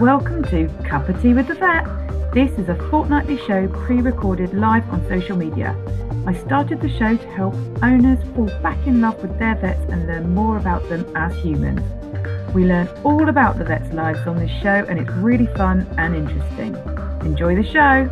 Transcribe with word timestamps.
Welcome 0.00 0.44
to 0.50 0.68
Cup 0.86 1.08
of 1.08 1.22
Tea 1.22 1.32
with 1.32 1.48
the 1.48 1.54
Vet. 1.54 1.86
This 2.34 2.50
is 2.58 2.68
a 2.68 2.74
fortnightly 2.90 3.38
show 3.46 3.66
pre 3.68 4.02
recorded 4.02 4.52
live 4.52 4.86
on 4.90 5.02
social 5.08 5.38
media. 5.38 5.74
I 6.26 6.34
started 6.34 6.82
the 6.82 6.88
show 6.98 7.16
to 7.16 7.30
help 7.30 7.54
owners 7.82 8.22
fall 8.34 8.48
back 8.60 8.86
in 8.86 9.00
love 9.00 9.22
with 9.22 9.38
their 9.38 9.54
vets 9.54 9.80
and 9.90 10.06
learn 10.06 10.34
more 10.34 10.58
about 10.58 10.86
them 10.90 11.10
as 11.16 11.34
humans. 11.38 11.80
We 12.52 12.66
learn 12.66 12.88
all 13.04 13.30
about 13.30 13.56
the 13.56 13.64
vets' 13.64 13.90
lives 13.94 14.18
on 14.26 14.36
this 14.36 14.50
show, 14.60 14.84
and 14.86 15.00
it's 15.00 15.10
really 15.12 15.46
fun 15.56 15.86
and 15.96 16.14
interesting. 16.14 16.74
Enjoy 17.26 17.56
the 17.56 17.64
show. 17.64 18.10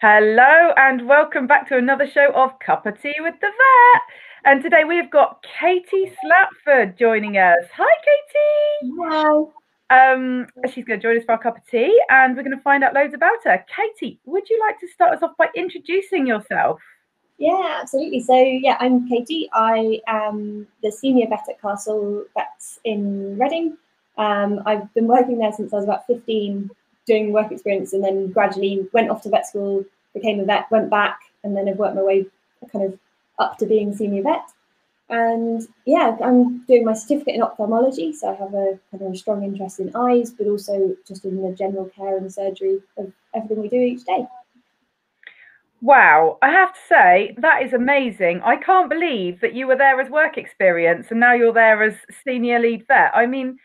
Hello, 0.00 0.72
and 0.76 1.06
welcome 1.06 1.46
back 1.46 1.68
to 1.68 1.76
another 1.76 2.08
show 2.08 2.32
of 2.34 2.58
Cup 2.58 2.86
of 2.86 3.00
Tea 3.00 3.14
with 3.20 3.34
the 3.40 3.46
Vet. 3.46 4.02
And 4.44 4.62
today 4.62 4.84
we've 4.84 5.10
got 5.10 5.44
Katie 5.58 6.12
Slapford 6.22 6.96
joining 6.96 7.38
us. 7.38 7.64
Hi, 7.76 7.94
Katie. 8.04 8.94
Hello. 8.96 9.52
Um, 9.90 10.46
she's 10.72 10.84
going 10.84 11.00
to 11.00 11.02
join 11.02 11.18
us 11.18 11.24
for 11.24 11.32
a 11.32 11.38
cup 11.38 11.56
of 11.56 11.66
tea, 11.66 12.00
and 12.08 12.36
we're 12.36 12.44
going 12.44 12.56
to 12.56 12.62
find 12.62 12.84
out 12.84 12.94
loads 12.94 13.14
about 13.14 13.38
her. 13.44 13.64
Katie, 13.74 14.20
would 14.26 14.48
you 14.48 14.60
like 14.60 14.78
to 14.80 14.88
start 14.88 15.14
us 15.14 15.22
off 15.22 15.36
by 15.38 15.48
introducing 15.56 16.26
yourself? 16.26 16.80
Yeah, 17.38 17.78
absolutely. 17.80 18.20
So, 18.20 18.36
yeah, 18.36 18.76
I'm 18.80 19.08
Katie. 19.08 19.48
I 19.52 20.00
am 20.06 20.66
the 20.82 20.92
senior 20.92 21.26
vet 21.28 21.46
at 21.48 21.60
Castle 21.60 22.24
Vets 22.34 22.80
in 22.84 23.38
Reading. 23.38 23.76
Um, 24.18 24.60
I've 24.66 24.92
been 24.94 25.06
working 25.06 25.38
there 25.38 25.52
since 25.52 25.72
I 25.72 25.76
was 25.76 25.84
about 25.84 26.06
15, 26.06 26.70
doing 27.06 27.32
work 27.32 27.50
experience, 27.50 27.92
and 27.92 28.04
then 28.04 28.30
gradually 28.30 28.86
went 28.92 29.10
off 29.10 29.22
to 29.22 29.30
vet 29.30 29.48
school, 29.48 29.84
became 30.14 30.38
a 30.38 30.44
vet, 30.44 30.70
went 30.70 30.90
back, 30.90 31.18
and 31.42 31.56
then 31.56 31.68
I've 31.68 31.78
worked 31.78 31.96
my 31.96 32.02
way 32.02 32.26
kind 32.70 32.84
of 32.84 32.98
up 33.38 33.58
to 33.58 33.66
being 33.66 33.94
senior 33.94 34.22
vet. 34.22 34.52
And 35.10 35.66
yeah, 35.86 36.16
I'm 36.22 36.64
doing 36.66 36.84
my 36.84 36.92
certificate 36.92 37.34
in 37.34 37.42
ophthalmology, 37.42 38.12
so 38.12 38.28
I 38.28 38.34
have 38.34 38.52
a 38.52 38.78
kind 38.90 39.02
of 39.02 39.12
a 39.12 39.16
strong 39.16 39.42
interest 39.42 39.80
in 39.80 39.94
eyes, 39.96 40.30
but 40.30 40.46
also 40.46 40.94
just 41.06 41.24
in 41.24 41.40
the 41.40 41.52
general 41.52 41.86
care 41.86 42.18
and 42.18 42.32
surgery 42.32 42.80
of 42.98 43.10
everything 43.34 43.62
we 43.62 43.68
do 43.68 43.76
each 43.76 44.04
day. 44.04 44.26
Wow, 45.80 46.38
I 46.42 46.50
have 46.50 46.74
to 46.74 46.80
say 46.88 47.36
that 47.38 47.62
is 47.62 47.72
amazing. 47.72 48.42
I 48.44 48.56
can't 48.56 48.90
believe 48.90 49.40
that 49.40 49.54
you 49.54 49.66
were 49.66 49.76
there 49.76 50.00
as 50.00 50.10
work 50.10 50.36
experience 50.36 51.06
and 51.10 51.20
now 51.20 51.34
you're 51.34 51.52
there 51.52 51.82
as 51.84 51.94
senior 52.24 52.58
lead 52.58 52.84
vet. 52.88 53.12
I 53.14 53.26
mean, 53.26 53.58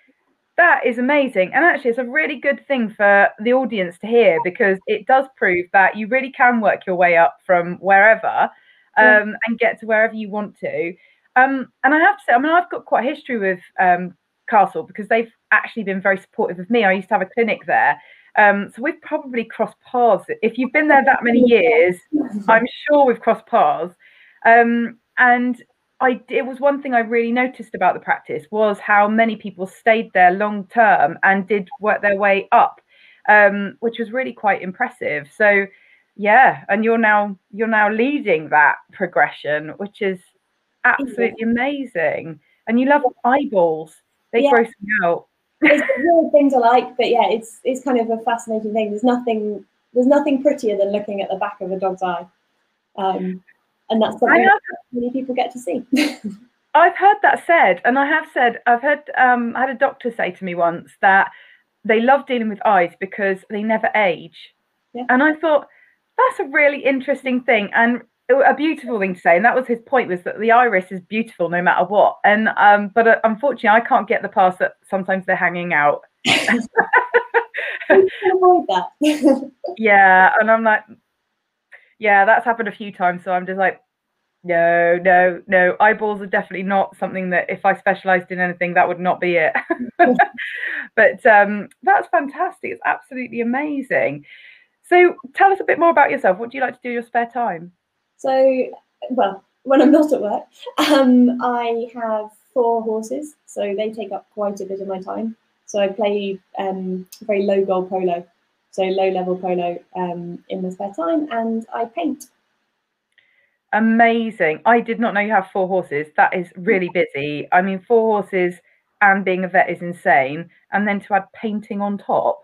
that 0.56 0.86
is 0.86 1.00
amazing. 1.00 1.52
And 1.53 1.66
actually, 1.66 1.90
it's 1.90 2.00
a 2.00 2.06
really 2.06 2.40
good 2.40 2.66
thing 2.67 2.92
for 2.92 3.30
the 3.40 3.53
audience 3.53 3.97
to 4.00 4.08
hear 4.08 4.40
because 4.44 4.78
it 4.86 5.08
does 5.08 5.25
prove 5.36 5.66
that 5.73 5.97
you 5.97 6.08
really 6.08 6.31
can 6.31 6.62
work 6.62 6.86
your 6.86 6.95
way 6.95 7.17
up 7.17 7.38
from 7.45 7.78
wherever 7.78 8.50
um, 8.97 9.36
and 9.45 9.59
get 9.59 9.80
to 9.80 9.86
wherever 9.86 10.13
you 10.13 10.30
want 10.30 10.59
to. 10.59 10.94
Um, 11.36 11.72
and 11.83 11.94
I 11.94 11.99
have 11.99 12.17
to 12.17 12.23
say, 12.27 12.33
I 12.33 12.39
mean, 12.39 12.52
I've 12.52 12.69
got 12.69 12.86
quite 12.86 13.05
a 13.05 13.13
history 13.13 13.39
with 13.39 13.59
um, 13.80 14.16
Castle 14.50 14.83
because 14.83 15.08
they've 15.08 15.31
actually 15.52 15.83
been 15.83 16.02
very 16.02 16.17
supportive 16.17 16.59
of 16.59 16.69
me. 16.69 16.83
I 16.83 16.94
used 16.94 17.08
to 17.09 17.16
have 17.16 17.22
a 17.22 17.30
clinic 17.33 17.66
there. 17.66 18.00
Um, 18.38 18.72
so 18.75 18.81
we've 18.81 19.02
probably 19.02 19.44
crossed 19.44 19.77
paths. 19.89 20.25
If 20.41 20.58
you've 20.58 20.72
been 20.72 20.88
there 20.88 21.03
that 21.05 21.23
many 21.23 21.44
years, 21.45 21.97
I'm 22.47 22.66
sure 22.88 23.05
we've 23.05 23.19
crossed 23.19 23.45
paths. 23.47 23.95
Um, 24.45 25.00
and 25.17 25.61
I, 26.00 26.22
it 26.30 26.45
was 26.45 26.59
one 26.59 26.81
thing 26.81 26.94
I 26.94 27.00
really 27.00 27.31
noticed 27.31 27.75
about 27.75 27.94
the 27.94 28.00
practice 28.00 28.45
was 28.52 28.80
how 28.80 29.07
many 29.07 29.35
people 29.35 29.67
stayed 29.67 30.09
there 30.13 30.31
long 30.31 30.67
term 30.67 31.17
and 31.23 31.47
did 31.47 31.69
work 31.80 32.02
their 32.02 32.17
way 32.17 32.47
up, 32.52 32.81
um, 33.30 33.78
which 33.80 34.00
was 34.00 34.11
really 34.11 34.33
quite 34.33 34.61
impressive. 34.61 35.30
So 35.35 35.66
yeah 36.16 36.64
and 36.69 36.83
you're 36.83 36.97
now 36.97 37.36
you're 37.52 37.67
now 37.67 37.89
leading 37.92 38.50
that 38.50 38.75
progression 38.92 39.69
which 39.78 40.02
is 40.02 40.19
absolutely 40.83 41.33
yeah. 41.38 41.47
amazing 41.47 42.39
and 42.67 42.80
you 42.80 42.88
love 42.88 43.02
eyeballs 43.23 43.95
they 44.31 44.44
yeah. 44.44 44.50
gross 44.52 44.67
me 44.81 44.89
out 45.03 45.28
it's 45.64 45.88
the 45.88 46.30
things 46.31 46.53
I 46.53 46.58
like, 46.58 46.97
but 46.97 47.09
yeah, 47.09 47.30
it's 47.30 47.59
it's 47.64 47.84
kind 47.84 48.00
of 48.00 48.09
a 48.09 48.22
fascinating 48.23 48.74
thing. 48.74 48.90
There's 48.91 49.03
nothing 49.03 49.66
there's 49.94 50.07
nothing 50.07 50.41
prettier 50.41 50.78
than 50.78 50.91
looking 50.91 51.22
at 51.22 51.29
the 51.29 51.38
back 51.38 51.62
of 51.62 51.72
a 51.72 51.79
dog's 51.79 52.03
eye, 52.03 52.25
um, 52.97 53.44
and 53.90 54.01
that's 54.01 54.19
something 54.19 54.44
that 54.44 54.59
many 54.91 55.12
people 55.12 55.35
get 55.35 55.51
to 55.51 55.59
see. 55.59 55.84
I've 56.75 56.97
heard 56.97 57.18
that 57.22 57.45
said, 57.45 57.81
and 57.85 58.00
I 58.00 58.06
have 58.06 58.25
said 58.34 58.59
I've 58.66 58.81
heard 58.81 59.09
um, 59.18 59.53
I 59.56 59.62
had 59.62 59.69
a 59.69 59.75
doctor 59.75 60.13
say 60.16 60.31
to 60.31 60.44
me 60.44 60.56
once 60.56 60.91
that 61.01 61.31
they 61.85 62.01
love 62.01 62.25
dealing 62.25 62.50
with 62.50 62.66
eyes 62.66 62.94
because 63.00 63.38
they 63.50 63.63
never 63.63 63.90
age, 63.95 64.53
yeah. 64.94 65.06
and 65.09 65.22
I 65.22 65.35
thought 65.35 65.68
that's 66.18 66.40
a 66.40 66.51
really 66.51 66.84
interesting 66.84 67.41
thing 67.44 67.69
and 67.74 68.01
a 68.29 68.53
beautiful 68.56 69.00
thing 69.00 69.13
to 69.13 69.19
say 69.19 69.35
and 69.35 69.46
that 69.46 69.56
was 69.56 69.68
his 69.68 69.79
point 69.85 70.09
was 70.09 70.24
that 70.24 70.40
the 70.40 70.51
iris 70.51 70.91
is 70.91 71.01
beautiful 71.01 71.50
no 71.50 71.62
matter 71.62 71.85
what 71.85 72.18
and 72.24 72.50
um 72.57 72.90
but 72.96 73.07
uh, 73.07 73.19
unfortunately 73.24 73.69
i 73.69 73.81
can't 73.81 74.07
get 74.07 74.22
the 74.22 74.29
past 74.29 74.59
that 74.59 74.74
sometimes 74.90 75.25
they're 75.25 75.35
hanging 75.35 75.74
out. 75.74 76.01
Yeah 79.78 80.31
and 80.40 80.50
i'm 80.50 80.63
like 80.63 80.84
yeah 82.00 82.25
that's 82.25 82.45
happened 82.45 82.69
a 82.69 82.72
few 82.72 82.91
times 82.91 83.24
so 83.24 83.31
i'm 83.31 83.45
just 83.45 83.59
like 83.59 83.81
no 84.44 85.00
no 85.03 85.41
no 85.47 85.75
eyeballs 85.80 86.22
are 86.22 86.28
definitely 86.28 86.63
not 86.63 86.95
something 86.97 87.30
that 87.30 87.50
if 87.50 87.66
i 87.66 87.78
specialized 87.78 88.31
in 88.31 88.40
anything 88.40 88.74
that 88.74 88.88
would 88.88 89.00
not 89.00 89.19
be 89.19 89.35
it. 89.35 89.53
But 90.95 91.25
um 91.25 91.69
that's 91.81 92.07
fantastic 92.09 92.72
it's 92.72 92.81
absolutely 92.85 93.41
amazing 93.41 94.25
so 94.83 95.16
tell 95.33 95.51
us 95.51 95.59
a 95.59 95.63
bit 95.63 95.79
more 95.79 95.89
about 95.89 96.11
yourself. 96.11 96.38
What 96.38 96.51
do 96.51 96.57
you 96.57 96.63
like 96.63 96.75
to 96.75 96.79
do 96.83 96.89
in 96.89 96.94
your 96.94 97.03
spare 97.03 97.29
time? 97.31 97.71
So, 98.17 98.67
well, 99.09 99.44
when 99.63 99.81
I'm 99.81 99.91
not 99.91 100.11
at 100.11 100.21
work, 100.21 100.44
um, 100.89 101.41
I 101.41 101.89
have 101.94 102.29
four 102.53 102.81
horses, 102.81 103.35
so 103.45 103.73
they 103.75 103.91
take 103.91 104.11
up 104.11 104.27
quite 104.33 104.59
a 104.61 104.66
bit 104.66 104.81
of 104.81 104.88
my 104.88 105.01
time. 105.01 105.35
So 105.66 105.79
I 105.79 105.88
play 105.88 106.39
um, 106.59 107.07
very 107.21 107.44
low 107.44 107.66
goal 107.66 107.85
polo, 107.85 108.25
so 108.71 108.83
low 108.83 109.09
level 109.09 109.38
polo 109.38 109.79
um, 109.95 110.44
in 110.49 110.61
my 110.61 110.69
spare 110.69 110.94
time, 110.94 111.27
and 111.31 111.65
I 111.73 111.85
paint. 111.85 112.25
Amazing! 113.71 114.61
I 114.65 114.81
did 114.81 115.00
not 115.00 115.13
know 115.13 115.21
you 115.21 115.31
have 115.31 115.50
four 115.51 115.67
horses. 115.67 116.07
That 116.17 116.35
is 116.35 116.47
really 116.57 116.89
busy. 116.94 117.47
I 117.51 117.61
mean, 117.61 117.79
four 117.79 118.21
horses 118.21 118.55
and 119.01 119.25
being 119.25 119.44
a 119.45 119.47
vet 119.47 119.69
is 119.69 119.81
insane, 119.81 120.50
and 120.71 120.88
then 120.88 121.00
to 121.01 121.15
add 121.15 121.31
painting 121.33 121.81
on 121.81 121.97
top. 121.97 122.41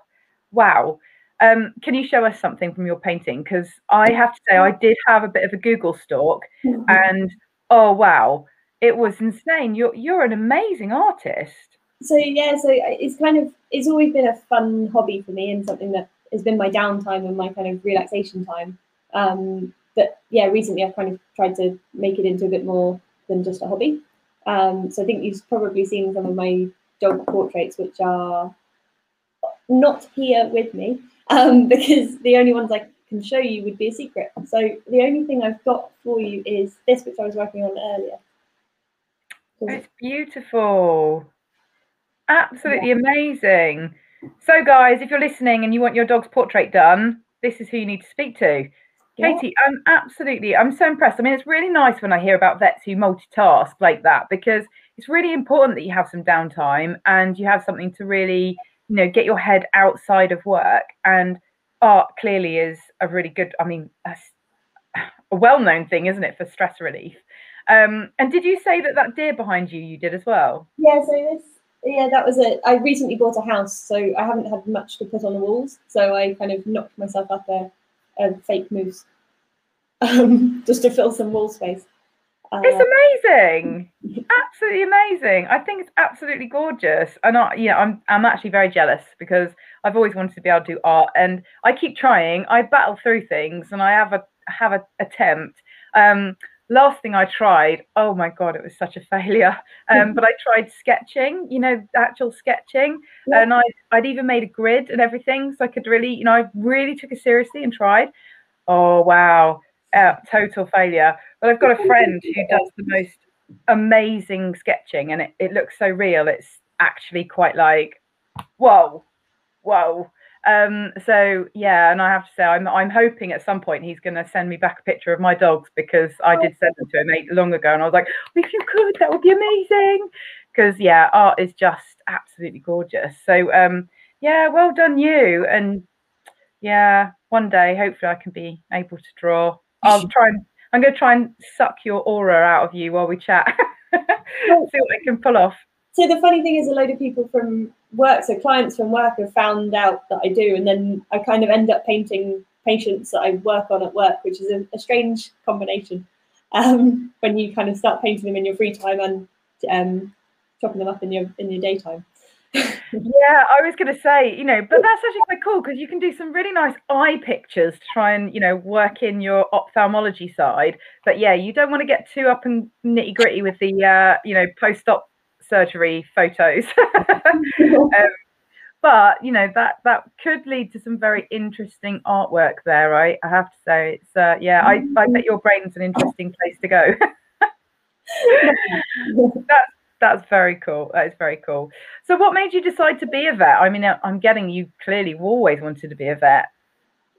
Wow. 0.51 1.00
Um, 1.41 1.73
can 1.81 1.94
you 1.94 2.07
show 2.07 2.25
us 2.25 2.39
something 2.39 2.73
from 2.73 2.85
your 2.85 3.00
painting? 3.00 3.44
Because 3.44 3.69
I 3.89 4.11
have 4.11 4.33
to 4.33 4.41
say, 4.50 4.57
I 4.57 4.72
did 4.72 4.97
have 5.07 5.23
a 5.23 5.27
bit 5.27 5.44
of 5.44 5.53
a 5.53 5.57
Google 5.57 5.94
stalk, 5.94 6.44
mm-hmm. 6.66 6.83
and 6.88 7.31
oh 7.69 7.91
wow, 7.91 8.45
it 8.81 8.97
was 8.97 9.19
insane. 9.19 9.75
You're 9.75 9.95
you're 9.95 10.23
an 10.23 10.33
amazing 10.33 10.91
artist. 10.91 11.77
So 12.01 12.16
yeah, 12.16 12.55
so 12.55 12.69
it's 12.69 13.17
kind 13.17 13.38
of 13.38 13.53
it's 13.72 13.88
always 13.88 14.13
been 14.13 14.27
a 14.27 14.35
fun 14.35 14.88
hobby 14.88 15.22
for 15.22 15.31
me 15.31 15.51
and 15.51 15.66
something 15.66 15.91
that 15.91 16.09
has 16.31 16.41
been 16.41 16.57
my 16.57 16.69
downtime 16.69 17.25
and 17.25 17.35
my 17.35 17.50
kind 17.50 17.67
of 17.67 17.83
relaxation 17.83 18.45
time. 18.45 18.77
Um, 19.13 19.73
but 19.95 20.19
yeah, 20.29 20.45
recently 20.45 20.83
I've 20.83 20.95
kind 20.95 21.11
of 21.11 21.19
tried 21.35 21.56
to 21.56 21.79
make 21.94 22.19
it 22.19 22.25
into 22.25 22.45
a 22.45 22.50
bit 22.50 22.66
more 22.66 23.00
than 23.27 23.44
just 23.44 23.61
a 23.61 23.67
hobby. 23.67 24.01
Um, 24.45 24.89
so 24.91 25.03
I 25.03 25.06
think 25.06 25.23
you've 25.23 25.47
probably 25.50 25.85
seen 25.85 26.13
some 26.13 26.25
of 26.25 26.35
my 26.35 26.67
dog 27.01 27.25
portraits, 27.27 27.77
which 27.77 28.00
are 28.00 28.53
not 29.67 30.07
here 30.16 30.47
with 30.47 30.73
me, 30.73 31.00
um, 31.29 31.67
because 31.69 32.17
the 32.19 32.38
only 32.38 32.53
ones 32.53 32.72
I 32.72 32.88
can 33.07 33.22
show 33.22 33.40
you 33.40 33.63
would 33.63 33.78
be 33.78 33.88
a 33.88 33.91
secret. 33.91 34.31
So 34.47 34.59
the 34.90 35.01
only 35.01 35.25
thing 35.25 35.44
I've 35.44 35.63
got 35.66 35.91
for 36.03 36.19
you 36.19 36.44
is 36.45 36.78
this, 36.88 37.06
which 37.06 37.16
I 37.19 37.25
was 37.25 37.35
working 37.35 37.63
on 37.63 37.72
earlier. 37.72 38.17
It's 39.62 39.88
beautiful. 40.00 41.25
Absolutely 42.29 42.89
yeah. 42.89 42.95
amazing. 42.95 43.95
So, 44.45 44.63
guys, 44.63 45.01
if 45.01 45.09
you're 45.09 45.19
listening 45.19 45.63
and 45.63 45.73
you 45.73 45.81
want 45.81 45.95
your 45.95 46.06
dog's 46.06 46.28
portrait 46.28 46.72
done, 46.72 47.22
this 47.41 47.59
is 47.59 47.69
who 47.69 47.78
you 47.78 47.85
need 47.85 48.01
to 48.01 48.09
speak 48.09 48.38
to. 48.39 48.69
Yeah. 49.18 49.34
Katie, 49.34 49.53
I'm 49.66 49.81
absolutely, 49.88 50.56
I'm 50.56 50.75
so 50.75 50.88
impressed. 50.88 51.19
I 51.19 51.23
mean, 51.23 51.34
it's 51.34 51.47
really 51.47 51.69
nice 51.69 52.01
when 52.01 52.13
I 52.13 52.19
hear 52.19 52.35
about 52.35 52.59
vets 52.59 52.84
who 52.85 52.95
multitask 52.95 53.73
like 53.81 54.03
that 54.03 54.27
because 54.30 54.65
it's 54.98 55.09
really 55.09 55.33
important 55.33 55.75
that 55.75 55.83
you 55.83 55.94
have 55.94 56.07
some 56.09 56.24
downtime 56.24 57.00
and 57.06 57.38
you 57.38 57.45
have 57.45 57.63
something 57.63 57.92
to 57.94 58.06
really 58.06 58.57
you 58.89 58.95
know 58.95 59.09
get 59.09 59.25
your 59.25 59.38
head 59.38 59.65
outside 59.74 60.31
of 60.31 60.45
work 60.45 60.83
and 61.06 61.38
art 61.81 62.09
clearly 62.19 62.57
is 62.57 62.80
a 63.00 63.07
really 63.07 63.30
good 63.30 63.53
i 63.59 63.63
mean 63.63 63.89
a, 64.06 64.15
a 65.31 65.36
well-known 65.36 65.88
thing 65.88 66.07
isn't 66.07 66.24
it 66.24 66.38
for 66.38 66.45
stress 66.45 66.81
relief? 66.81 67.15
Um, 67.68 68.09
and 68.18 68.31
did 68.31 68.44
you 68.44 68.59
say 68.59 68.81
that 68.81 68.95
that 68.95 69.15
deer 69.15 69.33
behind 69.33 69.71
you 69.71 69.80
you 69.80 69.97
did 69.97 70.15
as 70.15 70.25
well? 70.25 70.68
Yeah 70.77 71.01
so 71.06 71.12
this 71.12 71.44
yeah 71.86 72.09
that 72.12 72.25
was 72.25 72.38
it. 72.39 72.59
I 72.65 72.77
recently 72.77 73.15
bought 73.15 73.38
a 73.38 73.41
house 73.41 73.80
so 73.80 73.95
i 74.18 74.24
haven't 74.24 74.50
had 74.50 74.65
much 74.68 74.97
to 74.97 75.06
put 75.06 75.24
on 75.24 75.33
the 75.33 75.39
walls 75.39 75.80
so 75.88 76.15
i 76.15 76.33
kind 76.33 76.51
of 76.51 76.65
knocked 76.65 76.97
myself 76.97 77.31
up 77.31 77.47
a, 77.47 77.71
a 78.19 78.35
fake 78.39 78.69
moose 78.71 79.06
um, 80.01 80.63
just 80.65 80.81
to 80.81 80.89
fill 80.89 81.12
some 81.12 81.31
wall 81.31 81.50
space 81.50 81.85
uh, 82.51 82.62
it's 82.63 83.24
amazing, 83.24 83.92
absolutely 84.04 84.84
amazing. 84.84 85.48
I 85.50 85.60
think 85.60 85.81
it's 85.81 85.92
absolutely 85.98 86.48
gorgeous, 86.48 87.18
and 87.24 87.38
I, 87.38 87.54
yeah, 87.56 87.78
I'm 87.78 88.01
I'm 88.07 88.25
actually 88.25 88.50
very 88.50 88.69
jealous 88.69 89.04
because 89.19 89.50
I've 89.84 89.96
always 89.96 90.16
wanted 90.16 90.34
to 90.36 90.42
be 90.42 90.50
able 90.50 90.66
to 90.66 90.74
do 90.74 90.80
art, 90.84 91.10
and 91.16 91.44
I 91.63 91.74
keep 91.74 91.96
trying. 91.96 92.46
I 92.50 92.63
battle 92.63 92.98
through 93.01 93.28
things, 93.28 93.68
and 93.72 93.81
I 93.81 93.92
have 93.92 94.13
a 94.13 94.24
have 94.48 94.74
a 94.74 94.84
attempt. 95.00 95.62
Um, 95.96 96.38
last 96.69 97.01
thing 97.01 97.16
I 97.16 97.25
tried, 97.25 97.84
oh 97.96 98.16
my 98.16 98.30
god, 98.30 98.56
it 98.56 98.63
was 98.63 98.78
such 98.78 98.98
a 98.98 99.02
failure. 99.10 99.57
Um, 99.90 100.13
but 100.13 100.24
I 100.24 100.31
tried 100.44 100.72
sketching, 100.72 101.48
you 101.50 101.60
know, 101.60 101.84
actual 101.95 102.31
sketching, 102.31 103.00
yeah. 103.28 103.44
and 103.44 103.54
I 103.54 103.62
I'd 103.92 104.06
even 104.06 104.25
made 104.25 104.44
a 104.44 104.48
grid 104.48 104.90
and 104.90 105.02
everything, 105.02 105.54
so 105.57 105.66
I 105.66 105.68
could 105.68 105.88
really, 105.88 106.13
you 106.13 106.24
know, 106.24 106.34
I 106.34 106.45
really 106.56 106.95
took 106.95 107.12
it 107.12 107.22
seriously 107.22 107.63
and 107.63 107.74
tried. 107.74 108.10
Oh 108.68 109.02
wow, 109.02 109.62
uh, 109.94 110.15
total 110.30 110.68
failure. 110.68 111.15
But 111.41 111.50
I've 111.50 111.59
got 111.59 111.71
a 111.71 111.86
friend 111.86 112.21
who 112.36 112.47
does 112.50 112.69
the 112.77 112.83
most 112.88 113.18
amazing 113.68 114.56
sketching, 114.56 115.12
and 115.12 115.21
it, 115.21 115.33
it 115.39 115.53
looks 115.53 115.77
so 115.77 115.88
real. 115.88 116.27
It's 116.27 116.59
actually 116.80 117.25
quite 117.25 117.56
like, 117.56 118.01
whoa, 118.57 119.03
whoa. 119.62 120.12
Um, 120.47 120.94
so 121.06 121.45
yeah, 121.53 121.91
and 121.91 122.01
I 122.01 122.09
have 122.09 122.24
to 122.24 122.31
say, 122.36 122.44
I'm 122.44 122.68
I'm 122.68 122.89
hoping 122.89 123.33
at 123.33 123.44
some 123.44 123.59
point 123.59 123.83
he's 123.83 124.00
going 124.00 124.13
to 124.15 124.27
send 124.27 124.50
me 124.50 124.57
back 124.57 124.80
a 124.80 124.83
picture 124.83 125.13
of 125.13 125.19
my 125.19 125.36
dogs 125.36 125.69
because 125.75 126.12
I 126.24 126.35
did 126.35 126.56
send 126.59 126.74
them 126.77 126.88
to 126.89 127.01
him 127.01 127.09
eight, 127.12 127.31
long 127.31 127.53
ago, 127.53 127.74
and 127.74 127.81
I 127.81 127.85
was 127.85 127.94
like, 127.94 128.07
if 128.35 128.51
you 128.53 128.59
could, 128.68 128.95
that 129.00 129.09
would 129.09 129.21
be 129.21 129.31
amazing. 129.31 130.09
Because 130.56 130.80
yeah, 130.80 131.09
art 131.13 131.39
is 131.39 131.53
just 131.53 131.83
absolutely 132.07 132.59
gorgeous. 132.59 133.15
So 133.25 133.53
um, 133.53 133.89
yeah, 134.21 134.47
well 134.47 134.74
done 134.74 134.97
you, 134.97 135.45
and 135.45 135.83
yeah, 136.62 137.12
one 137.30 137.50
day 137.50 137.75
hopefully 137.75 138.12
I 138.12 138.15
can 138.15 138.31
be 138.31 138.63
able 138.71 138.97
to 138.97 139.13
draw. 139.18 139.57
I'll 139.84 140.08
try 140.08 140.28
and 140.28 140.46
I'm 140.72 140.81
going 140.81 140.94
to 140.94 140.98
try 141.00 141.16
and 141.16 141.34
suck 141.58 141.78
your 141.84 142.02
aura 142.02 142.36
out 142.36 142.68
of 142.68 142.76
you 142.76 142.92
while 142.92 143.08
we 143.08 143.18
chat. 143.18 143.58
See 143.92 143.98
what 144.00 144.96
I 144.96 145.04
can 145.04 145.18
pull 145.18 145.38
off. 145.38 145.56
So 145.94 146.08
the 146.08 146.22
funny 146.22 146.44
thing 146.44 146.58
is, 146.58 146.68
a 146.68 146.72
load 146.72 146.92
of 146.92 147.00
people 147.00 147.28
from 147.30 147.74
work, 147.94 148.24
so 148.24 148.40
clients 148.40 148.76
from 148.76 148.92
work, 148.92 149.14
have 149.18 149.34
found 149.34 149.74
out 149.74 150.08
that 150.10 150.20
I 150.24 150.30
do, 150.30 150.56
and 150.56 150.68
then 150.68 151.04
I 151.12 151.20
kind 151.20 151.44
of 151.44 151.50
end 151.50 151.72
up 151.72 151.86
painting 151.86 152.46
patients 152.66 153.12
that 153.12 153.22
I 153.22 153.31
work 153.31 153.72
on 153.72 153.81
at 153.81 153.94
work, 153.94 154.24
which 154.24 154.40
is 154.40 154.52
a, 154.52 154.68
a 154.74 154.80
strange 154.80 155.31
combination. 155.46 156.08
Um, 156.52 157.12
when 157.20 157.38
you 157.38 157.54
kind 157.54 157.70
of 157.70 157.78
start 157.78 158.02
painting 158.02 158.26
them 158.26 158.36
in 158.36 158.46
your 158.46 158.56
free 158.56 158.74
time 158.74 159.00
and 159.00 159.28
um, 159.70 160.16
chopping 160.62 160.80
them 160.80 160.88
up 160.88 161.04
in 161.04 161.12
your 161.12 161.31
in 161.38 161.52
your 161.52 161.62
daytime 161.62 162.06
yeah, 162.54 162.63
I 162.94 163.62
was 163.63 163.75
going 163.78 163.94
to 163.94 164.01
say, 164.01 164.36
you 164.36 164.44
know, 164.44 164.62
but 164.62 164.80
that's 164.81 165.04
actually 165.06 165.22
quite 165.25 165.44
cool 165.44 165.62
because 165.62 165.78
you 165.78 165.88
can 165.88 166.00
do 166.00 166.12
some 166.16 166.34
really 166.34 166.51
nice 166.51 166.75
eye 166.90 167.18
pictures 167.24 167.75
to 167.75 167.86
try 167.94 168.13
and, 168.13 168.34
you 168.34 168.40
know, 168.40 168.56
work 168.56 169.04
in 169.04 169.22
your 169.22 169.46
ophthalmology 169.54 170.34
side. 170.36 170.78
But 171.06 171.19
yeah, 171.19 171.34
you 171.34 171.54
don't 171.54 171.69
want 171.69 171.81
to 171.81 171.88
get 171.88 172.07
too 172.13 172.28
up 172.28 172.46
and 172.46 172.69
nitty 172.86 173.13
gritty 173.16 173.42
with 173.42 173.60
the, 173.60 173.84
uh, 173.84 174.18
you 174.25 174.34
know, 174.34 174.46
post 174.60 174.88
op 174.90 175.10
surgery 175.48 176.06
photos. 176.16 176.66
um, 177.60 178.10
but 178.81 179.24
you 179.24 179.31
know 179.31 179.50
that 179.56 179.75
that 179.84 180.04
could 180.24 180.45
lead 180.48 180.72
to 180.72 180.80
some 180.80 180.98
very 180.98 181.28
interesting 181.31 182.00
artwork 182.07 182.56
there. 182.66 182.90
Right, 182.90 183.18
I 183.24 183.28
have 183.30 183.50
to 183.50 183.57
say, 183.66 184.00
it's 184.02 184.16
uh, 184.16 184.36
yeah. 184.40 184.62
I 184.66 184.84
I 184.98 185.07
bet 185.07 185.25
your 185.25 185.40
brain's 185.40 185.75
an 185.75 185.81
interesting 185.81 186.34
place 186.42 186.57
to 186.62 186.68
go. 186.68 186.84
that's 189.48 189.72
that's 190.00 190.28
very 190.30 190.56
cool. 190.56 190.92
That 190.94 191.07
is 191.07 191.13
very 191.19 191.38
cool. 191.38 191.72
So, 192.06 192.18
what 192.18 192.34
made 192.34 192.54
you 192.54 192.62
decide 192.62 193.00
to 193.00 193.07
be 193.07 193.28
a 193.28 193.34
vet? 193.34 193.62
I 193.62 193.69
mean, 193.69 193.86
I'm 194.04 194.19
getting 194.19 194.50
you 194.50 194.69
clearly 194.84 195.13
always 195.13 195.62
wanted 195.62 195.90
to 195.90 195.96
be 195.96 196.07
a 196.07 196.16
vet. 196.16 196.50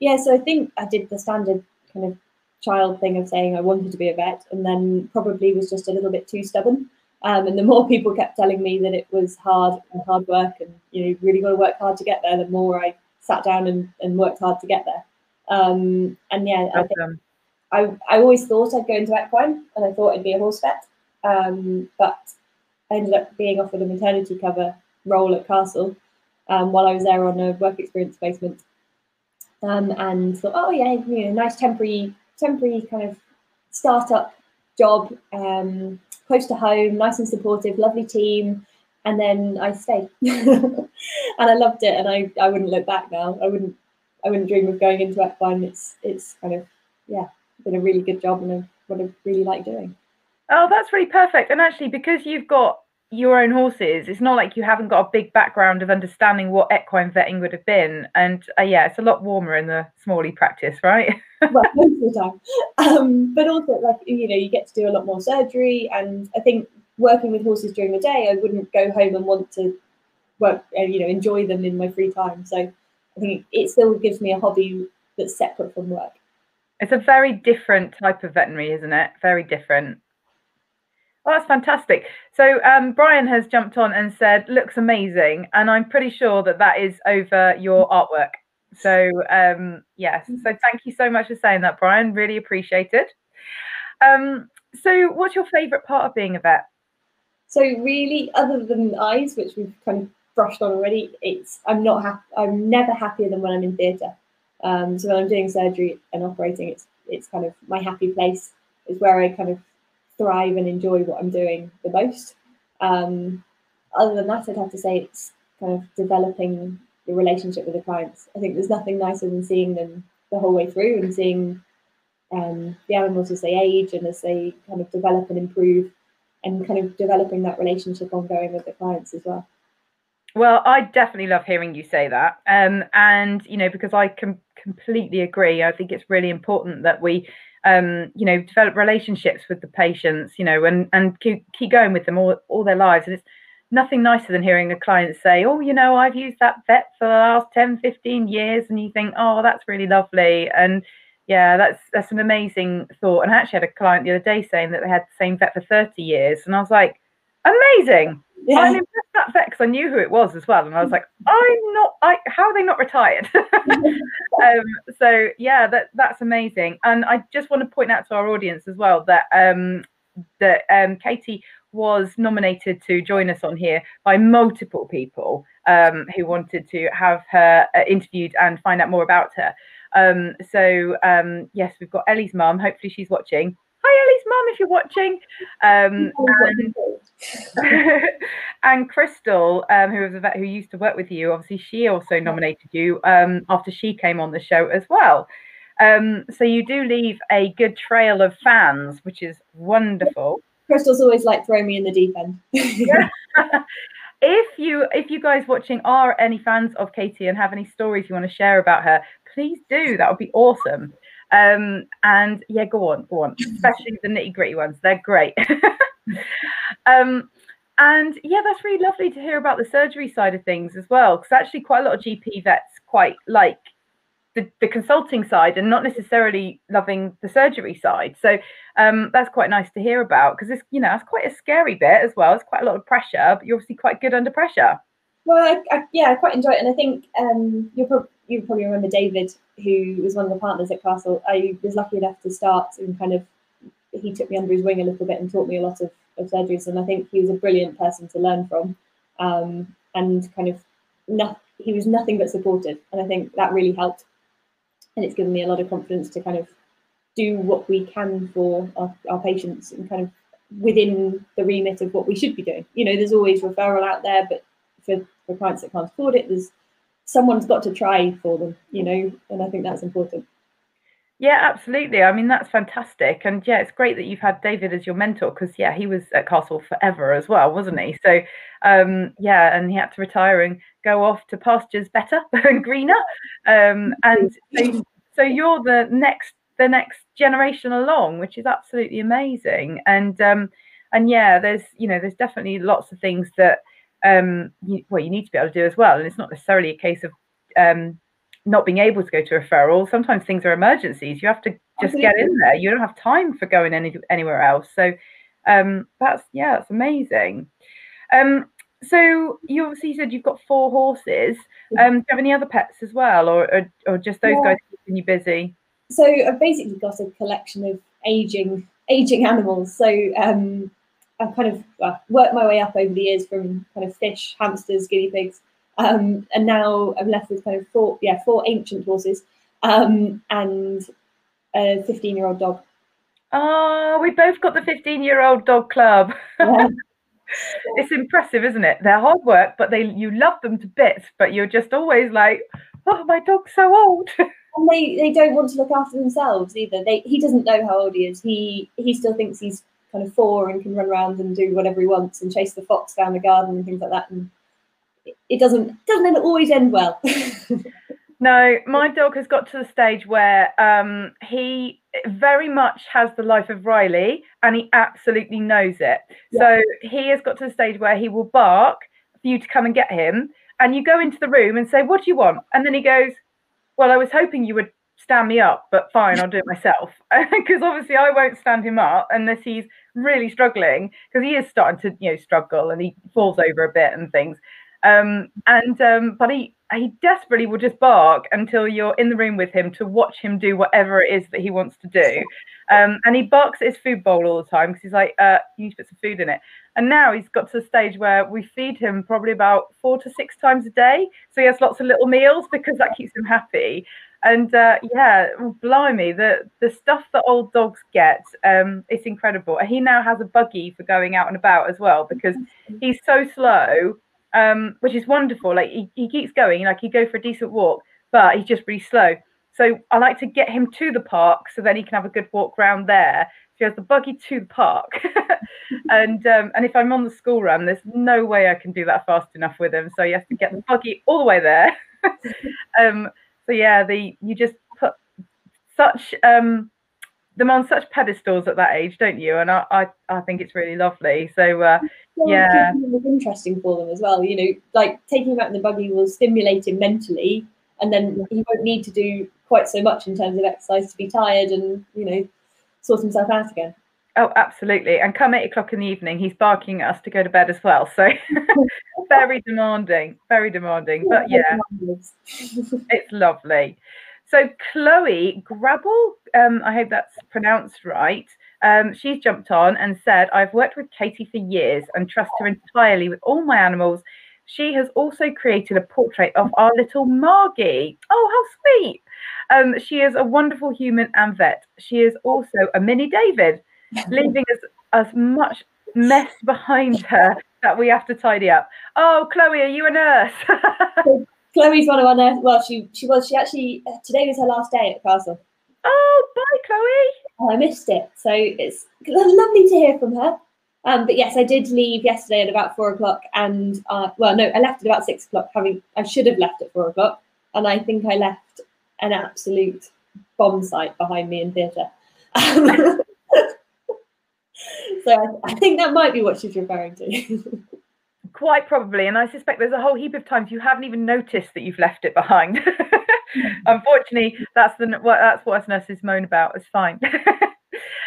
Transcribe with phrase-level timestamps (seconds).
[0.01, 1.63] Yeah, so I think I did the standard
[1.93, 2.17] kind of
[2.63, 5.89] child thing of saying I wanted to be a vet, and then probably was just
[5.89, 6.89] a little bit too stubborn.
[7.23, 10.55] Um, and the more people kept telling me that it was hard and hard work,
[10.61, 13.45] and you know, really got to work hard to get there, the more I sat
[13.45, 15.05] down and, and worked hard to get there.
[15.49, 17.21] Um, and yeah, I, think
[17.73, 20.61] I, I always thought I'd go into equine, and I thought I'd be a horse
[20.61, 20.87] vet.
[21.23, 22.19] Um, but
[22.91, 25.97] I ended up being offered a maternity cover role at Castle
[26.49, 28.61] um, while I was there on a work experience placement.
[29.63, 33.19] Um, and thought, oh yeah, you know, nice temporary, temporary kind of
[33.71, 34.35] startup
[34.79, 38.67] job, um, close to home, nice and supportive, lovely team.
[39.05, 40.89] And then I stayed, and
[41.39, 43.39] I loved it, and I, I wouldn't look back now.
[43.43, 43.75] I wouldn't
[44.25, 45.65] I wouldn't dream of going into equine.
[45.65, 46.67] It's it's kind of
[47.07, 47.29] yeah,
[47.65, 49.97] been a really good job and what I really like doing.
[50.51, 51.51] Oh, that's really perfect.
[51.51, 52.81] And actually, because you've got
[53.11, 56.71] your own horses, it's not like you haven't got a big background of understanding what
[56.73, 58.09] equine vetting would have been.
[58.15, 61.15] And uh, yeah, it's a lot warmer in the smalley practice, right?
[61.53, 62.97] well, most of the time.
[62.99, 65.89] Um, but also, like, you know, you get to do a lot more surgery.
[65.93, 66.69] And I think
[66.99, 69.77] working with horses during the day, I wouldn't go home and want to
[70.41, 72.45] work, uh, you know, enjoy them in my free time.
[72.45, 72.73] So
[73.17, 76.13] I think it still gives me a hobby that's separate from work.
[76.81, 79.11] It's a very different type of veterinary, isn't it?
[79.21, 79.99] Very different.
[81.31, 82.07] That's fantastic.
[82.37, 85.47] So um, Brian has jumped on and said, looks amazing.
[85.53, 88.31] And I'm pretty sure that that is over your artwork.
[88.77, 92.13] So um, yes, so thank you so much for saying that, Brian.
[92.13, 93.13] Really appreciate it.
[94.05, 94.49] Um,
[94.83, 96.67] so what's your favourite part of being a vet?
[97.47, 102.03] So really, other than eyes, which we've kind of brushed on already, it's I'm not
[102.03, 102.23] happy.
[102.37, 104.15] I'm never happier than when I'm in theatre.
[104.63, 108.53] Um, so when I'm doing surgery and operating, it's it's kind of my happy place.
[108.87, 109.59] Is where I kind of
[110.21, 112.35] thrive and enjoy what I'm doing the most.
[112.83, 113.43] Um,
[113.99, 117.83] other than that, I'd have to say it's kind of developing the relationship with the
[117.83, 118.29] clients.
[118.37, 121.63] I think there's nothing nicer than seeing them the whole way through and seeing
[122.33, 125.91] um, the animals as they age and as they kind of develop and improve
[126.45, 129.49] and kind of developing that relationship ongoing with the clients as well.
[130.35, 132.39] Well, I definitely love hearing you say that.
[132.47, 135.63] Um, and, you know, because I can completely agree.
[135.63, 137.29] I think it's really important that we
[137.65, 141.93] um, you know, develop relationships with the patients, you know, and and keep, keep going
[141.93, 143.07] with them all, all their lives.
[143.07, 143.25] And it's
[143.71, 147.07] nothing nicer than hearing a client say, oh, you know, I've used that vet for
[147.07, 148.65] the last 10, 15 years.
[148.69, 150.51] And you think, oh, that's really lovely.
[150.57, 150.83] And
[151.27, 153.23] yeah, that's that's an amazing thought.
[153.23, 155.39] And I actually had a client the other day saying that they had the same
[155.39, 156.41] vet for 30 years.
[156.47, 157.01] And I was like,
[157.45, 158.23] amazing.
[158.47, 158.59] Yeah.
[158.61, 160.67] I'm impressed that because I knew who it was as well.
[160.67, 163.29] And I was like, I'm not, I, how are they not retired?
[163.35, 164.65] um,
[164.99, 166.79] so yeah, that that's amazing.
[166.85, 169.85] And I just want to point out to our audience as well that um,
[170.41, 171.43] that um, Katie
[171.73, 177.23] was nominated to join us on here by multiple people um, who wanted to have
[177.31, 179.55] her uh, interviewed and find out more about her.
[179.95, 182.59] Um, so um, yes, we've got Ellie's mum.
[182.59, 183.57] Hopefully she's watching.
[183.83, 185.21] Hi, Ellie's mum, if you're watching.
[185.63, 186.13] Um,
[187.65, 188.09] and,
[188.63, 191.89] and Crystal, um, who was a vet who used to work with you, obviously she
[191.89, 195.27] also nominated you um, after she came on the show as well.
[195.81, 200.41] Um, so you do leave a good trail of fans, which is wonderful.
[200.67, 202.39] Crystal's always like throw me in the deep end.
[204.23, 208.07] if you if you guys watching are any fans of Katie and have any stories
[208.09, 209.01] you want to share about her,
[209.35, 209.97] please do.
[209.97, 210.93] That would be awesome.
[211.33, 213.37] Um, and yeah, go on, go on.
[213.55, 214.79] Especially the nitty gritty ones.
[214.83, 215.35] They're great.
[216.87, 217.31] um,
[217.79, 221.17] and yeah, that's really lovely to hear about the surgery side of things as well.
[221.17, 223.59] Because actually, quite a lot of GP vets quite like
[224.35, 228.17] the, the consulting side and not necessarily loving the surgery side.
[228.21, 228.39] So
[228.77, 231.75] um, that's quite nice to hear about because it's you know it's quite a scary
[231.75, 232.35] bit as well.
[232.35, 234.79] It's quite a lot of pressure, but you're obviously quite good under pressure.
[235.25, 238.43] Well, I, I, yeah, I quite enjoy it, and I think um, you pro- you
[238.43, 241.23] probably remember David, who was one of the partners at Castle.
[241.29, 243.25] I was lucky enough to start and kind of
[243.93, 245.91] he took me under his wing a little bit and taught me a lot of,
[246.19, 248.77] of surgeries, and I think he was a brilliant person to learn from,
[249.19, 250.63] um, and kind of
[251.09, 254.05] no, he was nothing but supportive, and I think that really helped
[254.97, 256.49] and it's given me a lot of confidence to kind of
[257.17, 260.11] do what we can for our, our patients and kind of
[260.61, 262.65] within the remit of what we should be doing.
[262.75, 264.45] You know, there's always referral out there, but
[264.85, 266.51] for, for clients that can't afford it, there's
[267.05, 270.27] someone's got to try for them, you know, and I think that's important.
[271.21, 272.03] Yeah, absolutely.
[272.03, 273.23] I mean, that's fantastic.
[273.27, 276.05] And yeah, it's great that you've had David as your mentor because, yeah, he was
[276.15, 277.99] at Castle forever as well, wasn't he?
[278.03, 278.21] So,
[278.63, 282.95] um, yeah, and he had to retire and go off to pastures better and greener.
[283.47, 284.83] Um, and so,
[285.15, 289.83] so you're the next the next generation along, which is absolutely amazing.
[289.85, 290.49] And um,
[290.93, 293.59] and yeah, there's you know there's definitely lots of things that
[294.05, 295.99] um, you, well you need to be able to do as well.
[295.99, 297.13] And it's not necessarily a case of
[297.59, 297.99] um,
[298.47, 299.91] not being able to go to referral.
[299.91, 301.23] Sometimes things are emergencies.
[301.23, 302.55] You have to just get in there.
[302.55, 304.69] You don't have time for going any anywhere else.
[304.75, 304.93] So
[305.47, 307.49] um, that's yeah, that's amazing.
[308.13, 308.47] Um,
[308.83, 311.37] so you obviously said you've got four horses.
[311.79, 314.55] Um, do you have any other pets as well, or or, or just those yeah.
[314.55, 315.55] guys keeping you busy?
[315.91, 319.77] So I've basically got a collection of aging aging animals.
[319.77, 320.71] So um,
[321.21, 324.35] I've kind of well, worked my way up over the years from kind of fish,
[324.41, 325.41] hamsters, guinea pigs,
[325.79, 329.23] um, and now I'm left with kind of four, yeah, four ancient horses
[329.63, 330.89] um, and
[331.55, 332.61] a 15 year old dog.
[333.33, 336.13] Oh, we both got the 15 year old dog club.
[336.39, 336.69] Yeah.
[337.77, 338.79] it's impressive, isn't it?
[338.83, 342.43] They're hard work, but they you love them to bits, but you're just always like,
[342.87, 344.11] oh, my dog's so old.
[344.19, 346.83] and they, they don't want to look after themselves either.
[346.85, 348.23] They he doesn't know how old he is.
[348.23, 351.81] He he still thinks he's kind of four and can run around and do whatever
[351.81, 354.11] he wants and chase the fox down the garden and things like that.
[354.11, 354.31] And
[355.29, 357.01] it doesn't doesn't always end well.
[358.21, 363.23] no, my dog has got to the stage where um, he very much has the
[363.23, 366.01] life of Riley, and he absolutely knows it.
[366.31, 366.41] Yeah.
[366.41, 368.81] So he has got to the stage where he will bark
[369.21, 371.83] for you to come and get him, and you go into the room and say,
[371.83, 373.13] "What do you want?" And then he goes,
[373.77, 374.71] "Well, I was hoping you would."
[375.03, 376.91] stand me up, but fine, I'll do it myself.
[377.31, 381.81] Because obviously I won't stand him up unless he's really struggling because he is starting
[381.81, 384.39] to, you know, struggle and he falls over a bit and things.
[384.83, 389.37] Um, and um, but he he desperately will just bark until you're in the room
[389.37, 392.25] with him to watch him do whatever it is that he wants to do.
[392.71, 395.39] Um, and he barks at his food bowl all the time because he's like, uh,
[395.59, 396.41] you need to put some food in it.
[396.77, 400.11] And now he's got to the stage where we feed him probably about four to
[400.11, 401.09] six times a day.
[401.33, 403.85] So he has lots of little meals because that keeps him happy.
[404.23, 405.29] And uh, yeah,
[405.63, 409.59] blimey, the the stuff that old dogs get, um, it's incredible.
[409.59, 412.37] And he now has a buggy for going out and about as well because
[412.81, 413.97] he's so slow
[414.35, 415.55] um, which is wonderful.
[415.55, 418.63] Like he, he keeps going, like he go for a decent walk, but he's just
[418.67, 419.17] really slow.
[419.53, 422.11] So I like to get him to the park so then he can have a
[422.11, 423.29] good walk around there.
[423.51, 424.91] So he has the buggy to the park.
[425.91, 428.85] and um, and if I'm on the school run, there's no way I can do
[428.85, 429.91] that fast enough with him.
[429.97, 431.77] So he has to get the buggy all the way there.
[432.81, 433.11] um,
[433.51, 434.93] so yeah, the you just put
[435.77, 436.71] such um,
[437.37, 439.39] them on such pedestals at that age, don't you?
[439.39, 441.33] And I, I, I think it's really lovely.
[441.35, 441.81] So uh,
[442.27, 444.23] yeah, it's interesting for them as well.
[444.23, 447.45] You know, like taking him out in the buggy will stimulate him mentally,
[447.81, 450.97] and then he won't need to do quite so much in terms of exercise to
[450.97, 452.29] be tired and you know
[452.83, 453.75] sort himself out again.
[454.15, 455.01] Oh, absolutely.
[455.01, 457.51] And come eight o'clock in the evening, he's barking at us to go to bed
[457.51, 457.91] as well.
[457.97, 458.09] So
[459.11, 461.07] very demanding, very demanding.
[461.09, 461.59] But yeah,
[462.29, 463.77] it's lovely.
[464.31, 468.27] So Chloe Grabble, um, I hope that's pronounced right.
[468.63, 472.47] Um, she's jumped on and said, I've worked with Katie for years and trust her
[472.47, 474.03] entirely with all my animals.
[474.47, 477.99] She has also created a portrait of our little Margie.
[478.11, 479.03] Oh, how sweet.
[479.51, 481.65] Um, she is a wonderful human and vet.
[481.79, 483.63] She is also a mini David,
[484.09, 484.59] leaving us
[484.93, 485.65] as much
[485.97, 488.69] mess behind her that we have to tidy up.
[488.97, 490.33] Oh, Chloe, are you a nurse?
[491.55, 492.43] Chloe's one of our nurses.
[492.43, 493.29] Well, she she was.
[493.29, 495.41] She actually today was her last day at the castle.
[495.85, 497.31] Oh, bye, Chloe.
[497.41, 498.09] Oh, I missed it.
[498.17, 500.37] So it's lovely to hear from her.
[500.85, 504.47] Um, but yes, I did leave yesterday at about four o'clock, and uh, well, no,
[504.55, 505.51] I left at about six o'clock.
[505.55, 507.23] Having I should have left at four o'clock,
[507.55, 508.61] and I think I left
[509.01, 509.91] an absolute
[510.39, 511.91] bomb site behind me in theatre.
[515.05, 517.63] so I, I, think that might be what she's referring to.
[518.33, 521.49] Quite probably, and I suspect there's a whole heap of times you haven't even noticed
[521.55, 522.61] that you've left it behind.
[523.67, 526.53] Unfortunately, that's the what that's what us nurses moan about.
[526.55, 527.01] It's fine.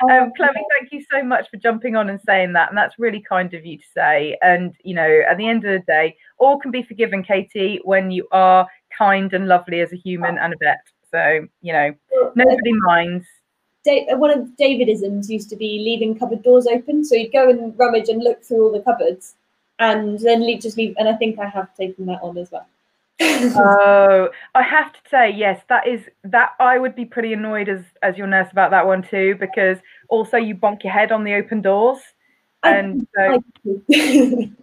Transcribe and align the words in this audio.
Oh, 0.03 0.09
um, 0.09 0.31
Chloe, 0.35 0.49
thank 0.77 0.91
you 0.91 1.03
so 1.11 1.23
much 1.23 1.49
for 1.49 1.57
jumping 1.57 1.95
on 1.95 2.09
and 2.09 2.19
saying 2.21 2.53
that, 2.53 2.69
and 2.69 2.77
that's 2.77 2.99
really 2.99 3.21
kind 3.21 3.53
of 3.53 3.65
you 3.65 3.77
to 3.77 3.83
say. 3.95 4.37
And 4.41 4.75
you 4.83 4.93
know, 4.93 5.21
at 5.29 5.37
the 5.37 5.47
end 5.47 5.65
of 5.65 5.71
the 5.71 5.85
day, 5.85 6.17
all 6.37 6.59
can 6.59 6.71
be 6.71 6.83
forgiven, 6.83 7.23
Katie, 7.23 7.79
when 7.83 8.11
you 8.11 8.27
are 8.31 8.67
kind 8.95 9.33
and 9.33 9.47
lovely 9.47 9.79
as 9.79 9.93
a 9.93 9.97
human 9.97 10.37
and 10.37 10.53
a 10.53 10.57
vet. 10.61 10.81
So 11.09 11.47
you 11.61 11.73
know, 11.73 11.93
nobody 12.35 12.73
minds. 12.85 13.25
Uh, 13.85 14.17
one 14.17 14.31
of 14.31 14.47
Davidisms 14.59 15.29
used 15.29 15.49
to 15.49 15.55
be 15.55 15.79
leaving 15.79 16.17
cupboard 16.17 16.43
doors 16.43 16.67
open, 16.67 17.03
so 17.03 17.15
you'd 17.15 17.33
go 17.33 17.49
and 17.49 17.77
rummage 17.77 18.09
and 18.09 18.23
look 18.23 18.43
through 18.43 18.65
all 18.65 18.71
the 18.71 18.81
cupboards, 18.81 19.35
and 19.79 20.19
then 20.19 20.45
leave, 20.45 20.61
just 20.61 20.77
leave. 20.77 20.95
And 20.97 21.09
I 21.09 21.13
think 21.13 21.39
I 21.39 21.47
have 21.47 21.75
taken 21.75 22.05
that 22.05 22.19
on 22.21 22.37
as 22.37 22.51
well 22.51 22.65
oh, 23.21 24.29
I 24.55 24.63
have 24.63 24.91
to 24.91 24.99
say, 25.09 25.31
yes, 25.31 25.61
that 25.69 25.87
is 25.87 26.01
that 26.23 26.51
I 26.59 26.79
would 26.79 26.95
be 26.95 27.05
pretty 27.05 27.33
annoyed 27.33 27.69
as 27.69 27.81
as 28.01 28.17
your 28.17 28.27
nurse 28.27 28.51
about 28.51 28.71
that 28.71 28.87
one 28.87 29.03
too, 29.03 29.35
because 29.39 29.77
also 30.09 30.37
you 30.37 30.55
bonk 30.55 30.83
your 30.83 30.93
head 30.93 31.11
on 31.11 31.23
the 31.23 31.35
open 31.35 31.61
doors. 31.61 31.99
And 32.63 33.07
so 33.15 33.43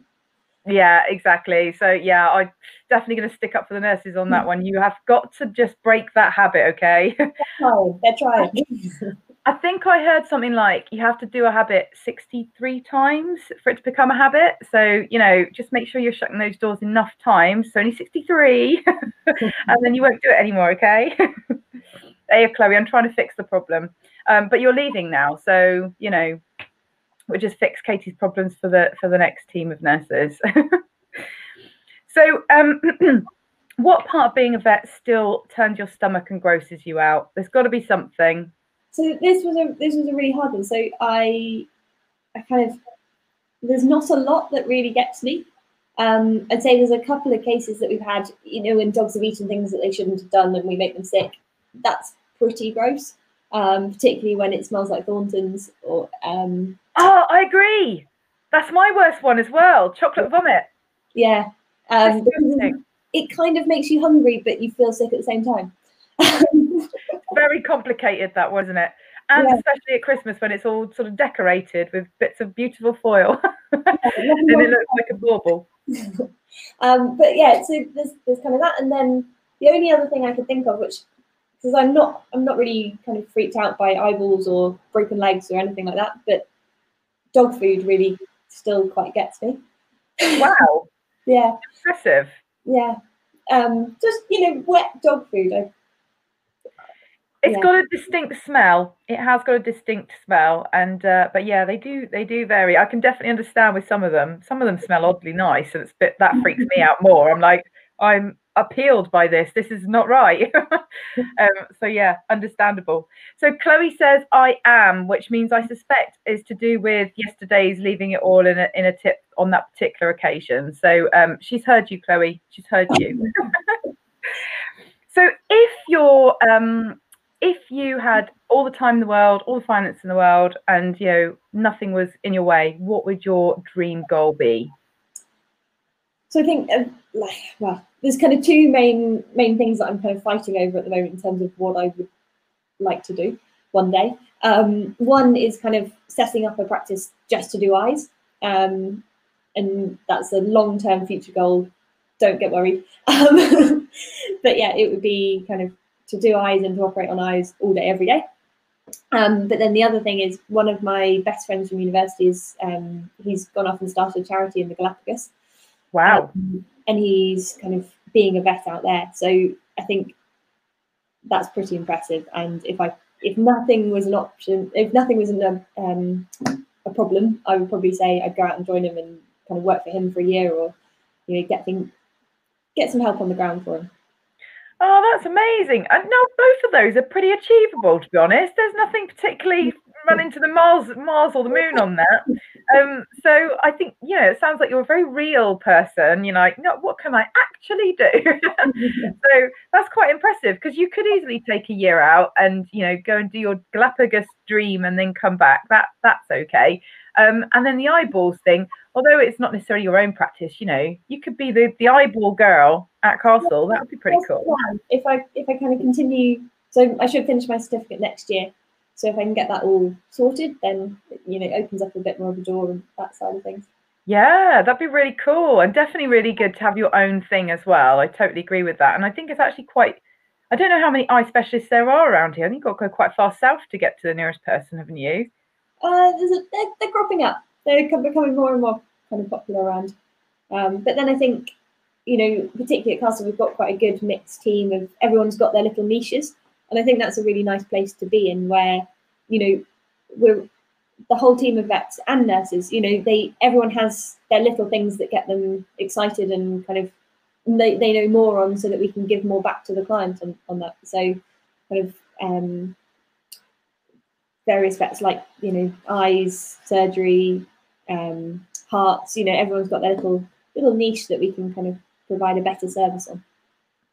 Yeah, 0.66 1.02
exactly. 1.08 1.72
So 1.78 1.90
yeah, 1.90 2.28
I'm 2.28 2.50
definitely 2.88 3.16
gonna 3.16 3.34
stick 3.34 3.54
up 3.54 3.68
for 3.68 3.74
the 3.74 3.80
nurses 3.80 4.16
on 4.16 4.30
that 4.30 4.46
one. 4.46 4.64
You 4.64 4.80
have 4.80 4.96
got 5.06 5.32
to 5.38 5.46
just 5.46 5.80
break 5.82 6.12
that 6.14 6.32
habit, 6.32 6.74
okay? 6.74 7.16
They're 8.02 8.16
trying. 8.18 8.50
They're. 8.54 9.16
I 9.46 9.54
think 9.54 9.86
I 9.86 10.02
heard 10.02 10.26
something 10.26 10.52
like 10.52 10.86
you 10.90 11.00
have 11.00 11.18
to 11.18 11.26
do 11.26 11.46
a 11.46 11.50
habit 11.50 11.88
63 12.04 12.82
times 12.82 13.40
for 13.62 13.70
it 13.70 13.76
to 13.76 13.82
become 13.82 14.10
a 14.10 14.16
habit. 14.16 14.56
So, 14.70 15.04
you 15.10 15.18
know, 15.18 15.46
just 15.52 15.72
make 15.72 15.88
sure 15.88 16.00
you're 16.00 16.12
shutting 16.12 16.38
those 16.38 16.58
doors 16.58 16.82
enough 16.82 17.12
times. 17.24 17.72
So 17.72 17.80
only 17.80 17.94
63, 17.94 18.84
and 18.86 19.78
then 19.80 19.94
you 19.94 20.02
won't 20.02 20.20
do 20.22 20.28
it 20.28 20.38
anymore, 20.38 20.72
okay? 20.72 21.16
hey, 22.30 22.52
Chloe, 22.54 22.76
I'm 22.76 22.84
trying 22.84 23.08
to 23.08 23.14
fix 23.14 23.34
the 23.36 23.44
problem. 23.44 23.88
Um, 24.28 24.48
but 24.50 24.60
you're 24.60 24.74
leaving 24.74 25.10
now. 25.10 25.36
So, 25.36 25.92
you 25.98 26.10
know, 26.10 26.38
we'll 27.30 27.40
just 27.40 27.58
fix 27.58 27.80
Katie's 27.80 28.14
problems 28.14 28.56
for 28.60 28.68
the 28.68 28.92
for 29.00 29.08
the 29.08 29.18
next 29.18 29.48
team 29.48 29.72
of 29.72 29.80
nurses. 29.82 30.38
so 32.08 32.42
um 32.52 32.80
what 33.76 34.06
part 34.06 34.28
of 34.28 34.34
being 34.34 34.54
a 34.54 34.58
vet 34.58 34.88
still 34.94 35.46
turns 35.54 35.78
your 35.78 35.88
stomach 35.88 36.30
and 36.30 36.42
grosses 36.42 36.84
you 36.84 36.98
out? 36.98 37.30
There's 37.34 37.48
got 37.48 37.62
to 37.62 37.70
be 37.70 37.84
something 37.84 38.50
so 38.90 39.16
this 39.20 39.44
was 39.44 39.56
a 39.56 39.74
this 39.78 39.94
was 39.94 40.08
a 40.08 40.14
really 40.14 40.32
hard 40.32 40.52
one. 40.52 40.64
So 40.64 40.76
I 41.00 41.66
I 42.36 42.40
kind 42.42 42.70
of 42.70 42.78
there's 43.62 43.84
not 43.84 44.10
a 44.10 44.14
lot 44.14 44.50
that 44.50 44.66
really 44.66 44.90
gets 44.90 45.22
me. 45.22 45.44
Um, 45.98 46.46
I'd 46.50 46.62
say 46.62 46.76
there's 46.76 46.90
a 46.90 47.04
couple 47.04 47.32
of 47.32 47.44
cases 47.44 47.78
that 47.78 47.90
we've 47.90 48.00
had, 48.00 48.30
you 48.42 48.62
know, 48.62 48.76
when 48.78 48.90
dogs 48.90 49.14
have 49.14 49.22
eaten 49.22 49.46
things 49.46 49.70
that 49.70 49.80
they 49.82 49.92
shouldn't 49.92 50.20
have 50.20 50.30
done 50.30 50.54
and 50.54 50.64
we 50.64 50.76
make 50.76 50.94
them 50.94 51.04
sick. 51.04 51.32
That's 51.74 52.14
pretty 52.38 52.72
gross, 52.72 53.14
um, 53.52 53.92
particularly 53.92 54.34
when 54.34 54.54
it 54.54 54.64
smells 54.64 54.90
like 54.90 55.06
Thornton's 55.06 55.70
or. 55.82 56.08
Um, 56.24 56.78
oh, 57.00 57.26
I 57.30 57.42
agree. 57.42 58.06
That's 58.52 58.72
my 58.72 58.92
worst 58.94 59.22
one 59.22 59.38
as 59.38 59.50
well. 59.50 59.92
Chocolate 59.92 60.30
vomit. 60.30 60.64
Yeah. 61.14 61.50
Um, 61.88 62.26
it 63.12 63.36
kind 63.36 63.58
of 63.58 63.66
makes 63.66 63.90
you 63.90 64.00
hungry, 64.00 64.42
but 64.44 64.62
you 64.62 64.70
feel 64.72 64.92
sick 64.92 65.12
at 65.12 65.18
the 65.18 65.24
same 65.24 65.44
time. 65.44 65.72
very 67.34 67.62
complicated 67.62 68.32
that 68.34 68.50
wasn't 68.50 68.76
it 68.76 68.90
and 69.30 69.48
yeah. 69.48 69.54
especially 69.54 69.94
at 69.94 70.02
christmas 70.02 70.40
when 70.40 70.52
it's 70.52 70.66
all 70.66 70.90
sort 70.92 71.08
of 71.08 71.16
decorated 71.16 71.88
with 71.92 72.06
bits 72.18 72.40
of 72.40 72.54
beautiful 72.54 72.92
foil 72.92 73.40
and 73.72 73.84
it 73.86 74.70
looks 74.70 74.84
like 74.96 75.06
a 75.10 75.14
bauble 75.14 75.68
um, 76.80 77.16
but 77.16 77.36
yeah 77.36 77.62
so 77.62 77.84
there's, 77.94 78.10
there's 78.26 78.40
kind 78.40 78.54
of 78.54 78.60
that 78.60 78.80
and 78.80 78.90
then 78.90 79.24
the 79.60 79.68
only 79.68 79.90
other 79.90 80.08
thing 80.08 80.26
i 80.26 80.32
could 80.32 80.46
think 80.46 80.66
of 80.66 80.78
which 80.78 80.96
because 81.56 81.74
i'm 81.74 81.94
not 81.94 82.24
i'm 82.34 82.44
not 82.44 82.58
really 82.58 82.98
kind 83.06 83.18
of 83.18 83.28
freaked 83.28 83.56
out 83.56 83.78
by 83.78 83.94
eyeballs 83.94 84.46
or 84.48 84.78
broken 84.92 85.18
legs 85.18 85.50
or 85.50 85.58
anything 85.58 85.86
like 85.86 85.96
that 85.96 86.18
but 86.26 86.48
dog 87.32 87.58
food 87.58 87.86
really 87.86 88.18
still 88.48 88.88
quite 88.88 89.14
gets 89.14 89.40
me 89.42 89.58
wow 90.38 90.86
yeah 91.26 91.56
impressive 91.76 92.28
yeah 92.64 92.94
um, 93.50 93.96
just 94.00 94.20
you 94.30 94.40
know 94.40 94.62
wet 94.66 94.90
dog 95.02 95.28
food 95.30 95.52
I 95.52 95.70
it's 97.42 97.56
yeah. 97.56 97.62
got 97.62 97.74
a 97.76 97.86
distinct 97.90 98.44
smell. 98.44 98.96
It 99.08 99.16
has 99.16 99.40
got 99.44 99.54
a 99.54 99.58
distinct 99.58 100.12
smell, 100.26 100.66
and 100.74 101.02
uh, 101.04 101.30
but 101.32 101.46
yeah, 101.46 101.64
they 101.64 101.78
do 101.78 102.06
they 102.10 102.24
do 102.24 102.44
vary. 102.44 102.76
I 102.76 102.84
can 102.84 103.00
definitely 103.00 103.30
understand 103.30 103.74
with 103.74 103.88
some 103.88 104.04
of 104.04 104.12
them. 104.12 104.42
Some 104.46 104.60
of 104.60 104.66
them 104.66 104.78
smell 104.78 105.06
oddly 105.06 105.32
nice, 105.32 105.74
and 105.74 105.82
it's 105.82 105.94
bit 105.98 106.16
that 106.18 106.34
freaks 106.42 106.64
me 106.76 106.82
out 106.82 107.00
more. 107.00 107.30
I'm 107.30 107.40
like, 107.40 107.64
I'm 107.98 108.36
appealed 108.56 109.10
by 109.10 109.26
this. 109.26 109.50
This 109.54 109.68
is 109.68 109.86
not 109.86 110.08
right. 110.08 110.52
um, 111.18 111.48
so 111.78 111.86
yeah, 111.86 112.16
understandable. 112.30 113.08
So 113.36 113.52
Chloe 113.62 113.96
says 113.96 114.22
I 114.32 114.56
am, 114.64 115.08
which 115.08 115.30
means 115.30 115.52
I 115.52 115.66
suspect 115.66 116.18
is 116.26 116.42
to 116.44 116.54
do 116.54 116.80
with 116.80 117.10
yesterday's 117.16 117.78
leaving 117.78 118.12
it 118.12 118.20
all 118.20 118.46
in 118.46 118.58
a 118.58 118.68
in 118.74 118.86
a 118.86 118.96
tip 118.96 119.16
on 119.38 119.50
that 119.50 119.72
particular 119.72 120.10
occasion. 120.10 120.74
So 120.74 121.08
um, 121.14 121.38
she's 121.40 121.64
heard 121.64 121.90
you, 121.90 122.00
Chloe. 122.00 122.40
She's 122.50 122.66
heard 122.66 122.88
you. 122.98 123.30
so 125.08 125.28
if 125.48 125.70
you're 125.88 126.36
um, 126.50 127.00
if 127.40 127.70
you 127.70 127.98
had 127.98 128.30
all 128.48 128.64
the 128.64 128.70
time 128.70 128.96
in 128.96 129.00
the 129.00 129.06
world, 129.06 129.42
all 129.46 129.60
the 129.60 129.66
finance 129.66 130.00
in 130.02 130.08
the 130.08 130.14
world, 130.14 130.56
and 130.68 130.98
you 131.00 131.06
know 131.06 131.36
nothing 131.52 131.92
was 131.92 132.08
in 132.24 132.34
your 132.34 132.42
way, 132.42 132.76
what 132.78 133.06
would 133.06 133.24
your 133.24 133.62
dream 133.72 134.04
goal 134.08 134.32
be? 134.32 134.70
So 136.28 136.40
I 136.40 136.44
think, 136.44 136.70
uh, 136.70 136.84
like, 137.12 137.36
well, 137.58 137.84
there's 138.02 138.16
kind 138.16 138.32
of 138.32 138.44
two 138.44 138.68
main 138.68 139.24
main 139.34 139.58
things 139.58 139.78
that 139.78 139.88
I'm 139.88 140.00
kind 140.00 140.16
of 140.16 140.22
fighting 140.22 140.56
over 140.56 140.78
at 140.78 140.84
the 140.84 140.90
moment 140.90 141.14
in 141.14 141.20
terms 141.20 141.42
of 141.42 141.52
what 141.58 141.76
I 141.76 141.92
would 141.96 142.08
like 142.78 143.02
to 143.04 143.12
do 143.12 143.38
one 143.72 143.90
day. 143.90 144.14
Um, 144.42 144.94
one 144.98 145.36
is 145.36 145.58
kind 145.58 145.76
of 145.76 145.92
setting 146.08 146.46
up 146.46 146.58
a 146.58 146.64
practice 146.64 147.12
just 147.28 147.50
to 147.52 147.58
do 147.58 147.74
eyes, 147.74 148.08
um, 148.42 149.02
and 149.54 149.98
that's 150.08 150.32
a 150.32 150.38
long 150.38 150.78
term 150.78 151.06
future 151.06 151.32
goal. 151.32 151.68
Don't 152.18 152.40
get 152.40 152.50
worried. 152.50 152.84
Um, 153.06 153.88
but 154.42 154.58
yeah, 154.58 154.74
it 154.76 154.90
would 154.90 155.02
be 155.02 155.44
kind 155.46 155.62
of 155.62 155.72
to 156.08 156.20
do 156.20 156.36
eyes 156.36 156.62
and 156.62 156.76
to 156.76 156.82
operate 156.82 157.08
on 157.10 157.20
eyes 157.20 157.54
all 157.60 157.74
day, 157.74 157.88
every 157.88 158.06
day. 158.06 158.24
Um, 159.12 159.48
but 159.48 159.58
then 159.58 159.72
the 159.72 159.82
other 159.82 160.00
thing 160.00 160.20
is 160.20 160.40
one 160.48 160.68
of 160.68 160.82
my 160.82 161.22
best 161.24 161.46
friends 161.46 161.68
from 161.68 161.80
university 161.80 162.28
is 162.28 162.56
um, 162.62 163.10
he's 163.22 163.48
gone 163.48 163.66
off 163.66 163.80
and 163.80 163.90
started 163.90 164.24
a 164.24 164.26
charity 164.26 164.60
in 164.60 164.68
the 164.68 164.74
Galapagos. 164.74 165.30
Wow. 165.92 166.30
Um, 166.34 166.64
and 166.86 166.98
he's 166.98 167.58
kind 167.60 167.74
of 167.74 167.90
being 168.12 168.36
a 168.36 168.42
vet 168.42 168.66
out 168.66 168.82
there. 168.82 169.10
So 169.14 169.26
I 169.78 169.82
think 169.82 170.14
that's 171.28 171.48
pretty 171.50 171.76
impressive. 171.76 172.28
And 172.34 172.64
if 172.64 172.80
I 172.80 172.94
if 173.22 173.36
nothing 173.36 173.90
was 173.90 174.06
an 174.06 174.14
option, 174.14 174.70
if 174.74 174.92
nothing 174.94 175.18
was 175.18 175.28
an, 175.30 175.64
um, 175.76 176.26
a 176.86 176.90
problem, 176.90 177.40
I 177.46 177.56
would 177.56 177.68
probably 177.68 177.92
say 177.92 178.22
I'd 178.22 178.36
go 178.36 178.44
out 178.44 178.56
and 178.56 178.66
join 178.66 178.84
him 178.84 178.96
and 178.96 179.18
kind 179.46 179.58
of 179.58 179.64
work 179.64 179.84
for 179.84 179.90
him 179.90 180.12
for 180.12 180.20
a 180.20 180.24
year 180.24 180.52
or 180.52 180.74
you 181.26 181.40
know 181.40 181.48
get 181.48 181.64
things, 181.64 181.90
get 182.76 182.90
some 182.90 183.00
help 183.00 183.20
on 183.20 183.28
the 183.28 183.34
ground 183.34 183.64
for 183.64 183.78
him. 183.78 183.90
Oh, 184.82 185.12
that's 185.12 185.26
amazing. 185.26 185.86
And 185.90 186.04
no, 186.08 186.26
both 186.38 186.64
of 186.64 186.72
those 186.72 186.96
are 186.96 187.06
pretty 187.06 187.32
achievable, 187.32 188.00
to 188.00 188.08
be 188.10 188.16
honest. 188.16 188.54
There's 188.56 188.74
nothing 188.74 189.08
particularly 189.08 189.74
running 190.08 190.26
into 190.26 190.40
the 190.40 190.48
Mars, 190.48 190.88
Mars 190.96 191.32
or 191.34 191.44
the 191.44 191.50
moon 191.50 191.78
on 191.78 191.96
that. 191.96 192.24
Um, 192.76 193.04
so 193.22 193.56
I 193.62 193.70
think, 193.70 193.94
you 194.02 194.16
know, 194.16 194.30
it 194.30 194.40
sounds 194.40 194.60
like 194.60 194.70
you're 194.70 194.80
a 194.80 194.84
very 194.84 195.04
real 195.04 195.56
person. 195.56 196.24
You're 196.24 196.34
like, 196.34 196.58
no, 196.58 196.76
what 196.80 196.98
can 196.98 197.14
I 197.14 197.26
actually 197.46 197.96
do? 197.98 198.40
so 199.22 199.48
that's 199.72 199.88
quite 199.88 200.10
impressive 200.10 200.56
because 200.56 200.76
you 200.76 200.88
could 200.88 201.06
easily 201.06 201.42
take 201.48 201.68
a 201.70 201.74
year 201.74 202.00
out 202.00 202.32
and, 202.36 202.66
you 202.72 202.82
know, 202.82 202.96
go 203.04 203.16
and 203.16 203.30
do 203.30 203.38
your 203.38 203.60
Galapagos 203.72 204.26
dream 204.46 204.84
and 204.84 204.98
then 204.98 205.14
come 205.14 205.36
back. 205.36 205.62
That 205.70 205.86
that's 206.02 206.30
okay. 206.30 206.82
Um, 207.18 207.44
and 207.52 207.66
then 207.66 207.76
the 207.76 207.88
eyeballs 207.88 208.38
thing, 208.44 208.66
although 208.94 209.18
it's 209.18 209.40
not 209.40 209.52
necessarily 209.52 209.84
your 209.84 209.98
own 209.98 210.12
practice, 210.12 210.60
you 210.60 210.66
know, 210.66 210.96
you 211.08 211.20
could 211.20 211.36
be 211.36 211.52
the, 211.52 211.74
the 211.78 211.88
eyeball 211.88 212.32
girl 212.32 212.88
at 213.02 213.20
Castle. 213.20 213.66
That 213.68 213.80
would 213.80 213.90
be 213.90 213.96
pretty 213.96 214.18
cool. 214.26 214.56
If 214.90 215.06
I 215.06 215.24
if 215.34 215.48
I 215.48 215.56
kind 215.56 215.74
of 215.74 215.80
continue, 215.80 216.42
so 216.70 216.96
I 217.00 217.06
should 217.06 217.26
finish 217.26 217.48
my 217.48 217.58
certificate 217.58 218.00
next 218.00 218.30
year. 218.30 218.52
So 219.00 219.08
if 219.08 219.16
I 219.16 219.22
can 219.22 219.32
get 219.32 219.48
that 219.48 219.62
all 219.62 219.96
sorted, 220.10 220.56
then 220.62 221.00
you 221.26 221.40
know, 221.40 221.46
it 221.46 221.64
opens 221.64 221.80
up 221.80 221.96
a 221.96 222.00
bit 222.00 222.20
more 222.20 222.32
of 222.32 222.38
a 222.38 222.42
door 222.42 222.70
and 222.70 222.82
that 222.98 223.16
side 223.16 223.34
of 223.34 223.42
things. 223.42 223.64
Yeah, 224.04 224.60
that'd 224.60 224.78
be 224.78 224.86
really 224.86 225.16
cool 225.24 225.60
and 225.60 225.72
definitely 225.72 226.08
really 226.08 226.32
good 226.32 226.54
to 226.56 226.60
have 226.60 226.76
your 226.76 226.94
own 226.94 227.22
thing 227.22 227.50
as 227.50 227.64
well. 227.64 227.98
I 227.98 228.08
totally 228.08 228.42
agree 228.42 228.62
with 228.62 228.76
that. 228.76 228.96
And 228.96 229.06
I 229.06 229.10
think 229.10 229.30
it's 229.30 229.40
actually 229.40 229.64
quite 229.64 230.02
I 230.50 230.56
don't 230.56 230.68
know 230.68 230.80
how 230.80 230.90
many 230.90 231.08
eye 231.08 231.26
specialists 231.26 231.70
there 231.70 231.88
are 231.88 232.12
around 232.12 232.34
here. 232.34 232.44
I 232.44 232.48
think 232.50 232.58
you've 232.58 232.76
got 232.76 232.84
to 232.84 232.88
go 232.90 232.94
quite 232.94 233.14
far 233.14 233.34
south 233.40 233.60
to 233.70 233.78
get 233.78 233.98
to 234.00 234.08
the 234.08 234.14
nearest 234.14 234.44
person, 234.44 234.76
haven't 234.76 234.98
you? 234.98 235.30
Uh, 235.82 236.12
there's 236.18 236.32
a, 236.32 236.42
they're, 236.52 236.70
they're 236.78 236.90
cropping 236.90 237.22
up. 237.22 237.42
They're 237.64 237.88
becoming 237.88 238.36
more 238.36 238.52
and 238.52 238.60
more 238.60 238.82
kind 239.08 239.24
of 239.24 239.30
popular 239.30 239.62
around. 239.62 239.94
Um, 240.50 240.78
but 240.78 240.96
then 240.96 241.08
I 241.08 241.14
think, 241.14 241.52
you 242.04 242.18
know, 242.18 242.48
particularly 242.48 242.94
at 242.94 243.00
Castle, 243.00 243.24
we've 243.24 243.38
got 243.38 243.54
quite 243.54 243.74
a 243.74 243.78
good 243.78 244.02
mixed 244.02 244.42
team 244.42 244.72
of 244.72 244.90
everyone's 245.00 245.38
got 245.38 245.52
their 245.52 245.62
little 245.62 245.84
niches, 245.84 246.34
and 246.70 246.78
I 246.78 246.82
think 246.82 246.98
that's 246.98 247.18
a 247.18 247.24
really 247.24 247.42
nice 247.42 247.64
place 247.64 247.92
to 247.94 248.06
be 248.06 248.30
in, 248.30 248.48
where 248.48 248.86
you 249.28 249.38
know 249.38 249.64
we're 250.16 250.48
the 251.08 251.16
whole 251.16 251.36
team 251.36 251.58
of 251.58 251.66
vets 251.66 251.98
and 252.06 252.26
nurses. 252.26 252.72
You 252.72 252.80
know, 252.80 253.02
they 253.02 253.32
everyone 253.40 253.70
has 253.70 254.16
their 254.30 254.40
little 254.40 254.68
things 254.68 254.98
that 254.98 255.10
get 255.10 255.26
them 255.26 255.64
excited 255.78 256.30
and 256.30 256.66
kind 256.66 256.78
of 256.78 256.90
they, 257.46 257.76
they 257.76 257.92
know 257.92 258.08
more 258.08 258.42
on 258.42 258.56
so 258.56 258.68
that 258.68 258.78
we 258.78 258.92
can 258.92 259.06
give 259.06 259.24
more 259.24 259.42
back 259.42 259.64
to 259.64 259.74
the 259.74 259.84
client 259.84 260.20
on, 260.22 260.36
on 260.48 260.58
that. 260.60 260.76
So 260.84 260.98
kind 261.68 261.86
of 261.86 261.94
um, 262.20 262.76
various 264.46 264.76
vets 264.76 265.00
like, 265.00 265.24
you 265.40 265.52
know, 265.52 265.72
eyes, 265.88 266.58
surgery, 266.64 267.44
um, 267.88 268.46
hearts, 268.68 269.16
you 269.16 269.24
know, 269.24 269.32
everyone's 269.32 269.68
got 269.68 269.80
their 269.80 269.94
little 269.94 270.24
little 270.54 270.74
niche 270.74 271.08
that 271.08 271.20
we 271.20 271.32
can 271.32 271.54
kind 271.54 271.68
of 271.68 271.76
provide 272.08 272.36
a 272.36 272.42
better 272.42 272.68
service 272.68 273.08
on. 273.08 273.24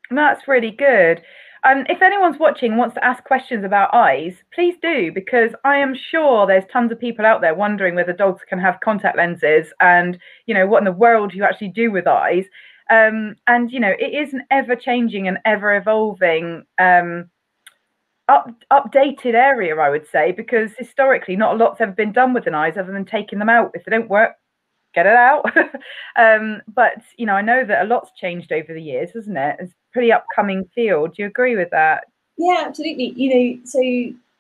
That's 0.10 0.48
really 0.48 0.72
good. 0.72 1.22
Um, 1.64 1.86
if 1.90 2.02
anyone's 2.02 2.40
watching 2.40 2.78
wants 2.78 2.96
to 2.96 3.06
ask 3.06 3.24
questions 3.24 3.66
about 3.66 3.94
eyes, 3.94 4.36
please 4.54 4.76
do 4.82 5.12
because 5.12 5.52
I 5.64 5.78
am 5.78 5.96
sure 5.96 6.46
there's 6.46 6.64
tons 6.72 6.92
of 6.92 7.00
people 7.00 7.26
out 7.26 7.42
there 7.42 7.56
wondering 7.56 7.96
whether 7.96 8.14
dogs 8.14 8.42
can 8.48 8.60
have 8.60 8.80
contact 8.82 9.18
lenses 9.18 9.68
and 9.80 10.18
you 10.46 10.54
know 10.54 10.68
what 10.68 10.80
in 10.80 10.86
the 10.86 10.92
world 10.92 11.34
you 11.34 11.44
actually 11.44 11.70
do 11.70 11.92
with 11.92 12.08
eyes. 12.08 12.46
Um, 12.90 13.36
and 13.48 13.72
you 13.72 13.80
know, 13.80 13.94
it 14.00 14.14
is 14.14 14.34
an 14.34 14.44
ever 14.52 14.76
changing 14.76 15.28
and 15.28 15.40
ever 15.46 15.76
evolving 15.76 16.64
um, 16.80 17.30
up, 18.30 18.50
updated 18.72 19.34
area, 19.34 19.76
I 19.76 19.90
would 19.90 20.08
say, 20.08 20.32
because 20.32 20.72
historically 20.78 21.36
not 21.36 21.56
a 21.56 21.58
lot's 21.58 21.82
ever 21.82 21.92
been 21.92 22.12
done 22.12 22.34
with 22.34 22.48
an 22.48 22.56
eyes 22.56 22.78
other 22.78 22.94
than 22.94 23.06
taking 23.06 23.40
them 23.40 23.50
out. 23.50 23.72
If 23.74 23.86
they 23.86 23.92
don't 23.92 24.10
work, 24.10 24.36
get 24.94 25.06
it 25.06 25.16
out. 25.16 25.46
um, 26.16 26.62
but 26.74 27.02
you 27.18 27.26
know, 27.26 27.34
I 27.34 27.42
know 27.42 27.66
that 27.66 27.86
a 27.86 27.88
lot's 27.88 28.12
changed 28.20 28.52
over 28.52 28.74
the 28.74 28.82
years, 28.82 29.12
hasn't 29.14 29.38
it? 29.38 29.58
It's 29.60 29.72
a 29.72 29.94
pretty 29.94 30.12
upcoming 30.12 30.70
field. 30.74 31.16
Do 31.16 31.24
you 31.24 31.28
agree 31.28 31.56
with 31.56 31.70
that? 31.72 32.06
Yeah, 32.38 32.64
absolutely. 32.66 33.14
You 33.16 33.30
know, 33.34 33.60
so 33.66 33.80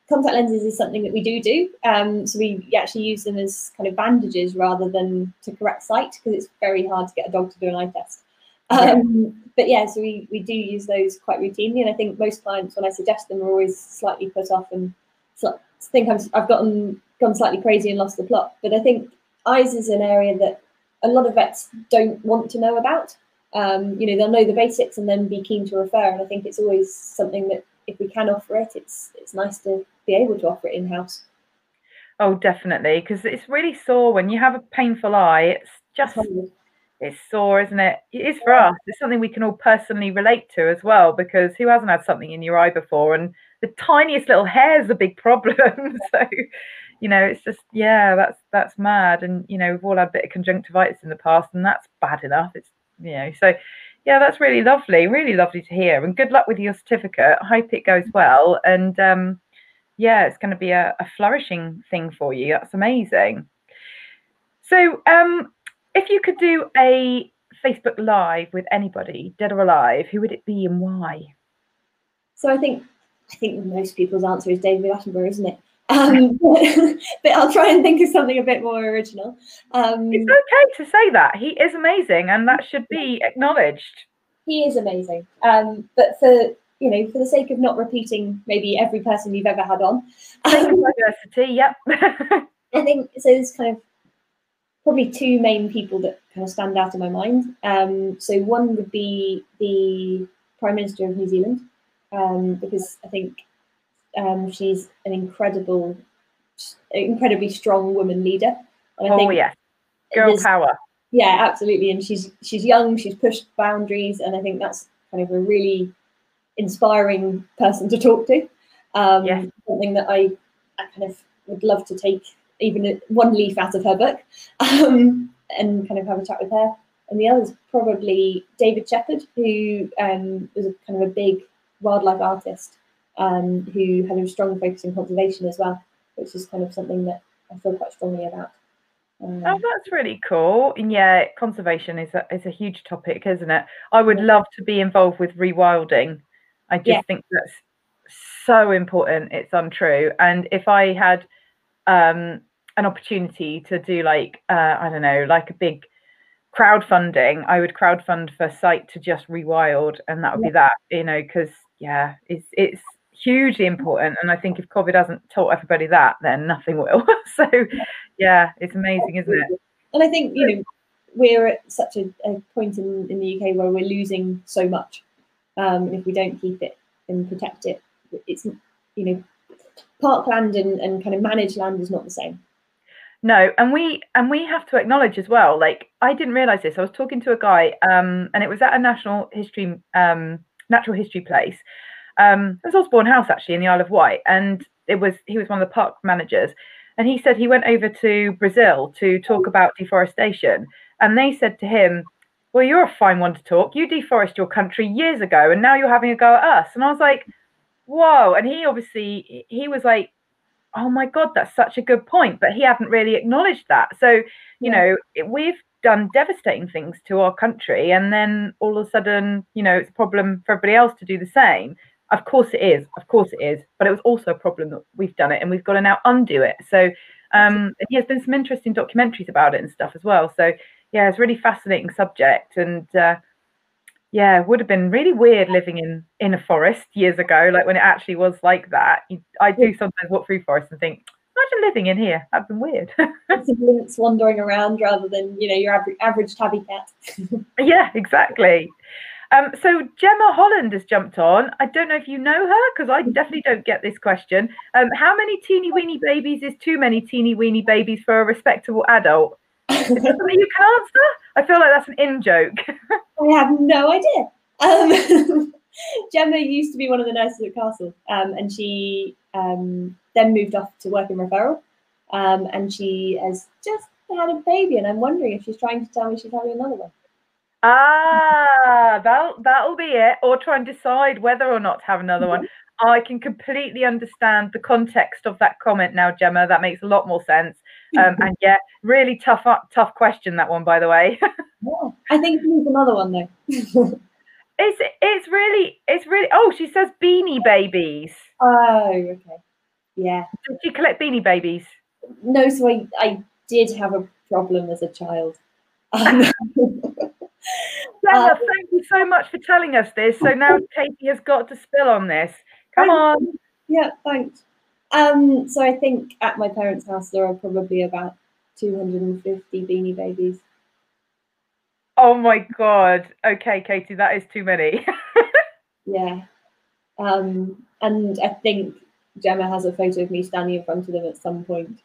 contact 0.09 0.35
lenses 0.35 0.63
is 0.63 0.77
something 0.77 1.03
that 1.03 1.13
we 1.13 1.21
do 1.21 1.41
do. 1.41 1.69
Um, 1.83 2.25
so 2.25 2.39
we 2.39 2.67
actually 2.77 3.03
use 3.03 3.23
them 3.23 3.37
as 3.37 3.71
kind 3.75 3.87
of 3.87 3.95
bandages 3.95 4.55
rather 4.55 4.89
than 4.89 5.33
to 5.43 5.51
correct 5.55 5.83
sight 5.83 6.13
because 6.13 6.37
it's 6.37 6.53
very 6.59 6.87
hard 6.87 7.07
to 7.07 7.13
get 7.15 7.27
a 7.27 7.31
dog 7.31 7.51
to 7.51 7.59
do 7.59 7.67
an 7.67 7.75
eye 7.75 7.87
test. 7.87 8.21
Um, 8.69 9.43
but 9.55 9.69
yeah, 9.69 9.85
so 9.85 10.01
we, 10.01 10.27
we 10.29 10.39
do 10.39 10.53
use 10.53 10.87
those 10.87 11.17
quite 11.17 11.39
routinely, 11.39 11.79
and 11.81 11.89
I 11.89 11.93
think 11.93 12.19
most 12.19 12.43
clients, 12.43 12.75
when 12.75 12.85
I 12.85 12.89
suggest 12.89 13.29
them, 13.29 13.41
are 13.41 13.49
always 13.49 13.79
slightly 13.79 14.29
put 14.29 14.51
off 14.51 14.67
and 14.71 14.93
so, 15.35 15.59
think 15.79 16.09
I'm, 16.09 16.19
I've 16.33 16.47
gotten 16.47 17.01
gone 17.19 17.35
slightly 17.35 17.61
crazy 17.61 17.89
and 17.89 17.99
lost 17.99 18.17
the 18.17 18.23
plot. 18.23 18.55
But 18.61 18.73
I 18.73 18.79
think 18.79 19.11
eyes 19.47 19.73
is 19.73 19.89
an 19.89 20.01
area 20.01 20.37
that 20.37 20.61
a 21.03 21.07
lot 21.07 21.27
of 21.27 21.35
vets 21.35 21.69
don't 21.89 22.23
want 22.25 22.49
to 22.51 22.59
know 22.59 22.77
about. 22.77 23.15
Um, 23.53 23.99
you 23.99 24.07
know, 24.07 24.17
they'll 24.17 24.31
know 24.31 24.45
the 24.45 24.53
basics 24.53 24.97
and 24.97 25.07
then 25.07 25.27
be 25.27 25.41
keen 25.41 25.67
to 25.69 25.77
refer. 25.77 26.11
And 26.11 26.21
I 26.21 26.25
think 26.25 26.45
it's 26.45 26.59
always 26.59 26.93
something 26.93 27.47
that 27.49 27.63
if 27.87 27.99
we 27.99 28.07
can 28.07 28.29
offer 28.29 28.57
it, 28.57 28.73
it's 28.75 29.11
it's 29.15 29.33
nice 29.33 29.59
to 29.59 29.85
be 30.05 30.15
able 30.15 30.37
to 30.39 30.49
offer 30.49 30.67
it 30.67 30.75
in 30.75 30.87
house. 30.87 31.23
Oh, 32.19 32.35
definitely, 32.35 32.99
because 32.99 33.25
it's 33.25 33.47
really 33.47 33.75
sore 33.85 34.11
when 34.11 34.29
you 34.29 34.39
have 34.39 34.55
a 34.55 34.59
painful 34.59 35.15
eye. 35.15 35.57
It's 35.61 35.69
just 35.95 36.17
it's 36.99 37.17
sore, 37.29 37.61
isn't 37.61 37.79
it? 37.79 37.99
It 38.11 38.25
is 38.25 38.41
for 38.43 38.53
us. 38.53 38.75
It's 38.87 38.97
something 38.97 39.19
we 39.19 39.29
can 39.29 39.43
all 39.43 39.53
personally 39.53 40.09
relate 40.09 40.49
to 40.55 40.67
as 40.67 40.83
well, 40.83 41.13
because 41.13 41.55
who 41.55 41.67
hasn't 41.67 41.91
had 41.91 42.03
something 42.05 42.31
in 42.31 42.41
your 42.41 42.57
eye 42.57 42.71
before? 42.71 43.13
And 43.13 43.33
the 43.61 43.67
tiniest 43.79 44.27
little 44.27 44.45
hair 44.45 44.81
is 44.81 44.89
a 44.89 44.95
big 44.95 45.15
problem. 45.27 45.97
so, 46.11 46.27
you 46.99 47.09
know, 47.09 47.23
it's 47.23 47.43
just 47.43 47.59
yeah, 47.73 48.15
that's 48.15 48.39
that's 48.51 48.77
mad. 48.77 49.23
And 49.23 49.45
you 49.47 49.57
know, 49.57 49.71
we've 49.71 49.83
all 49.83 49.97
had 49.97 50.09
a 50.09 50.11
bit 50.11 50.25
of 50.25 50.31
conjunctivitis 50.31 51.03
in 51.03 51.09
the 51.09 51.15
past, 51.15 51.49
and 51.53 51.65
that's 51.65 51.87
bad 52.01 52.23
enough. 52.23 52.51
It's 52.55 52.69
you 53.01 53.11
know, 53.11 53.31
so 53.39 53.53
yeah, 54.05 54.19
that's 54.19 54.39
really 54.39 54.63
lovely, 54.63 55.07
really 55.07 55.33
lovely 55.33 55.61
to 55.61 55.73
hear. 55.73 56.03
And 56.03 56.15
good 56.15 56.31
luck 56.31 56.47
with 56.47 56.59
your 56.59 56.73
certificate. 56.73 57.37
I 57.41 57.45
hope 57.45 57.73
it 57.73 57.85
goes 57.85 58.05
well. 58.13 58.59
And 58.63 58.97
um, 58.99 59.39
yeah, 59.97 60.25
it's 60.25 60.37
going 60.37 60.51
to 60.51 60.57
be 60.57 60.71
a, 60.71 60.95
a 60.99 61.05
flourishing 61.17 61.83
thing 61.91 62.11
for 62.11 62.33
you. 62.33 62.53
That's 62.53 62.73
amazing. 62.73 63.45
So, 64.61 65.01
um, 65.07 65.51
if 65.93 66.09
you 66.09 66.21
could 66.21 66.37
do 66.37 66.69
a 66.77 67.31
Facebook 67.63 67.97
Live 67.97 68.47
with 68.53 68.65
anybody, 68.71 69.33
dead 69.37 69.51
or 69.51 69.61
alive, 69.61 70.07
who 70.07 70.21
would 70.21 70.31
it 70.31 70.45
be 70.45 70.65
and 70.65 70.79
why? 70.79 71.35
So 72.35 72.49
I 72.49 72.57
think 72.57 72.83
I 73.31 73.35
think 73.35 73.65
most 73.65 73.97
people's 73.97 74.23
answer 74.23 74.51
is 74.51 74.59
David 74.59 74.91
Attenborough, 74.91 75.29
isn't 75.29 75.45
it? 75.45 75.59
Um, 75.89 76.37
but 77.23 77.31
I'll 77.31 77.51
try 77.51 77.69
and 77.69 77.83
think 77.83 78.01
of 78.01 78.09
something 78.09 78.37
a 78.37 78.43
bit 78.43 78.61
more 78.61 78.83
original. 78.83 79.37
Um, 79.71 80.11
it's 80.11 80.29
okay 80.29 80.83
to 80.83 80.89
say 80.89 81.09
that 81.11 81.35
he 81.37 81.49
is 81.49 81.73
amazing, 81.73 82.29
and 82.29 82.47
that 82.47 82.65
should 82.65 82.87
be 82.89 83.21
acknowledged. 83.23 84.05
He 84.45 84.63
is 84.65 84.75
amazing, 84.75 85.27
um, 85.43 85.89
but 85.95 86.19
for 86.19 86.55
you 86.79 86.89
know, 86.91 87.09
for 87.09 87.17
the 87.17 87.25
sake 87.25 87.49
of 87.49 87.57
not 87.57 87.77
repeating 87.77 88.41
maybe 88.45 88.77
every 88.77 88.99
person 88.99 89.33
you've 89.33 89.47
ever 89.47 89.63
had 89.63 89.81
on, 89.81 90.03
diversity. 90.43 91.53
Yep. 91.53 91.75
I 92.73 92.81
think 92.83 93.09
so. 93.17 93.29
There's 93.29 93.51
kind 93.53 93.75
of 93.75 93.81
probably 94.83 95.09
two 95.09 95.39
main 95.39 95.71
people 95.71 95.99
that 95.99 96.19
kind 96.33 96.43
of 96.43 96.49
stand 96.49 96.77
out 96.77 96.93
in 96.93 96.99
my 96.99 97.09
mind. 97.09 97.55
Um, 97.63 98.19
so 98.19 98.39
one 98.39 98.75
would 98.75 98.91
be 98.91 99.43
the 99.59 100.27
Prime 100.59 100.75
Minister 100.75 101.05
of 101.05 101.17
New 101.17 101.27
Zealand, 101.27 101.61
um, 102.11 102.55
because 102.55 102.97
I 103.03 103.07
think 103.07 103.39
um, 104.17 104.51
she's 104.51 104.89
an 105.05 105.13
incredible, 105.13 105.95
incredibly 106.91 107.49
strong 107.49 107.93
woman 107.93 108.23
leader. 108.23 108.55
And 108.97 109.13
I 109.13 109.15
oh 109.15 109.29
yeah, 109.29 109.53
girl 110.13 110.37
power. 110.41 110.77
Yeah, 111.11 111.37
absolutely. 111.39 111.91
And 111.91 112.03
she's 112.03 112.31
she's 112.41 112.65
young. 112.65 112.97
She's 112.97 113.15
pushed 113.15 113.55
boundaries, 113.55 114.19
and 114.19 114.35
I 114.35 114.41
think 114.41 114.59
that's 114.59 114.89
kind 115.11 115.23
of 115.23 115.31
a 115.31 115.39
really 115.39 115.93
inspiring 116.57 117.45
person 117.57 117.87
to 117.89 117.97
talk 117.97 118.27
to. 118.27 118.47
Um, 118.95 119.25
yeah. 119.25 119.45
Something 119.67 119.93
that 119.93 120.07
I, 120.09 120.31
I 120.79 120.85
kind 120.95 121.09
of 121.09 121.21
would 121.45 121.63
love 121.63 121.85
to 121.85 121.97
take 121.97 122.23
even 122.59 122.99
one 123.09 123.33
leaf 123.33 123.57
out 123.57 123.75
of 123.75 123.83
her 123.83 123.95
book 123.95 124.19
um, 124.59 125.29
and 125.57 125.87
kind 125.87 125.99
of 125.99 126.07
have 126.07 126.19
a 126.19 126.25
chat 126.25 126.41
with 126.41 126.51
her. 126.51 126.71
And 127.09 127.19
the 127.19 127.29
other 127.29 127.43
is 127.43 127.53
probably 127.69 128.43
David 128.57 128.89
Shepherd, 128.89 129.23
who 129.35 129.89
um, 129.99 130.49
was 130.55 130.65
a 130.65 130.73
kind 130.85 131.01
of 131.01 131.07
a 131.07 131.13
big 131.13 131.43
wildlife 131.79 132.19
artist 132.19 132.76
um, 133.17 133.63
who 133.73 134.03
had 134.03 134.17
a 134.17 134.27
strong 134.27 134.59
focus 134.59 134.83
in 134.83 134.93
conservation 134.93 135.47
as 135.47 135.57
well, 135.57 135.83
which 136.15 136.35
is 136.35 136.45
kind 136.45 136.63
of 136.63 136.73
something 136.73 137.05
that 137.05 137.21
I 137.51 137.57
feel 137.59 137.73
quite 137.73 137.93
strongly 137.93 138.25
about. 138.25 138.51
Um, 139.23 139.43
oh, 139.45 139.59
that's 139.73 139.91
really 139.91 140.19
cool. 140.27 140.73
And 140.77 140.91
yeah, 140.91 141.25
conservation 141.37 141.97
is 141.97 142.13
a 142.13 142.25
is 142.31 142.45
a 142.45 142.51
huge 142.51 142.83
topic, 142.83 143.25
isn't 143.25 143.49
it? 143.49 143.65
I 143.91 144.01
would 144.01 144.19
love 144.19 144.45
to 144.57 144.63
be 144.63 144.79
involved 144.79 145.19
with 145.19 145.35
rewilding. 145.35 146.21
I 146.69 146.77
just 146.77 146.87
yeah. 146.87 147.01
think 147.07 147.25
that's 147.31 147.53
so 148.45 148.71
important. 148.71 149.31
It's 149.31 149.53
untrue. 149.53 150.11
And 150.19 150.47
if 150.51 150.67
I 150.67 150.93
had 150.93 151.25
um, 151.87 152.41
an 152.77 152.85
opportunity 152.85 153.61
to 153.61 153.79
do 153.79 154.03
like 154.03 154.41
uh, 154.49 154.77
I 154.79 154.89
don't 154.89 155.01
know, 155.01 155.25
like 155.27 155.49
a 155.49 155.55
big 155.55 155.83
crowdfunding, 156.55 157.43
I 157.47 157.59
would 157.59 157.73
crowdfund 157.73 158.31
for 158.35 158.51
site 158.51 158.87
to 158.89 158.99
just 158.99 159.27
rewild, 159.27 159.99
and 160.07 160.23
that 160.23 160.37
would 160.37 160.43
yeah. 160.43 160.49
be 160.49 160.53
that, 160.53 160.71
you 160.91 161.03
know, 161.03 161.21
because 161.21 161.49
yeah, 161.79 162.15
it's 162.27 162.47
it's 162.51 162.81
hugely 163.23 163.65
important, 163.65 164.17
and 164.21 164.31
I 164.31 164.35
think 164.35 164.59
if 164.59 164.67
COVID 164.69 164.95
hasn't 164.95 165.21
taught 165.29 165.49
everybody 165.49 165.87
that, 165.87 166.17
then 166.21 166.47
nothing 166.47 166.77
will. 166.77 167.05
so 167.35 167.49
yeah, 168.17 168.51
it's 168.57 168.75
amazing, 168.75 169.15
isn't 169.17 169.33
it? 169.33 169.61
And 169.93 170.03
I 170.03 170.09
think 170.09 170.33
you 170.35 170.47
know 170.47 170.63
we're 171.15 171.47
at 171.47 171.71
such 171.71 171.97
a, 171.97 172.09
a 172.25 172.41
point 172.53 172.77
in, 172.77 173.09
in 173.09 173.19
the 173.19 173.35
UK 173.35 173.55
where 173.55 173.71
we're 173.71 173.85
losing 173.85 174.41
so 174.45 174.67
much, 174.67 175.03
um, 175.57 175.83
and 175.83 175.95
if 175.95 176.05
we 176.05 176.11
don't 176.11 176.39
keep 176.39 176.61
it 176.61 176.77
and 177.07 177.27
protect 177.29 177.65
it, 177.65 177.81
it's 178.27 178.45
you 178.45 179.05
know 179.05 179.23
parkland 180.01 180.55
and, 180.55 180.79
and 180.79 181.03
kind 181.03 181.15
of 181.15 181.21
managed 181.21 181.57
land 181.57 181.81
is 181.81 181.91
not 181.91 182.03
the 182.03 182.11
same. 182.11 182.39
No, 183.23 183.51
and 183.57 183.73
we 183.73 184.01
and 184.15 184.29
we 184.29 184.45
have 184.45 184.65
to 184.67 184.77
acknowledge 184.77 185.17
as 185.17 185.27
well. 185.27 185.59
Like 185.59 185.89
I 186.01 186.13
didn't 186.13 186.35
realize 186.35 186.61
this. 186.61 186.77
I 186.77 186.81
was 186.81 186.91
talking 186.91 187.19
to 187.21 187.31
a 187.31 187.37
guy, 187.37 187.73
um, 187.81 188.29
and 188.33 188.43
it 188.43 188.49
was 188.49 188.61
at 188.61 188.73
a 188.73 188.79
national 188.79 189.29
history, 189.33 189.79
um, 189.95 190.39
natural 190.69 190.95
history 190.95 191.21
place. 191.21 191.57
Um, 192.17 192.59
it 192.63 192.73
was 192.73 192.75
Osborne 192.75 193.05
House 193.05 193.29
actually 193.29 193.55
in 193.55 193.61
the 193.61 193.67
Isle 193.67 193.81
of 193.81 193.89
Wight, 193.89 194.21
and 194.25 194.65
it 194.87 194.95
was 194.95 195.15
he 195.25 195.37
was 195.37 195.49
one 195.49 195.61
of 195.61 195.67
the 195.67 195.73
park 195.73 195.95
managers, 196.03 196.51
and 196.97 197.07
he 197.07 197.19
said 197.19 197.37
he 197.37 197.47
went 197.47 197.65
over 197.65 197.89
to 197.89 198.31
Brazil 198.33 198.93
to 198.99 199.19
talk 199.19 199.47
about 199.47 199.73
deforestation, 199.77 200.65
and 200.99 201.17
they 201.17 201.33
said 201.33 201.59
to 201.59 201.67
him, 201.67 202.03
"Well, 202.53 202.63
you're 202.63 202.83
a 202.83 202.95
fine 202.99 203.19
one 203.19 203.33
to 203.35 203.43
talk. 203.43 203.75
You 203.75 203.87
deforested 203.87 204.37
your 204.37 204.47
country 204.47 204.87
years 204.87 205.21
ago, 205.21 205.51
and 205.51 205.61
now 205.61 205.75
you're 205.75 205.89
having 205.89 206.11
a 206.11 206.15
go 206.15 206.35
at 206.35 206.43
us." 206.43 206.69
And 206.73 206.83
I 206.83 206.91
was 206.91 206.99
like, 206.99 207.25
"Whoa!" 207.85 208.33
And 208.33 208.47
he 208.47 208.65
obviously 208.65 209.45
he 209.49 209.67
was 209.67 209.83
like 209.83 210.11
oh 210.75 210.89
my 210.89 211.05
god 211.05 211.29
that's 211.33 211.55
such 211.55 211.77
a 211.77 211.81
good 211.81 212.05
point 212.05 212.39
but 212.39 212.51
he 212.51 212.61
hadn't 212.61 212.89
really 212.89 213.15
acknowledged 213.15 213.65
that 213.69 213.89
so 213.99 214.11
you 214.11 214.23
yeah. 214.59 214.71
know 214.71 214.97
it, 215.15 215.27
we've 215.27 215.55
done 215.83 216.09
devastating 216.13 216.67
things 216.67 216.97
to 217.07 217.19
our 217.19 217.33
country 217.33 217.91
and 217.91 218.11
then 218.11 218.53
all 218.59 218.77
of 218.77 218.87
a 218.87 218.89
sudden 218.89 219.45
you 219.53 219.63
know 219.63 219.77
it's 219.77 219.89
a 219.89 219.93
problem 219.93 220.41
for 220.45 220.53
everybody 220.53 220.75
else 220.75 220.93
to 220.99 221.05
do 221.05 221.17
the 221.17 221.25
same 221.27 221.75
Of 222.11 222.25
course 222.25 222.49
it 222.53 222.61
is. 222.61 222.85
Of 222.97 223.07
course 223.07 223.29
it 223.33 223.43
is. 223.43 223.63
But 223.77 223.87
it 223.87 223.91
was 223.91 223.99
also 224.01 224.31
a 224.31 224.39
problem 224.39 224.69
that 224.69 224.83
we've 224.95 225.15
done 225.15 225.31
it 225.31 225.41
and 225.41 225.51
we've 225.51 225.63
got 225.63 225.73
to 225.73 225.81
now 225.81 225.97
undo 226.05 226.41
it. 226.41 226.55
So 226.69 226.89
um, 227.33 227.73
yeah, 227.89 227.99
there's 227.99 228.07
been 228.07 228.23
some 228.23 228.33
interesting 228.33 228.73
documentaries 228.73 229.29
about 229.29 229.55
it 229.55 229.61
and 229.61 229.71
stuff 229.71 229.91
as 229.95 230.03
well. 230.03 230.33
So 230.35 230.51
yeah, 230.91 231.09
it's 231.09 231.17
a 231.17 231.21
really 231.21 231.37
fascinating 231.37 231.89
subject. 231.91 232.57
And 232.57 232.87
uh, 232.95 233.15
yeah, 234.11 234.41
it 234.41 234.47
would 234.47 234.59
have 234.59 234.67
been 234.67 234.89
really 234.89 235.13
weird 235.13 235.49
living 235.49 235.77
in 235.77 236.03
in 236.19 236.33
a 236.33 236.39
forest 236.39 236.87
years 236.93 237.19
ago, 237.19 237.49
like 237.53 237.65
when 237.65 237.75
it 237.75 237.83
actually 237.83 238.15
was 238.15 238.35
like 238.43 238.69
that. 238.69 239.01
You, 239.09 239.21
I 239.41 239.51
do 239.51 239.73
sometimes 239.73 240.09
walk 240.09 240.25
through 240.25 240.43
forests 240.43 240.71
and 240.71 240.79
think, 240.79 241.05
imagine 241.35 241.67
living 241.67 241.87
in 241.87 241.97
here. 241.97 242.27
That'd 242.31 242.47
been 242.47 242.59
weird. 242.59 242.91
lynx 243.29 243.97
wandering 243.97 244.39
around 244.39 244.79
rather 244.81 245.09
than 245.09 245.39
you 245.39 245.49
know 245.49 245.55
your 245.55 245.73
average, 245.73 245.97
average 246.01 246.35
tabby 246.35 246.61
cat. 246.61 246.91
yeah, 247.59 247.91
exactly. 247.93 248.69
Um, 249.31 249.51
so 249.61 249.81
Gemma 249.97 250.31
Holland 250.33 250.73
has 250.73 250.85
jumped 250.85 251.19
on. 251.19 251.51
I 251.59 251.65
don't 251.65 251.89
know 251.89 251.95
if 251.95 252.07
you 252.07 252.17
know 252.17 252.47
her 252.47 252.71
because 252.75 252.89
I 252.89 253.01
definitely 253.01 253.43
don't 253.43 253.65
get 253.65 253.81
this 253.81 253.97
question. 253.97 254.49
Um, 254.73 254.89
how 254.95 255.15
many 255.15 255.39
teeny 255.41 255.71
weeny 255.71 255.99
babies 256.01 256.43
is 256.43 256.53
too 256.59 256.77
many 256.77 257.01
teeny 257.01 257.35
weeny 257.35 257.61
babies 257.61 258.01
for 258.05 258.21
a 258.21 258.23
respectable 258.23 258.85
adult? 258.87 259.37
Is 259.69 259.89
that 259.89 260.17
something 260.17 260.39
you 260.39 260.47
can 260.55 260.79
answer? 260.79 261.07
I 261.35 261.43
feel 261.45 261.59
like 261.59 261.71
that's 261.75 261.89
an 261.89 261.95
in 261.97 262.21
joke. 262.21 262.53
I 263.21 263.33
have 263.33 263.59
no 263.59 263.91
idea. 263.91 264.31
Um, 264.59 265.53
Gemma 266.13 266.37
used 266.37 266.71
to 266.71 266.77
be 266.77 266.89
one 266.89 266.99
of 266.99 267.05
the 267.05 267.13
nurses 267.13 267.41
at 267.45 267.53
Castle, 267.53 267.93
um, 268.09 268.33
and 268.33 268.51
she 268.51 269.15
um, 269.33 269.97
then 270.15 270.33
moved 270.33 270.55
off 270.55 270.71
to 270.79 270.89
work 270.89 271.09
in 271.09 271.17
referral. 271.17 271.61
Um, 272.11 272.47
and 272.53 272.73
she 272.73 273.19
has 273.21 273.47
just 273.63 273.85
had 274.09 274.29
a 274.29 274.41
baby, 274.45 274.77
and 274.77 274.87
I'm 274.87 274.99
wondering 274.99 275.33
if 275.33 275.43
she's 275.43 275.57
trying 275.57 275.85
to 275.85 275.93
tell 275.93 276.09
me 276.09 276.17
she's 276.17 276.31
having 276.31 276.53
another 276.53 276.75
one. 276.75 276.91
Ah, 277.69 279.01
that'll 279.03 279.41
that'll 279.43 279.75
be 279.75 279.91
it. 279.91 280.15
Or 280.23 280.37
try 280.37 280.55
and 280.55 280.65
decide 280.65 281.19
whether 281.19 281.45
or 281.45 281.59
not 281.59 281.79
to 281.79 281.85
have 281.85 281.99
another 281.99 282.27
one. 282.27 282.47
I 282.79 283.01
can 283.01 283.19
completely 283.19 283.83
understand 283.83 284.51
the 284.53 284.59
context 284.59 285.25
of 285.25 285.37
that 285.39 285.59
comment 285.59 285.93
now, 285.93 286.11
Gemma. 286.11 286.47
That 286.47 286.61
makes 286.61 286.81
a 286.81 286.85
lot 286.85 287.07
more 287.07 287.21
sense. 287.25 287.57
Um, 287.97 288.15
and 288.19 288.37
yeah, 288.41 288.57
really 288.83 289.19
tough 289.23 289.41
uh, 289.45 289.57
tough 289.73 289.93
question 289.95 290.37
that 290.37 290.49
one, 290.49 290.63
by 290.63 290.79
the 290.79 290.87
way. 290.87 291.19
yeah, 291.61 291.89
I 292.09 292.19
think 292.19 292.41
needs 292.43 292.67
another 292.67 292.95
one 292.95 293.11
though. 293.11 293.29
it's 293.47 294.79
it's 295.01 295.27
really 295.27 295.81
it's 295.89 296.07
really. 296.07 296.29
Oh, 296.31 296.53
she 296.57 296.71
says 296.71 296.87
beanie 297.03 297.43
babies. 297.43 298.13
Oh, 298.41 298.91
okay. 298.93 299.37
Yeah. 299.97 300.23
Did 300.47 300.59
you 300.63 300.71
collect 300.71 301.01
beanie 301.01 301.23
babies? 301.23 301.65
No, 302.23 302.47
so 302.47 302.69
I 302.69 302.87
I 302.97 303.23
did 303.49 303.75
have 303.75 303.93
a 303.93 304.07
problem 304.29 304.69
as 304.69 304.81
a 304.83 304.87
child. 304.87 305.35
Um, 305.91 306.31
Gemma, 308.05 308.25
uh, 308.25 308.35
thank 308.35 308.71
you 308.71 308.83
so 308.83 309.05
much 309.05 309.29
for 309.29 309.37
telling 309.39 309.75
us 309.75 309.89
this. 309.95 310.19
So 310.19 310.33
now 310.33 310.57
Katie 310.75 311.07
has 311.07 311.19
got 311.19 311.47
to 311.49 311.55
spill 311.55 311.89
on 311.89 312.07
this. 312.07 312.33
Come 312.75 312.89
on. 312.89 313.27
Yeah, 313.67 313.91
thanks. 314.05 314.43
Um, 314.91 315.49
so 315.49 315.61
I 315.61 315.75
think 315.75 316.13
at 316.21 316.37
my 316.37 316.47
parents' 316.47 316.87
house 316.87 317.09
there 317.09 317.25
are 317.25 317.33
probably 317.33 317.83
about 317.83 318.15
250 318.57 319.65
beanie 319.65 319.95
babies. 319.95 320.39
Oh 321.97 322.13
my 322.13 322.39
god. 322.57 323.07
Okay, 323.25 323.61
Katie, 323.65 323.95
that 323.95 324.15
is 324.15 324.23
too 324.31 324.43
many. 324.43 324.85
yeah. 325.85 326.21
Um, 326.99 327.65
and 327.81 328.19
I 328.23 328.29
think 328.29 328.75
Gemma 329.21 329.49
has 329.49 329.65
a 329.65 329.73
photo 329.73 330.03
of 330.03 330.11
me 330.11 330.23
standing 330.23 330.55
in 330.55 330.63
front 330.63 330.87
of 330.87 330.93
them 330.93 331.05
at 331.05 331.17
some 331.17 331.43
point. 331.43 331.79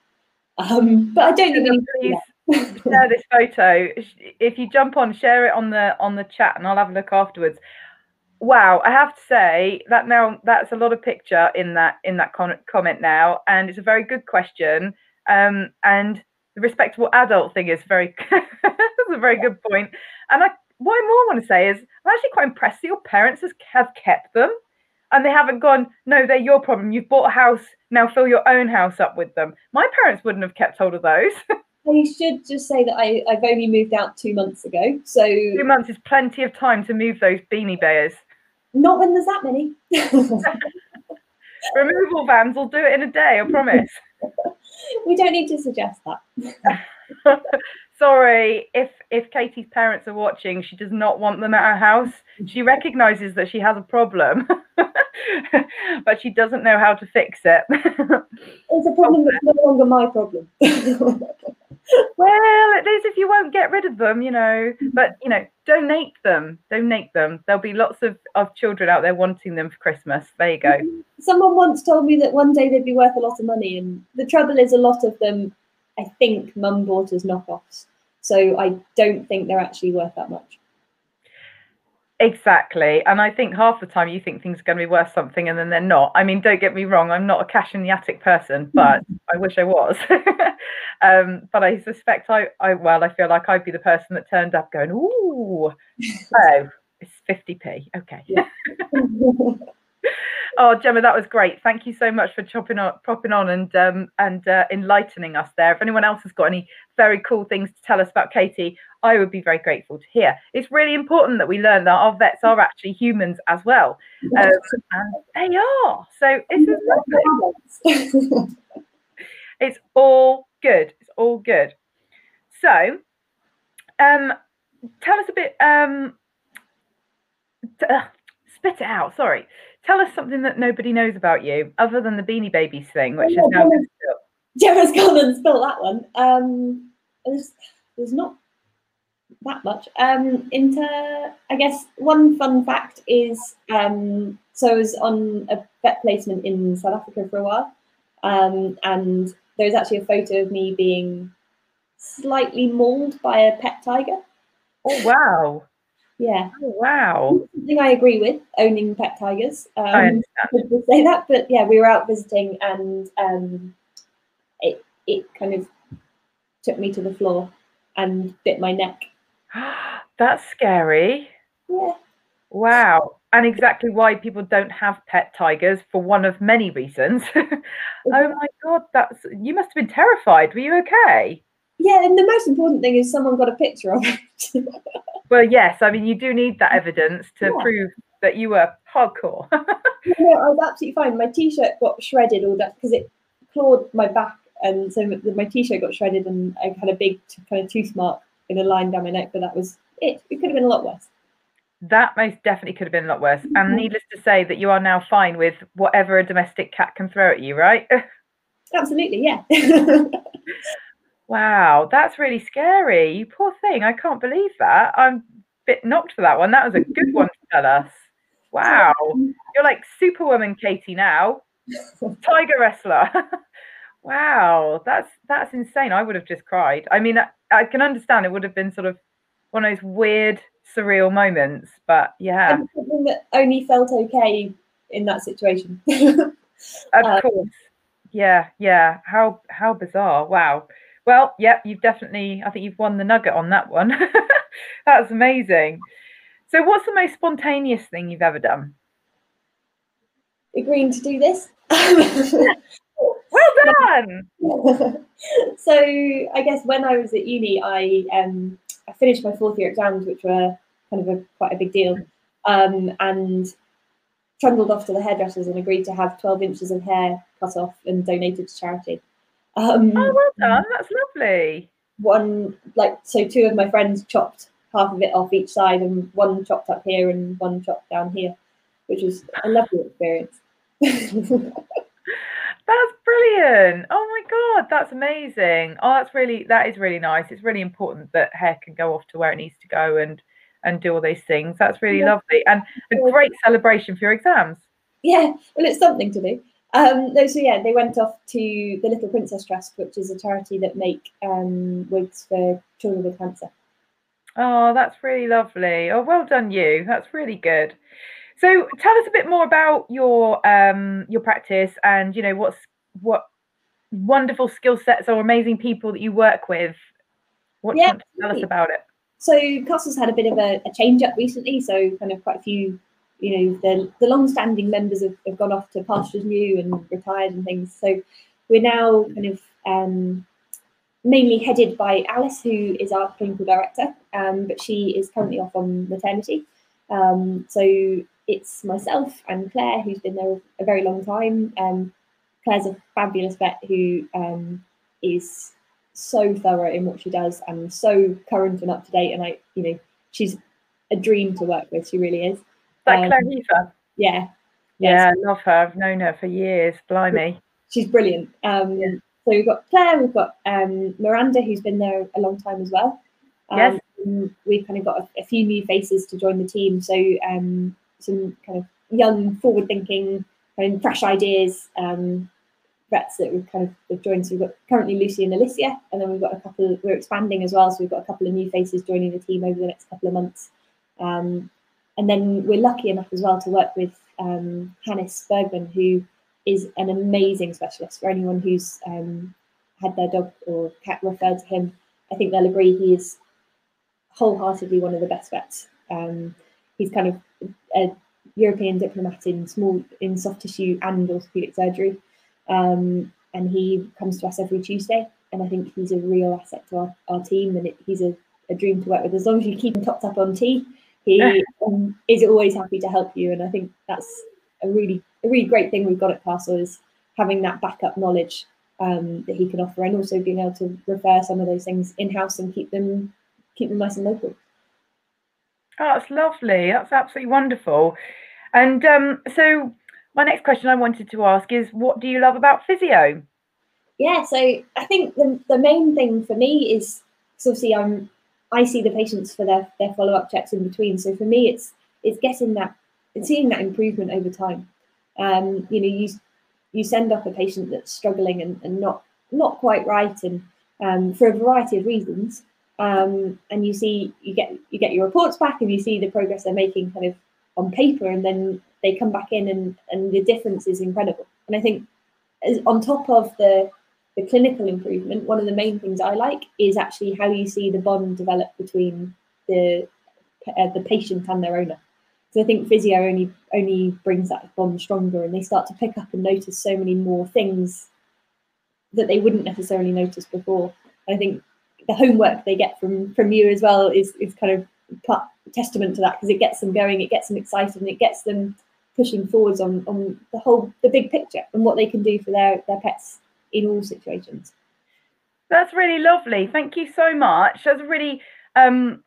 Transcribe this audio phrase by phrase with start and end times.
[0.59, 2.17] Um, but I don't think please
[2.53, 3.89] share this photo.
[4.41, 6.95] If you jump on, share it on the on the chat, and I'll have a
[6.95, 7.59] look afterwards.
[8.41, 12.17] Wow, I have to say that now that's a lot of picture in that in
[12.17, 14.95] that con- comment now, and it's a very good question.
[15.29, 16.23] Um, and
[16.55, 18.79] the respectable adult thing is very that's
[19.11, 19.91] a very good point.
[20.31, 23.01] And I, what I more want to say is I'm actually quite impressed that your
[23.03, 24.51] parents have kept them
[25.13, 26.91] and they haven't gone, no, they're your problem.
[26.91, 29.55] You've bought a house, now fill your own house up with them.
[29.73, 31.33] My parents wouldn't have kept hold of those.
[31.89, 35.01] I should just say that I, I've only moved out two months ago.
[35.05, 38.13] So two months is plenty of time to move those beanie bears.
[38.73, 39.73] Not when there's that many.
[41.75, 43.91] Removal vans will do it in a day, I promise.
[45.07, 46.21] we don't need to suggest that.
[47.99, 52.13] Sorry, if if Katie's parents are watching, she does not want them at her house.
[52.47, 54.49] She recognizes that she has a problem,
[56.05, 57.63] but she doesn't know how to fix it.
[57.71, 60.49] it's a problem that's no longer my problem
[62.17, 65.47] well, at least if you won't get rid of them, you know, but you know,
[65.67, 67.43] donate them, donate them.
[67.47, 70.27] There'll be lots of, of children out there wanting them for Christmas.
[70.39, 70.79] There you go.
[71.21, 74.05] Someone once told me that one day they'd be worth a lot of money, and
[74.15, 75.55] the trouble is, a lot of them,
[75.99, 77.87] I think, mum bought as knockoffs.
[78.21, 80.59] So I don't think they're actually worth that much.
[82.23, 83.05] Exactly.
[83.05, 85.49] And I think half the time you think things are going to be worth something
[85.49, 86.13] and then they're not.
[86.15, 89.01] I mean, don't get me wrong, I'm not a cash in the attic person, but
[89.35, 89.97] I wish I was.
[91.03, 94.31] um, but I suspect I, I, well, I feel like I'd be the person that
[94.31, 95.73] turned up going, ooh,
[96.37, 96.69] oh,
[97.01, 97.89] it's 50p.
[97.97, 98.23] Okay.
[98.29, 98.49] Yeah.
[100.59, 101.63] oh, Gemma, that was great.
[101.63, 105.51] Thank you so much for chopping on, popping on and um, and uh, enlightening us
[105.57, 105.75] there.
[105.75, 109.19] If anyone else has got any very cool things to tell us about Katie, I
[109.19, 110.37] would be very grateful to hear.
[110.53, 113.99] It's really important that we learn that our vets are actually humans as well,
[114.39, 114.51] um,
[115.35, 116.07] and they are.
[116.19, 116.41] So
[117.85, 118.57] lovely.
[119.61, 120.95] it's all good.
[121.01, 121.75] It's all good.
[122.61, 122.99] So,
[123.99, 124.33] um,
[125.01, 125.57] tell us a bit.
[125.61, 126.15] Um,
[127.81, 128.03] t- uh,
[128.57, 129.17] spit it out.
[129.17, 129.47] Sorry
[129.85, 133.35] tell us something that nobody knows about you other than the Beanie Babies thing, which
[133.39, 133.87] oh, is now been
[134.61, 136.05] Gemma's gone and spilled that one.
[136.15, 136.91] Um,
[137.25, 137.53] there's,
[137.97, 138.37] there's not
[139.43, 139.89] that much.
[139.99, 146.03] Um, into, I guess one fun fact is, um, so I was on a vet
[146.03, 147.73] placement in South Africa for a while,
[148.23, 151.33] um, and there's actually a photo of me being
[151.97, 154.19] slightly mauled by a pet tiger.
[154.85, 155.63] Oh wow!
[156.19, 156.51] Yeah.
[156.63, 157.49] Oh, wow.
[157.55, 159.69] Something I agree with owning pet tigers.
[159.77, 160.85] Um, I understand.
[160.89, 163.75] Say that, but yeah, we were out visiting and um,
[164.61, 165.69] it it kind of
[166.63, 167.51] took me to the floor
[167.97, 169.03] and bit my neck.
[170.19, 171.29] That's scary.
[171.69, 171.95] Yeah.
[172.51, 173.17] Wow.
[173.33, 177.23] And exactly why people don't have pet tigers for one of many reasons.
[177.35, 177.51] oh
[178.07, 180.53] my god, that's you must have been terrified.
[180.53, 181.43] Were you okay?
[181.83, 184.65] Yeah, and the most important thing is someone got a picture of it.
[185.31, 187.61] well, yes, I mean you do need that evidence to yeah.
[187.61, 187.91] prove
[188.21, 189.49] that you were hardcore.
[189.51, 191.19] no, I was absolutely fine.
[191.19, 193.11] My t-shirt got shredded all that because it
[193.53, 197.65] clawed my back, and so my t-shirt got shredded, and I had a big kind
[197.65, 199.31] of tooth mark in a line down my neck.
[199.33, 200.23] But that was it.
[200.31, 201.09] It could have been a lot worse.
[201.81, 203.43] That most definitely could have been a lot worse.
[203.43, 203.75] And mm-hmm.
[203.75, 207.33] needless to say, that you are now fine with whatever a domestic cat can throw
[207.33, 207.89] at you, right?
[208.75, 209.43] Absolutely, yeah.
[211.33, 213.17] Wow, that's really scary.
[213.17, 213.83] You poor thing.
[213.83, 214.93] I can't believe that.
[214.99, 215.23] I'm a
[215.67, 216.51] bit knocked for that one.
[216.51, 217.91] That was a good one to tell us.
[218.53, 218.93] Wow.
[219.55, 221.41] You're like Superwoman Katie now.
[222.23, 223.09] Tiger wrestler.
[224.03, 225.91] wow, that's that's insane.
[225.91, 226.87] I would have just cried.
[226.91, 228.99] I mean, I, I, can understand it would have been sort of
[229.53, 230.39] one of those weird,
[230.77, 232.59] surreal moments, but yeah.
[232.75, 234.53] something that only felt okay
[234.91, 235.81] in that situation.
[235.89, 237.49] of um, course
[238.13, 239.01] yeah, yeah.
[239.05, 240.27] How how bizarre.
[240.27, 240.69] Wow.
[241.07, 243.93] Well, yeah, you've definitely I think you've won the nugget on that one.
[244.87, 245.81] That's amazing.
[246.49, 248.75] So what's the most spontaneous thing you've ever done?
[250.57, 251.49] Agreeing to do this.
[251.71, 254.29] well done.
[255.59, 259.71] so I guess when I was at uni, I um I finished my fourth year
[259.71, 260.57] exams, which were
[260.91, 261.99] kind of a quite a big deal.
[262.45, 263.47] Um, and
[264.41, 267.77] trundled off to the hairdressers and agreed to have 12 inches of hair cut off
[267.87, 269.01] and donated to charity.
[269.57, 270.65] Um, oh, well done.
[270.71, 271.71] That's lovely.
[271.99, 276.11] One, like, so two of my friends chopped half of it off each side and
[276.15, 278.35] one chopped up here and one chopped down here,
[278.87, 280.41] which was a lovely experience.
[280.81, 281.03] that's
[283.05, 283.87] brilliant.
[283.91, 285.77] Oh my God, that's amazing.
[285.83, 287.27] Oh, that's really, that is really nice.
[287.31, 290.23] It's really important that hair can go off to where it needs to go and
[290.65, 291.57] and do all those things.
[291.59, 292.15] That's really yeah.
[292.15, 292.63] lovely and
[292.93, 294.59] a great celebration for your exams.
[295.03, 296.43] Yeah, well, it's something to do.
[296.75, 300.19] Um, no, so yeah, they went off to the Little Princess Trust, which is a
[300.19, 303.51] charity that make um, wigs for children with cancer.
[304.37, 305.91] Oh, that's really lovely.
[305.91, 306.85] Oh, well done, you.
[306.87, 307.75] That's really good.
[308.39, 312.57] So, tell us a bit more about your um, your practice, and you know what's
[313.01, 313.27] what
[313.93, 316.75] wonderful skill sets or amazing people that you work with.
[317.61, 318.81] What yeah, tell us about it?
[319.19, 321.61] So Castle's had a bit of a, a, change up recently.
[321.61, 322.81] So kind of quite a few,
[323.23, 327.33] you know, the, the long-standing members have, have gone off to pastures new and retired
[327.33, 327.73] and things.
[327.81, 328.03] So
[328.49, 330.27] we're now kind of um,
[331.05, 335.55] mainly headed by Alice, who is our clinical director, um, but she is currently off
[335.55, 336.45] on maternity.
[336.91, 337.63] Um, so
[338.27, 341.53] it's myself and Claire, who's been there a very long time.
[341.59, 341.93] Um,
[342.43, 344.65] Claire's a fabulous vet who um,
[345.01, 345.53] is
[345.93, 349.13] so thorough in what she does and so current and up to date.
[349.13, 349.79] And I, you know,
[350.11, 350.37] she's
[350.91, 351.89] a dream to work with.
[351.89, 352.41] She really is.
[352.87, 353.75] That um, Claire Heaver.
[353.97, 354.29] Yeah.
[354.79, 355.53] Yeah, I love her.
[355.53, 356.75] I've known her for years.
[356.89, 357.41] Blimey.
[357.71, 358.31] She's brilliant.
[358.43, 358.95] Um, yeah.
[359.25, 362.71] So we've got Claire, we've got um, Miranda, who's been there a long time as
[362.71, 363.01] well.
[363.51, 364.35] Um, yes.
[364.45, 366.81] We've kind of got a, a, few new faces to join the team.
[366.81, 366.95] So
[367.29, 370.25] um, some kind of young, forward-thinking,
[370.57, 371.69] kind of fresh ideas.
[371.77, 372.29] Um,
[372.93, 374.27] vets that we've kind of we've joined.
[374.27, 376.79] So we've got currently Lucy and Alicia, and then we've got a couple.
[376.83, 379.43] We're expanding as well, so we've got a couple of new faces joining the team
[379.43, 380.51] over the next couple of months.
[381.01, 381.51] Um,
[381.99, 386.05] and then we're lucky enough as well to work with um, Hannes Bergman, who
[386.47, 388.01] is an amazing specialist.
[388.01, 389.35] For anyone who's um,
[389.81, 391.77] had their dog or cat referred to him,
[392.13, 393.19] I think they'll agree he is
[394.11, 395.69] wholeheartedly one of the best vets.
[395.91, 396.35] Um,
[396.79, 397.95] he's kind of a
[398.37, 401.99] European Diplomate in small in soft tissue and orthopedic surgery.
[402.49, 405.07] Um, and he comes to us every Tuesday.
[405.33, 408.15] And I think he's a real asset to our, our team and it, he's a,
[408.51, 409.15] a, dream to work with.
[409.15, 410.67] As long as you keep him topped up on tea,
[411.05, 413.33] he um, is always happy to help you.
[413.33, 414.23] And I think that's
[414.63, 416.81] a really, a really great thing we've got at Castle is
[417.17, 418.47] having that backup knowledge
[418.81, 421.95] um, that he can offer and also being able to refer some of those things
[421.99, 423.13] in-house and keep them
[423.57, 424.35] keep them nice and local.
[425.79, 426.71] Oh, that's lovely.
[426.71, 427.97] That's absolutely wonderful.
[428.55, 429.75] And um, so
[430.15, 433.23] my next question I wanted to ask is what do you love about physio?
[433.99, 434.37] Yeah, so
[434.77, 437.03] I think the, the main thing for me is
[437.47, 438.11] obviously I'm
[438.53, 440.99] I see the patients for their, their follow up checks in between.
[440.99, 442.75] So for me, it's it's getting that
[443.15, 444.69] and seeing that improvement over time.
[445.19, 446.09] Um, you know, you
[446.73, 450.43] you send off a patient that's struggling and, and not not quite right, and
[450.81, 452.43] um, for a variety of reasons.
[452.79, 456.11] Um, and you see you get you get your reports back, and you see the
[456.11, 457.15] progress they're making kind of
[457.57, 461.27] on paper, and then they come back in and, and the difference is incredible.
[461.47, 461.87] And I think
[462.67, 463.71] on top of the,
[464.17, 467.71] the clinical improvement, one of the main things I like is actually how you see
[467.71, 469.15] the bond develop between
[469.49, 469.89] the
[470.47, 471.79] uh, the patient and their owner.
[472.33, 475.97] So I think physio only only brings that bond stronger, and they start to pick
[475.97, 477.89] up and notice so many more things
[478.93, 480.73] that they wouldn't necessarily notice before.
[481.09, 481.43] I think
[481.89, 484.67] the homework they get from from you as well is is kind of
[485.55, 488.23] testament to that because it gets them going, it gets them excited, and it gets
[488.23, 488.57] them
[488.95, 492.31] pushing forwards on on the whole the big picture and what they can do for
[492.31, 493.19] their their pets
[493.53, 494.53] in all situations.
[495.51, 496.49] That's really lovely.
[496.51, 497.61] Thank you so much.
[497.65, 498.23] That's a really
[498.57, 499.05] um,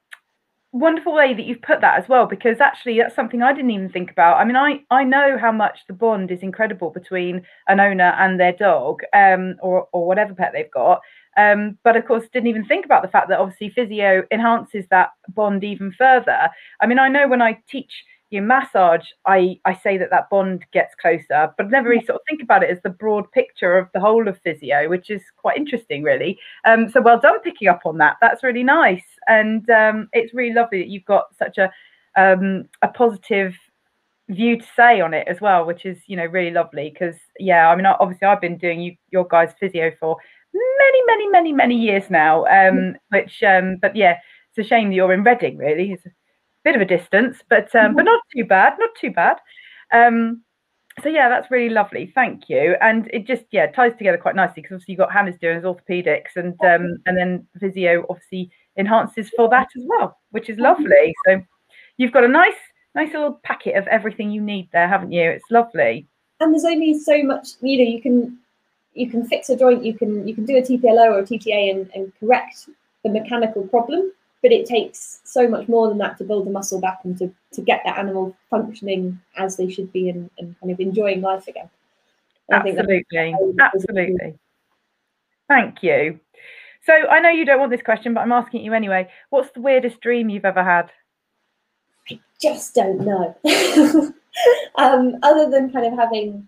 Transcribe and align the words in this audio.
wonderful 0.71 1.13
way 1.13 1.33
that 1.33 1.45
you've 1.45 1.61
put 1.61 1.81
that 1.81 1.97
as 1.97 2.07
well, 2.07 2.25
because 2.27 2.59
actually 2.59 2.97
that's 2.97 3.15
something 3.15 3.41
I 3.41 3.53
didn't 3.53 3.71
even 3.71 3.89
think 3.89 4.11
about. 4.11 4.37
I 4.37 4.45
mean, 4.45 4.55
I 4.55 4.81
I 4.91 5.03
know 5.03 5.37
how 5.39 5.51
much 5.51 5.79
the 5.87 5.93
bond 5.93 6.31
is 6.31 6.41
incredible 6.41 6.89
between 6.91 7.41
an 7.67 7.79
owner 7.79 8.13
and 8.19 8.39
their 8.39 8.51
dog, 8.51 9.01
um, 9.13 9.55
or 9.61 9.87
or 9.91 10.05
whatever 10.05 10.33
pet 10.33 10.51
they've 10.53 10.69
got. 10.71 11.01
Um, 11.37 11.77
but 11.83 11.97
of 11.97 12.05
course, 12.05 12.23
didn't 12.31 12.47
even 12.47 12.65
think 12.65 12.85
about 12.85 13.01
the 13.01 13.09
fact 13.09 13.27
that 13.29 13.39
obviously 13.39 13.69
physio 13.69 14.23
enhances 14.31 14.85
that 14.89 15.09
bond 15.29 15.63
even 15.63 15.91
further. 15.97 16.49
I 16.79 16.85
mean, 16.85 16.99
I 16.99 17.09
know 17.09 17.27
when 17.27 17.41
I 17.41 17.59
teach 17.67 17.91
you 18.31 18.41
massage, 18.41 19.05
I, 19.25 19.59
I 19.65 19.75
say 19.75 19.97
that 19.97 20.09
that 20.09 20.29
bond 20.29 20.65
gets 20.73 20.95
closer, 20.95 21.53
but 21.57 21.69
never 21.69 21.89
really 21.89 22.05
sort 22.05 22.15
of 22.15 22.21
think 22.27 22.41
about 22.41 22.63
it 22.63 22.69
as 22.69 22.81
the 22.81 22.89
broad 22.89 23.31
picture 23.31 23.77
of 23.77 23.87
the 23.93 23.99
whole 23.99 24.27
of 24.27 24.39
physio, 24.39 24.89
which 24.89 25.09
is 25.09 25.21
quite 25.37 25.57
interesting, 25.57 26.03
really. 26.03 26.39
Um, 26.65 26.89
so 26.89 27.01
well 27.01 27.19
done 27.19 27.39
picking 27.41 27.67
up 27.67 27.81
on 27.85 27.97
that. 27.99 28.17
That's 28.21 28.43
really 28.43 28.63
nice, 28.63 29.05
and 29.27 29.69
um, 29.69 30.09
it's 30.13 30.33
really 30.33 30.53
lovely 30.53 30.79
that 30.79 30.89
you've 30.89 31.05
got 31.05 31.35
such 31.37 31.57
a 31.57 31.71
um, 32.17 32.67
a 32.81 32.87
positive 32.87 33.55
view 34.29 34.57
to 34.57 34.65
say 34.75 35.01
on 35.01 35.13
it 35.13 35.27
as 35.27 35.39
well, 35.39 35.65
which 35.65 35.85
is 35.85 35.99
you 36.07 36.17
know 36.17 36.25
really 36.25 36.51
lovely. 36.51 36.89
Because 36.89 37.15
yeah, 37.39 37.69
I 37.69 37.75
mean 37.75 37.85
obviously 37.85 38.27
I've 38.27 38.41
been 38.41 38.57
doing 38.57 38.81
you 38.81 38.95
your 39.11 39.27
guys 39.27 39.53
physio 39.59 39.91
for 39.99 40.17
many 40.53 41.03
many 41.05 41.27
many 41.27 41.53
many 41.53 41.75
years 41.75 42.09
now, 42.09 42.45
um, 42.45 42.95
which 43.09 43.43
um, 43.43 43.77
but 43.81 43.95
yeah, 43.95 44.17
it's 44.49 44.65
a 44.65 44.67
shame 44.67 44.89
that 44.89 44.95
you're 44.95 45.13
in 45.13 45.23
Reading. 45.23 45.57
Really, 45.57 45.91
it's 45.91 46.03
bit 46.65 46.75
of 46.75 46.81
a 46.81 46.85
distance, 46.85 47.37
but 47.49 47.73
um, 47.75 47.95
but 47.95 48.01
mm-hmm. 48.01 48.05
not 48.05 48.21
too 48.35 48.43
bad, 48.43 48.73
not 48.77 48.89
too 48.99 49.11
bad. 49.11 49.37
Um, 49.93 50.41
so 51.03 51.09
yeah, 51.09 51.29
that's 51.29 51.51
really 51.51 51.73
lovely. 51.73 52.11
Thank 52.13 52.49
you. 52.49 52.75
And 52.81 53.09
it 53.13 53.25
just 53.25 53.43
yeah 53.51 53.67
ties 53.71 53.93
together 53.97 54.17
quite 54.17 54.35
nicely 54.35 54.61
because 54.61 54.75
obviously 54.75 54.93
you've 54.93 54.99
got 54.99 55.13
Hannes 55.13 55.37
doing 55.39 55.55
his 55.55 55.63
orthopedics 55.63 56.35
and 56.35 56.53
um, 56.65 56.97
and 57.05 57.17
then 57.17 57.47
physio 57.59 58.05
obviously 58.09 58.51
enhances 58.77 59.29
for 59.37 59.47
that 59.49 59.69
as 59.77 59.83
well, 59.85 60.17
which 60.31 60.49
is 60.49 60.57
lovely. 60.57 61.13
So 61.25 61.41
you've 61.97 62.11
got 62.11 62.25
a 62.25 62.27
nice 62.27 62.55
nice 62.95 63.13
little 63.13 63.39
packet 63.43 63.75
of 63.75 63.87
everything 63.87 64.31
you 64.31 64.41
need 64.41 64.69
there, 64.73 64.87
haven't 64.87 65.11
you? 65.11 65.29
It's 65.29 65.51
lovely. 65.51 66.07
And 66.39 66.53
there's 66.53 66.65
only 66.65 66.97
so 66.99 67.21
much 67.23 67.49
you 67.61 67.77
know 67.77 67.89
you 67.89 68.01
can 68.01 68.39
you 68.93 69.09
can 69.09 69.25
fix 69.27 69.49
a 69.49 69.57
joint, 69.57 69.85
you 69.85 69.93
can 69.93 70.27
you 70.27 70.33
can 70.33 70.45
do 70.45 70.57
a 70.57 70.61
TPLO 70.61 71.11
or 71.11 71.19
a 71.19 71.23
TTA 71.23 71.71
and, 71.71 71.91
and 71.93 72.11
correct 72.19 72.69
the 73.03 73.09
mechanical 73.09 73.67
problem 73.67 74.11
but 74.45 74.51
it 74.51 74.67
takes 74.67 75.21
so 75.23 75.47
much 75.47 75.67
more 75.67 75.89
than 75.89 75.97
that 75.97 76.19
to 76.19 76.23
build 76.23 76.45
the 76.45 76.51
muscle 76.51 76.79
back 76.79 76.99
and 77.03 77.17
to, 77.17 77.33
to 77.51 77.63
get 77.63 77.81
that 77.83 77.97
animal 77.97 78.37
functioning 78.51 79.19
as 79.37 79.57
they 79.57 79.67
should 79.67 79.91
be 79.91 80.07
and, 80.07 80.29
and 80.37 80.55
kind 80.59 80.71
of 80.71 80.79
enjoying 80.79 81.19
life 81.21 81.47
again. 81.47 81.67
absolutely, 82.51 83.35
absolutely. 83.59 84.37
Thank 85.47 85.81
you. 85.81 86.19
So 86.85 86.93
I 86.93 87.19
know 87.21 87.29
you 87.29 87.43
don't 87.43 87.59
want 87.59 87.71
this 87.71 87.81
question, 87.81 88.13
but 88.13 88.21
I'm 88.21 88.31
asking 88.31 88.63
you 88.63 88.75
anyway. 88.75 89.09
What's 89.31 89.49
the 89.49 89.61
weirdest 89.61 89.99
dream 89.99 90.29
you've 90.29 90.45
ever 90.45 90.63
had? 90.63 90.91
I 92.11 92.19
just 92.39 92.75
don't 92.75 92.99
know. 92.99 93.35
um, 94.75 95.15
other 95.23 95.49
than 95.49 95.73
kind 95.73 95.87
of 95.87 95.97
having 95.97 96.47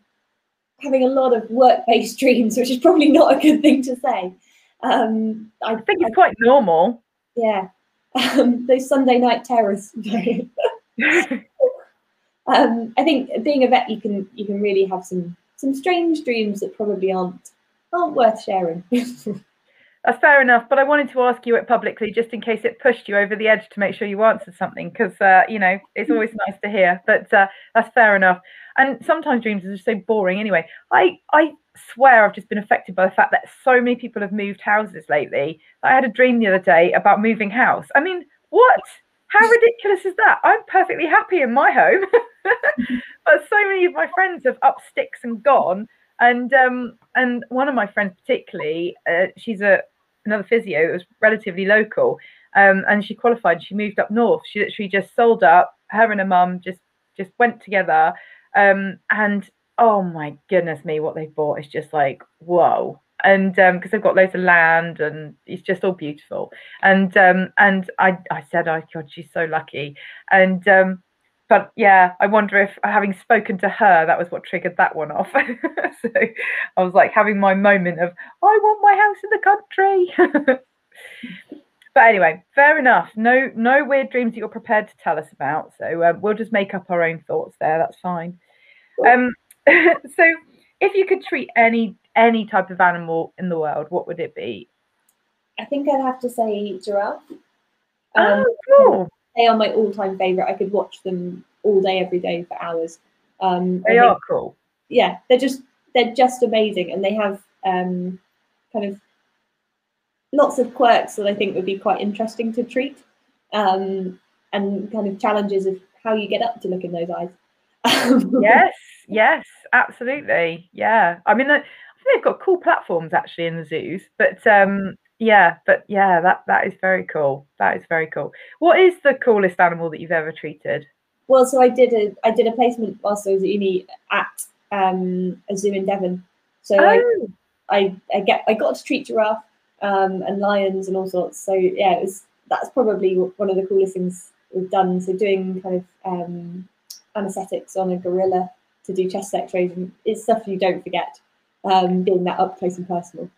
having 0.82 1.04
a 1.04 1.08
lot 1.08 1.36
of 1.36 1.50
work-based 1.50 2.20
dreams, 2.20 2.58
which 2.58 2.70
is 2.70 2.78
probably 2.78 3.10
not 3.10 3.36
a 3.36 3.39
good 3.39 3.64
thing 3.64 3.82
to 3.82 3.95
say. 3.95 4.34
Um, 4.84 5.52
I, 5.64 5.74
I 5.74 5.76
think 5.78 6.02
it's 6.02 6.12
I, 6.12 6.14
quite 6.14 6.36
normal. 6.38 7.02
Yeah, 7.36 7.70
um, 8.18 8.65
those 8.68 8.88
Sunday 8.88 9.18
night 9.18 9.45
terrors. 9.45 9.93
um, 12.47 12.93
I 12.97 13.03
think 13.03 13.43
being 13.43 13.63
a 13.63 13.68
vet, 13.68 13.89
you 13.89 13.99
can 13.99 14.30
you 14.36 14.45
can 14.45 14.61
really 14.61 14.86
have 14.86 15.05
some 15.05 15.36
some 15.57 15.74
strange 15.74 16.24
dreams 16.24 16.59
that 16.61 16.76
probably 16.76 17.11
aren't 17.11 17.51
aren't 17.93 18.15
worth 18.15 18.41
sharing. 18.41 18.84
That's 18.91 19.28
fair 20.22 20.41
enough, 20.41 20.65
but 20.70 20.80
I 20.80 20.84
wanted 20.84 21.11
to 21.11 21.22
ask 21.22 21.45
you 21.45 21.55
it 21.55 21.68
publicly 21.68 22.11
just 22.11 22.30
in 22.30 22.41
case 22.41 22.61
it 22.63 22.80
pushed 22.80 23.07
you 23.07 23.18
over 23.18 23.36
the 23.36 23.47
edge 23.47 23.68
to 23.70 23.80
make 23.80 23.95
sure 23.95 24.07
you 24.07 24.24
answered 24.24 24.55
something 24.55 24.89
because 24.89 25.20
uh, 25.22 25.43
you 25.47 25.59
know 25.59 25.80
it's 25.95 26.09
always 26.09 26.32
nice 26.47 26.59
to 26.63 26.70
hear. 26.70 27.01
But 27.05 27.32
uh, 27.34 27.47
that's 27.76 27.93
fair 27.93 28.15
enough. 28.15 28.39
And 28.78 29.03
sometimes 29.05 29.41
dreams 29.43 29.65
are 29.65 29.74
just 29.74 29.86
so 29.86 29.95
boring 29.95 30.39
anyway. 30.39 30.68
I 30.91 31.20
I 31.34 31.53
swear 31.93 32.25
I've 32.25 32.36
just 32.36 32.49
been 32.49 32.57
affected 32.57 32.95
by 32.95 33.05
the 33.05 33.15
fact 33.15 33.32
that 33.32 33.49
so 33.63 33.82
many 33.82 33.95
people 33.95 34.21
have 34.21 34.32
moved 34.32 34.61
houses 34.61 35.05
lately. 35.09 35.59
I 35.84 35.93
had 35.93 36.05
a 36.05 36.09
dream 36.09 36.39
the 36.39 36.47
other 36.47 36.59
day 36.59 36.91
about 36.93 37.21
moving 37.21 37.49
house. 37.49 37.88
I 37.95 37.99
mean, 37.99 38.25
what? 38.49 38.82
How 39.28 39.47
ridiculous 39.49 40.05
is 40.05 40.15
that? 40.17 40.39
I'm 40.43 40.59
perfectly 40.67 41.05
happy 41.05 41.41
in 41.41 41.53
my 41.53 41.71
home, 41.71 42.05
but 43.25 43.47
so 43.49 43.67
many 43.67 43.86
of 43.86 43.93
my 43.93 44.07
friends 44.13 44.43
have 44.45 44.57
up 44.61 44.78
sticks 44.89 45.19
and 45.23 45.41
gone. 45.43 45.88
And 46.19 46.51
um, 46.53 46.97
and 47.15 47.45
one 47.49 47.69
of 47.69 47.75
my 47.75 47.86
friends 47.86 48.13
particularly, 48.19 48.95
uh, 49.09 49.28
she's 49.38 49.61
a 49.61 49.82
another 50.25 50.43
physio. 50.43 50.89
It 50.89 50.93
was 50.93 51.03
relatively 51.21 51.65
local, 51.65 52.17
um, 52.55 52.84
and 52.89 53.05
she 53.05 53.13
qualified. 53.13 53.63
She 53.63 53.75
moved 53.75 53.99
up 53.99 54.09
north. 54.09 54.41
She 54.49 54.59
literally 54.59 54.89
just 54.89 55.15
sold 55.15 55.43
up. 55.43 55.75
Her 55.89 56.11
and 56.11 56.19
her 56.19 56.25
mum 56.25 56.59
just 56.63 56.80
just 57.15 57.32
went 57.38 57.61
together, 57.61 58.13
um, 58.55 58.97
and 59.11 59.47
oh 59.78 60.01
my 60.01 60.38
goodness 60.49 60.84
me, 60.86 60.99
what 60.99 61.15
they've 61.15 61.34
bought 61.34 61.59
is 61.59 61.67
just 61.67 61.93
like 61.93 62.23
whoa. 62.39 63.01
And 63.23 63.55
because 63.55 63.73
um, 63.73 63.89
they've 63.91 64.01
got 64.01 64.15
loads 64.15 64.36
of 64.36 64.41
land 64.41 64.99
and 64.99 65.34
it's 65.47 65.63
just 65.63 65.84
all 65.84 65.93
beautiful. 65.93 66.51
And 66.84 67.15
um, 67.17 67.51
and 67.57 67.89
I 67.99 68.17
I 68.30 68.43
said, 68.51 68.67
oh 68.67 68.82
God, 68.93 69.09
she's 69.11 69.32
so 69.34 69.45
lucky. 69.45 69.95
And 70.32 70.67
um, 70.67 71.03
but 71.49 71.71
yeah, 71.75 72.13
I 72.19 72.28
wonder 72.28 72.61
if 72.61 72.78
having 72.84 73.13
spoken 73.13 73.57
to 73.59 73.69
her, 73.69 74.05
that 74.05 74.19
was 74.19 74.30
what 74.30 74.43
triggered 74.43 74.75
that 74.78 74.95
one 74.95 75.11
off. 75.11 75.30
so 76.01 76.09
I 76.75 76.84
was 76.84 76.93
like 76.93 77.11
having 77.13 77.39
my 77.39 77.53
moment 77.53 78.01
of, 78.01 78.11
I 78.43 78.59
want 78.61 78.82
my 78.82 78.95
house 78.95 79.17
in 79.23 79.30
the 79.30 80.47
country. 80.47 80.59
but 81.95 82.03
anyway, 82.03 82.43
fair 82.53 82.78
enough. 82.78 83.09
No, 83.15 83.49
no 83.55 83.86
weird 83.86 84.09
dreams 84.09 84.34
that 84.34 84.39
you're 84.39 84.49
prepared 84.49 84.89
to 84.89 84.97
tell 85.01 85.17
us 85.17 85.28
about. 85.32 85.71
So 85.78 86.03
um, 86.03 86.19
we'll 86.21 86.34
just 86.34 86.51
make 86.51 86.73
up 86.73 86.89
our 86.89 87.03
own 87.03 87.23
thoughts 87.25 87.55
there. 87.61 87.78
That's 87.78 87.99
fine. 88.01 88.38
Um, 89.05 89.34
so 90.15 90.34
if 90.80 90.95
you 90.95 91.05
could 91.05 91.24
treat 91.24 91.49
any 91.55 91.95
any 92.15 92.45
type 92.45 92.70
of 92.72 92.82
animal 92.82 93.34
in 93.38 93.49
the 93.49 93.59
world, 93.59 93.88
what 93.89 94.07
would 94.07 94.20
it 94.20 94.34
be? 94.34 94.68
I 95.59 95.65
think 95.65 95.88
I'd 95.89 96.01
have 96.01 96.20
to 96.22 96.30
say 96.30 96.80
giraffe. 96.80 97.22
Oh, 98.15 98.22
um, 98.22 98.45
oh, 98.45 98.55
cool. 98.68 99.09
They 99.36 99.47
are 99.47 99.57
my 99.57 99.72
all-time 99.72 100.18
favorite. 100.18 100.49
I 100.49 100.53
could 100.53 100.72
watch 100.72 101.03
them 101.03 101.45
all 101.63 101.82
day, 101.82 101.99
every 101.99 102.20
day 102.20 102.43
for 102.43 102.61
hours. 102.61 102.99
Um, 103.39 103.84
they 103.88 103.99
are 103.99 104.15
they, 104.15 104.20
cool. 104.28 104.55
Yeah, 104.89 105.18
they're 105.30 105.38
just 105.38 105.61
they're 105.93 106.13
just 106.13 106.43
amazing, 106.43 106.91
and 106.91 107.03
they 107.03 107.13
have 107.13 107.41
um, 107.65 108.20
kind 108.74 108.86
of 108.86 108.99
lots 110.32 110.59
of 110.59 110.74
quirks 110.74 111.15
that 111.15 111.28
I 111.28 111.34
think 111.34 111.55
would 111.55 111.65
be 111.65 111.78
quite 111.78 112.01
interesting 112.01 112.51
to 112.53 112.63
treat, 112.63 112.97
um, 113.53 114.20
and 114.53 114.91
kind 114.91 115.07
of 115.07 115.20
challenges 115.20 115.65
of 115.65 115.80
how 116.03 116.13
you 116.13 116.28
get 116.28 116.41
up 116.41 116.61
to 116.61 116.68
look 116.68 116.84
in 116.84 116.91
those 116.91 117.09
eyes. 117.09 117.30
yes, 118.42 118.74
yes, 119.08 119.46
absolutely. 119.74 120.70
Yeah, 120.74 121.20
I 121.26 121.34
mean, 121.34 121.50
I 121.50 121.60
think 121.60 121.68
they've 122.14 122.24
got 122.24 122.42
cool 122.42 122.58
platforms 122.58 123.14
actually 123.14 123.46
in 123.46 123.58
the 123.58 123.66
zoos, 123.66 124.02
but 124.18 124.46
um, 124.48 124.96
yeah, 125.20 125.58
but 125.66 125.84
yeah, 125.88 126.22
that 126.22 126.44
that 126.48 126.68
is 126.68 126.74
very 126.82 127.04
cool. 127.04 127.46
That 127.60 127.78
is 127.78 127.84
very 127.90 128.08
cool. 128.08 128.32
What 128.60 128.80
is 128.80 128.94
the 129.04 129.16
coolest 129.16 129.60
animal 129.60 129.90
that 129.90 130.00
you've 130.00 130.12
ever 130.12 130.32
treated? 130.32 130.86
Well, 131.28 131.46
so 131.46 131.62
I 131.62 131.70
did 131.70 131.94
a 131.94 132.16
I 132.24 132.32
did 132.32 132.48
a 132.48 132.52
placement 132.52 133.00
whilst 133.02 133.28
I 133.28 133.32
was 133.34 133.44
at 133.44 133.50
uni 133.50 133.86
at 134.12 134.42
um, 134.72 135.42
a 135.50 135.58
zoo 135.58 135.74
in 135.74 135.86
Devon. 135.86 136.24
So 136.62 136.78
oh. 136.80 137.28
I, 137.70 137.78
I 137.78 137.96
I 138.14 138.20
get 138.22 138.44
I 138.48 138.54
got 138.54 138.76
to 138.76 138.84
treat 138.84 139.08
giraffe 139.08 139.44
um, 139.82 140.22
and 140.22 140.40
lions 140.40 140.88
and 140.88 140.96
all 140.96 141.10
sorts. 141.10 141.40
So 141.40 141.54
yeah, 141.54 141.94
it 141.94 142.02
was 142.02 142.24
that's 142.50 142.70
probably 142.70 143.16
one 143.16 143.50
of 143.50 143.56
the 143.56 143.66
coolest 143.66 143.94
things 143.94 144.32
we've 144.54 144.70
done. 144.70 145.02
So 145.02 145.14
doing 145.14 145.62
kind 145.62 145.76
of 145.76 145.84
um, 146.06 146.70
anesthetics 147.18 147.76
on 147.76 147.91
a 147.91 147.97
gorilla 147.97 148.49
to 148.86 148.93
do 148.93 149.09
chest 149.09 149.34
X-rays 149.34 149.72
is 150.05 150.24
stuff 150.24 150.47
you 150.47 150.57
don't 150.57 150.84
forget. 150.84 151.20
Um, 151.65 152.03
being 152.03 152.24
that 152.24 152.39
up 152.39 152.59
close 152.59 152.78
and 152.78 152.88
personal. 152.88 153.30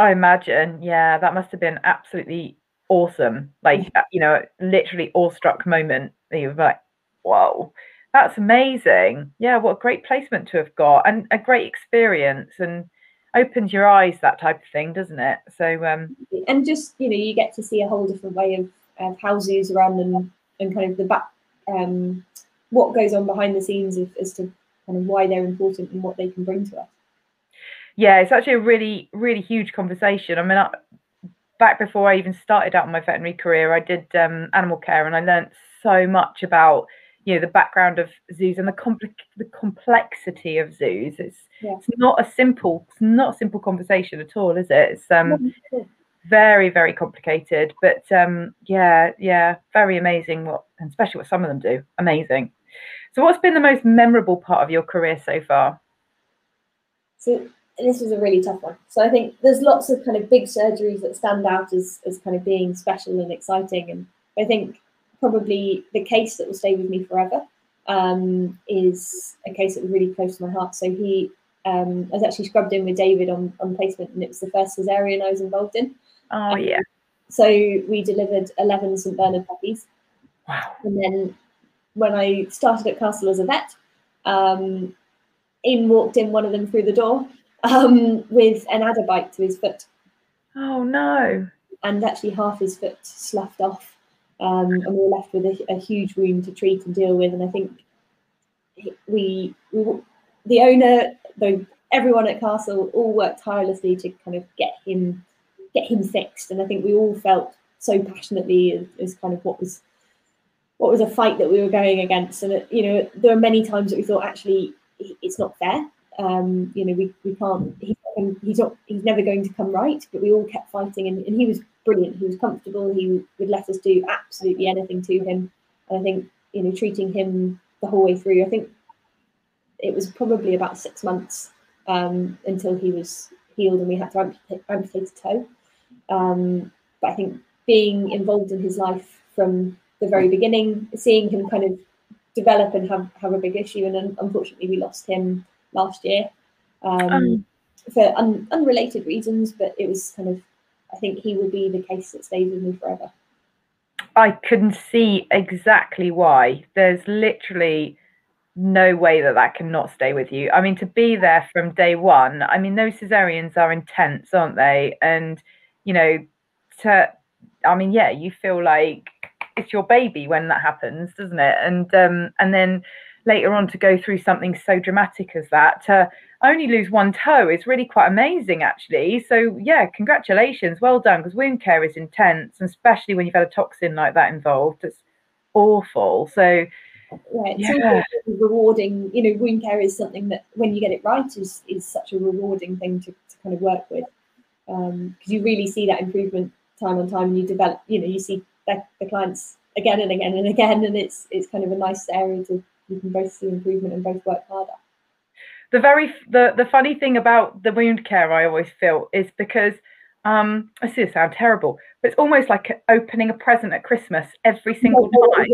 I 0.00 0.10
imagine, 0.10 0.82
yeah, 0.82 1.18
that 1.18 1.34
must 1.34 1.52
have 1.52 1.60
been 1.60 1.78
absolutely 1.84 2.56
awesome. 2.88 3.52
Like, 3.62 3.92
you 4.10 4.18
know, 4.18 4.42
literally 4.60 5.12
awestruck 5.14 5.66
moment. 5.66 6.12
You 6.32 6.48
were 6.48 6.54
like, 6.54 6.80
whoa, 7.22 7.72
that's 8.12 8.38
amazing. 8.38 9.30
Yeah, 9.38 9.58
what 9.58 9.76
a 9.76 9.80
great 9.80 10.04
placement 10.04 10.48
to 10.48 10.56
have 10.56 10.74
got 10.74 11.06
and 11.06 11.28
a 11.30 11.38
great 11.38 11.68
experience 11.68 12.50
and 12.58 12.88
opens 13.36 13.72
your 13.72 13.86
eyes, 13.86 14.18
that 14.22 14.40
type 14.40 14.56
of 14.56 14.68
thing, 14.72 14.92
doesn't 14.92 15.20
it? 15.20 15.38
So, 15.56 15.84
um, 15.84 16.16
and 16.48 16.66
just, 16.66 16.94
you 16.98 17.08
know, 17.08 17.16
you 17.16 17.34
get 17.34 17.54
to 17.54 17.62
see 17.62 17.82
a 17.82 17.88
whole 17.88 18.06
different 18.06 18.34
way 18.34 18.54
of, 18.54 18.68
of 18.98 19.20
how 19.20 19.38
zoos 19.38 19.70
run 19.72 20.00
and, 20.00 20.30
and 20.58 20.74
kind 20.74 20.90
of 20.90 20.96
the 20.96 21.04
back, 21.04 21.28
um, 21.68 22.24
what 22.70 22.94
goes 22.94 23.12
on 23.12 23.26
behind 23.26 23.54
the 23.54 23.62
scenes 23.62 23.96
of, 23.96 24.10
as 24.20 24.32
to 24.34 24.42
kind 24.86 24.98
of 24.98 25.04
why 25.06 25.26
they're 25.26 25.44
important 25.44 25.90
and 25.90 26.02
what 26.02 26.16
they 26.16 26.28
can 26.28 26.44
bring 26.44 26.68
to 26.68 26.80
us 26.80 26.88
yeah, 28.00 28.20
it's 28.20 28.32
actually 28.32 28.54
a 28.54 28.60
really, 28.60 29.10
really 29.12 29.42
huge 29.42 29.74
conversation. 29.74 30.38
I 30.38 30.42
mean, 30.42 30.56
I, 30.56 30.70
back 31.58 31.78
before 31.78 32.10
I 32.10 32.16
even 32.16 32.32
started 32.32 32.74
out 32.74 32.90
my 32.90 33.00
veterinary 33.00 33.34
career, 33.34 33.74
I 33.74 33.80
did 33.80 34.06
um, 34.14 34.48
animal 34.54 34.78
care, 34.78 35.06
and 35.06 35.14
I 35.14 35.20
learned 35.20 35.50
so 35.82 36.06
much 36.06 36.42
about 36.42 36.86
you 37.24 37.34
know 37.34 37.40
the 37.42 37.46
background 37.46 37.98
of 37.98 38.08
zoos 38.34 38.56
and 38.56 38.66
the 38.66 38.72
compl- 38.72 39.14
the 39.36 39.44
complexity 39.44 40.56
of 40.56 40.74
zoos. 40.74 41.16
It's 41.18 41.36
yeah. 41.60 41.76
it's 41.76 41.88
not 41.98 42.18
a 42.18 42.30
simple 42.30 42.86
it's 42.90 43.02
not 43.02 43.34
a 43.34 43.38
simple 43.38 43.60
conversation 43.60 44.18
at 44.20 44.34
all, 44.34 44.56
is 44.56 44.70
it? 44.70 44.92
It's 44.92 45.10
um 45.10 45.52
very 46.28 46.70
very 46.70 46.94
complicated, 46.94 47.74
but 47.82 48.10
um 48.10 48.54
yeah 48.66 49.10
yeah 49.18 49.56
very 49.74 49.98
amazing 49.98 50.46
what 50.46 50.64
and 50.78 50.88
especially 50.88 51.18
what 51.18 51.28
some 51.28 51.44
of 51.44 51.48
them 51.48 51.58
do 51.58 51.82
amazing. 51.98 52.50
So 53.12 53.24
what's 53.24 53.38
been 53.38 53.54
the 53.54 53.60
most 53.60 53.84
memorable 53.84 54.36
part 54.36 54.62
of 54.62 54.70
your 54.70 54.82
career 54.82 55.20
so 55.24 55.40
far? 55.40 55.80
So 57.18 57.48
this 57.78 58.00
was 58.00 58.12
a 58.12 58.20
really 58.20 58.42
tough 58.42 58.62
one. 58.62 58.76
So 58.88 59.02
I 59.02 59.08
think 59.08 59.34
there's 59.42 59.60
lots 59.60 59.90
of 59.90 60.04
kind 60.04 60.16
of 60.16 60.30
big 60.30 60.44
surgeries 60.44 61.00
that 61.02 61.16
stand 61.16 61.44
out 61.46 61.72
as 61.72 62.00
as 62.06 62.18
kind 62.18 62.36
of 62.36 62.44
being 62.44 62.74
special 62.74 63.20
and 63.20 63.32
exciting, 63.32 63.90
and 63.90 64.06
I 64.38 64.44
think 64.44 64.80
probably 65.18 65.84
the 65.92 66.04
case 66.04 66.36
that 66.36 66.46
will 66.46 66.54
stay 66.54 66.76
with 66.76 66.88
me 66.88 67.04
forever 67.04 67.42
um, 67.88 68.58
is 68.68 69.36
a 69.46 69.52
case 69.52 69.74
that 69.74 69.82
was 69.82 69.92
really 69.92 70.14
close 70.14 70.36
to 70.38 70.46
my 70.46 70.52
heart. 70.52 70.74
So 70.74 70.90
he, 70.90 71.30
um, 71.66 72.08
I 72.10 72.16
was 72.16 72.22
actually 72.22 72.46
scrubbed 72.46 72.72
in 72.72 72.84
with 72.84 72.96
David 72.96 73.28
on, 73.28 73.52
on 73.60 73.76
placement, 73.76 74.12
and 74.12 74.22
it 74.22 74.28
was 74.28 74.40
the 74.40 74.50
first 74.50 74.78
cesarean 74.78 75.22
I 75.22 75.30
was 75.30 75.40
involved 75.40 75.76
in. 75.76 75.94
Oh 76.30 76.52
um, 76.52 76.58
yeah. 76.58 76.80
So 77.28 77.46
we 77.46 78.02
delivered 78.02 78.50
eleven 78.58 78.96
St 78.96 79.16
Bernard 79.16 79.46
puppies. 79.46 79.86
Wow. 80.48 80.72
And 80.84 81.02
then 81.02 81.34
when 81.94 82.14
I 82.14 82.44
started 82.44 82.86
at 82.86 82.98
Castle 82.98 83.28
as 83.28 83.38
a 83.38 83.44
vet, 83.44 83.74
um, 84.24 84.94
in 85.64 85.88
walked 85.88 86.16
in 86.16 86.32
one 86.32 86.44
of 86.44 86.52
them 86.52 86.66
through 86.66 86.84
the 86.84 86.92
door 86.92 87.26
um, 87.64 88.24
with 88.30 88.64
an 88.70 88.82
adder 88.82 89.02
bite 89.02 89.32
to 89.34 89.42
his 89.42 89.58
foot. 89.58 89.86
Oh 90.56 90.82
no! 90.82 91.48
And 91.82 92.04
actually, 92.04 92.30
half 92.30 92.60
his 92.60 92.76
foot 92.76 92.98
sloughed 93.02 93.60
off 93.60 93.96
um, 94.40 94.72
and 94.72 94.86
we 94.86 95.00
were 95.00 95.16
left 95.16 95.32
with 95.34 95.44
a, 95.44 95.64
a, 95.68 95.78
huge 95.78 96.16
wound 96.16 96.44
to 96.46 96.52
treat 96.52 96.86
and 96.86 96.94
deal 96.94 97.14
with. 97.14 97.32
And 97.34 97.42
I 97.42 97.48
think 97.48 97.78
we, 99.06 99.54
we 99.70 99.84
the 100.46 100.60
owner, 100.60 101.12
the 101.36 101.66
everyone 101.92 102.26
at 102.26 102.40
Castle, 102.40 102.90
all 102.94 103.12
worked 103.12 103.42
tirelessly 103.42 103.96
to 103.96 104.08
kind 104.24 104.36
of 104.36 104.44
get 104.56 104.74
him 104.86 105.24
get 105.74 105.90
him 105.90 106.02
fixed. 106.02 106.50
And 106.50 106.62
I 106.62 106.66
think 106.66 106.84
we 106.84 106.94
all 106.94 107.14
felt 107.14 107.54
so 107.78 108.02
passionately 108.02 108.72
as, 108.72 108.86
as 109.00 109.14
kind 109.14 109.34
of 109.34 109.44
what 109.44 109.60
was 109.60 109.82
what 110.80 110.90
was 110.90 111.02
a 111.02 111.06
fight 111.06 111.36
that 111.36 111.52
we 111.52 111.60
were 111.60 111.68
going 111.68 112.00
against. 112.00 112.42
And 112.42 112.66
you 112.70 112.82
know, 112.82 113.10
there 113.14 113.34
were 113.34 113.40
many 113.40 113.62
times 113.62 113.90
that 113.90 113.98
we 113.98 114.02
thought 114.02 114.24
actually 114.24 114.72
it's 114.98 115.38
not 115.38 115.58
fair. 115.58 115.86
Um, 116.18 116.72
you 116.74 116.86
know, 116.86 116.94
we, 116.94 117.12
we 117.22 117.34
can't. 117.34 117.76
He's, 117.80 117.96
he's 118.42 118.58
not. 118.58 118.74
He's 118.86 119.04
never 119.04 119.20
going 119.20 119.44
to 119.44 119.52
come 119.52 119.72
right. 119.72 120.02
But 120.10 120.22
we 120.22 120.32
all 120.32 120.44
kept 120.44 120.70
fighting, 120.70 121.06
and, 121.06 121.22
and 121.26 121.36
he 121.36 121.44
was 121.44 121.60
brilliant. 121.84 122.16
He 122.16 122.26
was 122.26 122.38
comfortable. 122.38 122.94
He 122.94 123.22
would 123.38 123.50
let 123.50 123.68
us 123.68 123.76
do 123.76 124.02
absolutely 124.08 124.68
anything 124.68 125.02
to 125.02 125.18
him. 125.18 125.52
And 125.90 125.98
I 125.98 126.02
think, 126.02 126.30
you 126.54 126.62
know, 126.62 126.72
treating 126.72 127.12
him 127.12 127.60
the 127.82 127.88
whole 127.88 128.04
way 128.04 128.16
through, 128.16 128.42
I 128.42 128.48
think 128.48 128.70
it 129.80 129.94
was 129.94 130.10
probably 130.10 130.54
about 130.54 130.78
six 130.78 131.04
months 131.04 131.50
um, 131.88 132.38
until 132.46 132.74
he 132.74 132.90
was 132.90 133.28
healed 133.54 133.80
and 133.80 133.88
we 133.88 133.96
had 133.96 134.12
to 134.12 134.20
amputate, 134.20 134.64
amputate 134.68 135.10
a 135.10 135.22
toe. 135.22 135.48
Um, 136.08 136.72
but 137.02 137.10
I 137.10 137.14
think 137.14 137.40
being 137.66 138.10
involved 138.12 138.52
in 138.52 138.62
his 138.62 138.78
life 138.78 139.22
from 139.34 139.76
the 140.00 140.08
very 140.08 140.28
beginning, 140.28 140.88
seeing 140.96 141.28
him 141.28 141.48
kind 141.48 141.64
of 141.64 141.78
develop 142.34 142.74
and 142.74 142.88
have, 142.88 143.10
have 143.20 143.32
a 143.32 143.38
big 143.38 143.56
issue, 143.56 143.84
and 143.84 143.96
un- 143.96 144.16
unfortunately 144.20 144.68
we 144.68 144.76
lost 144.76 145.06
him 145.06 145.46
last 145.72 146.04
year 146.04 146.28
um, 146.82 147.12
um. 147.12 147.44
for 147.92 148.16
un- 148.18 148.48
unrelated 148.50 149.06
reasons, 149.06 149.52
but 149.52 149.74
it 149.78 149.88
was 149.88 150.12
kind 150.16 150.28
of 150.28 150.42
I 150.92 150.96
think 150.96 151.20
he 151.20 151.36
will 151.36 151.50
be 151.50 151.68
the 151.68 151.82
case 151.82 152.12
that 152.12 152.24
stays 152.24 152.50
with 152.50 152.62
me 152.62 152.72
forever. 152.72 153.12
I 154.16 154.32
can 154.32 154.74
see 154.90 155.26
exactly 155.30 156.10
why. 156.10 156.64
There's 156.74 157.06
literally 157.06 157.96
no 158.56 158.96
way 158.96 159.22
that 159.22 159.34
that 159.34 159.54
cannot 159.54 159.92
stay 159.92 160.12
with 160.12 160.32
you. 160.32 160.50
I 160.50 160.60
mean, 160.60 160.76
to 160.76 160.86
be 160.86 161.16
there 161.16 161.48
from 161.52 161.72
day 161.74 161.94
one. 161.94 162.42
I 162.42 162.58
mean, 162.58 162.74
those 162.74 162.94
cesareans 162.94 163.56
are 163.56 163.72
intense, 163.72 164.34
aren't 164.34 164.56
they? 164.56 164.98
And 165.00 165.40
you 165.84 165.94
know, 165.94 166.18
to 166.82 167.12
I 167.64 167.74
mean, 167.74 167.92
yeah, 167.92 168.10
you 168.10 168.30
feel 168.30 168.62
like 168.62 169.08
it's 169.60 169.72
your 169.72 169.84
baby 169.84 170.26
when 170.26 170.48
that 170.48 170.60
happens, 170.60 171.10
doesn't 171.16 171.38
it? 171.38 171.56
And 171.60 171.94
um, 171.94 172.30
and 172.38 172.52
then 172.52 172.82
later 173.26 173.52
on 173.52 173.68
to 173.68 173.78
go 173.78 173.98
through 173.98 174.18
something 174.18 174.58
so 174.66 174.78
dramatic 174.78 175.36
as 175.36 175.48
that 175.50 175.84
to 175.84 176.10
only 176.42 176.66
lose 176.66 176.90
one 176.90 177.12
toe 177.12 177.48
is 177.48 177.66
really 177.66 177.84
quite 177.84 178.06
amazing 178.06 178.62
actually. 178.62 179.24
So 179.28 179.58
yeah 179.60 179.86
congratulations. 179.86 180.80
Well 180.80 181.00
done 181.00 181.20
because 181.20 181.34
wound 181.34 181.62
care 181.62 181.84
is 181.84 181.96
intense 181.96 182.56
and 182.60 182.68
especially 182.68 183.14
when 183.14 183.26
you've 183.26 183.34
had 183.34 183.46
a 183.46 183.50
toxin 183.50 183.94
like 183.94 184.14
that 184.14 184.32
involved. 184.32 184.84
It's 184.84 185.02
awful. 185.54 186.30
So 186.34 186.66
yeah, 187.12 187.42
it's 187.44 187.68
yeah. 187.68 188.02
rewarding 188.26 189.10
you 189.12 189.22
know 189.22 189.38
wound 189.38 189.62
care 189.62 189.80
is 189.80 189.96
something 189.96 190.28
that 190.28 190.44
when 190.54 190.74
you 190.74 190.80
get 190.80 190.92
it 190.92 191.04
right 191.04 191.26
is 191.36 191.62
is 191.68 191.86
such 191.86 192.12
a 192.12 192.18
rewarding 192.18 192.76
thing 192.78 193.00
to, 193.00 193.10
to 193.10 193.36
kind 193.42 193.54
of 193.54 193.60
work 193.60 193.90
with. 193.90 194.04
Because 194.66 194.92
um, 194.92 195.16
you 195.24 195.42
really 195.42 195.66
see 195.66 195.86
that 195.86 196.00
improvement 196.00 196.52
time 196.78 196.98
on 196.98 197.10
time 197.10 197.24
and 197.24 197.38
you 197.38 197.46
develop 197.46 197.82
you 197.86 198.00
know 198.00 198.06
you 198.06 198.18
see 198.18 198.42
the, 198.70 199.04
the 199.04 199.08
clients 199.10 199.56
again 199.76 200.00
and 200.00 200.10
again 200.10 200.34
and 200.34 200.48
again 200.48 200.84
and 200.84 200.96
it's 200.96 201.26
it's 201.30 201.46
kind 201.46 201.64
of 201.64 201.72
a 201.72 201.76
nice 201.76 202.08
area 202.08 202.44
to 202.44 202.62
you 202.88 203.00
can 203.00 203.10
both 203.10 203.32
see 203.32 203.48
improvement 203.48 203.94
and 203.94 204.02
both 204.02 204.24
work 204.26 204.46
harder. 204.48 204.72
The 205.72 205.78
very 205.78 206.12
the 206.28 206.52
the 206.56 206.64
funny 206.66 206.94
thing 206.94 207.16
about 207.16 207.62
the 207.62 207.72
wound 207.72 208.04
care 208.04 208.32
I 208.32 208.46
always 208.46 208.68
feel 208.80 209.08
is 209.12 209.28
because 209.38 209.74
um 210.24 210.70
I 210.82 210.88
see 210.88 211.04
this 211.04 211.14
sound 211.14 211.32
terrible, 211.32 211.78
but 212.02 212.08
it's 212.08 212.18
almost 212.18 212.48
like 212.48 212.82
opening 212.88 213.30
a 213.30 213.34
present 213.34 213.72
at 213.72 213.84
Christmas 213.84 214.26
every 214.44 214.74
single 214.74 215.08
time. 215.36 215.46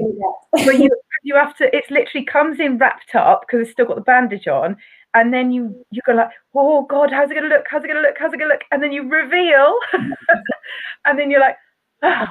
Where 0.65 0.73
you 0.73 0.89
you 1.23 1.35
have 1.35 1.57
to 1.59 1.77
it 1.77 1.91
literally 1.91 2.25
comes 2.25 2.59
in 2.61 2.79
wrapped 2.79 3.15
up 3.15 3.43
because 3.43 3.61
it's 3.61 3.73
still 3.73 3.87
got 3.87 3.97
the 3.97 4.03
bandage 4.03 4.49
on 4.49 4.77
and 5.15 5.33
then 5.33 5.53
you 5.53 5.85
you 5.91 6.01
go 6.07 6.13
like 6.13 6.31
oh 6.55 6.85
god 6.85 7.11
how's 7.11 7.31
it 7.31 7.35
gonna 7.35 7.49
look? 7.49 7.67
How's 7.69 7.85
it 7.85 7.89
gonna 7.89 8.01
look? 8.01 8.17
How's 8.19 8.33
it 8.33 8.39
gonna 8.39 8.53
look? 8.53 8.65
And 8.73 8.83
then 8.83 8.93
you 8.93 9.09
reveal 9.09 9.79
and 11.05 11.19
then 11.19 11.31
you're 11.31 11.41
like 11.41 11.57
oh 12.03 12.27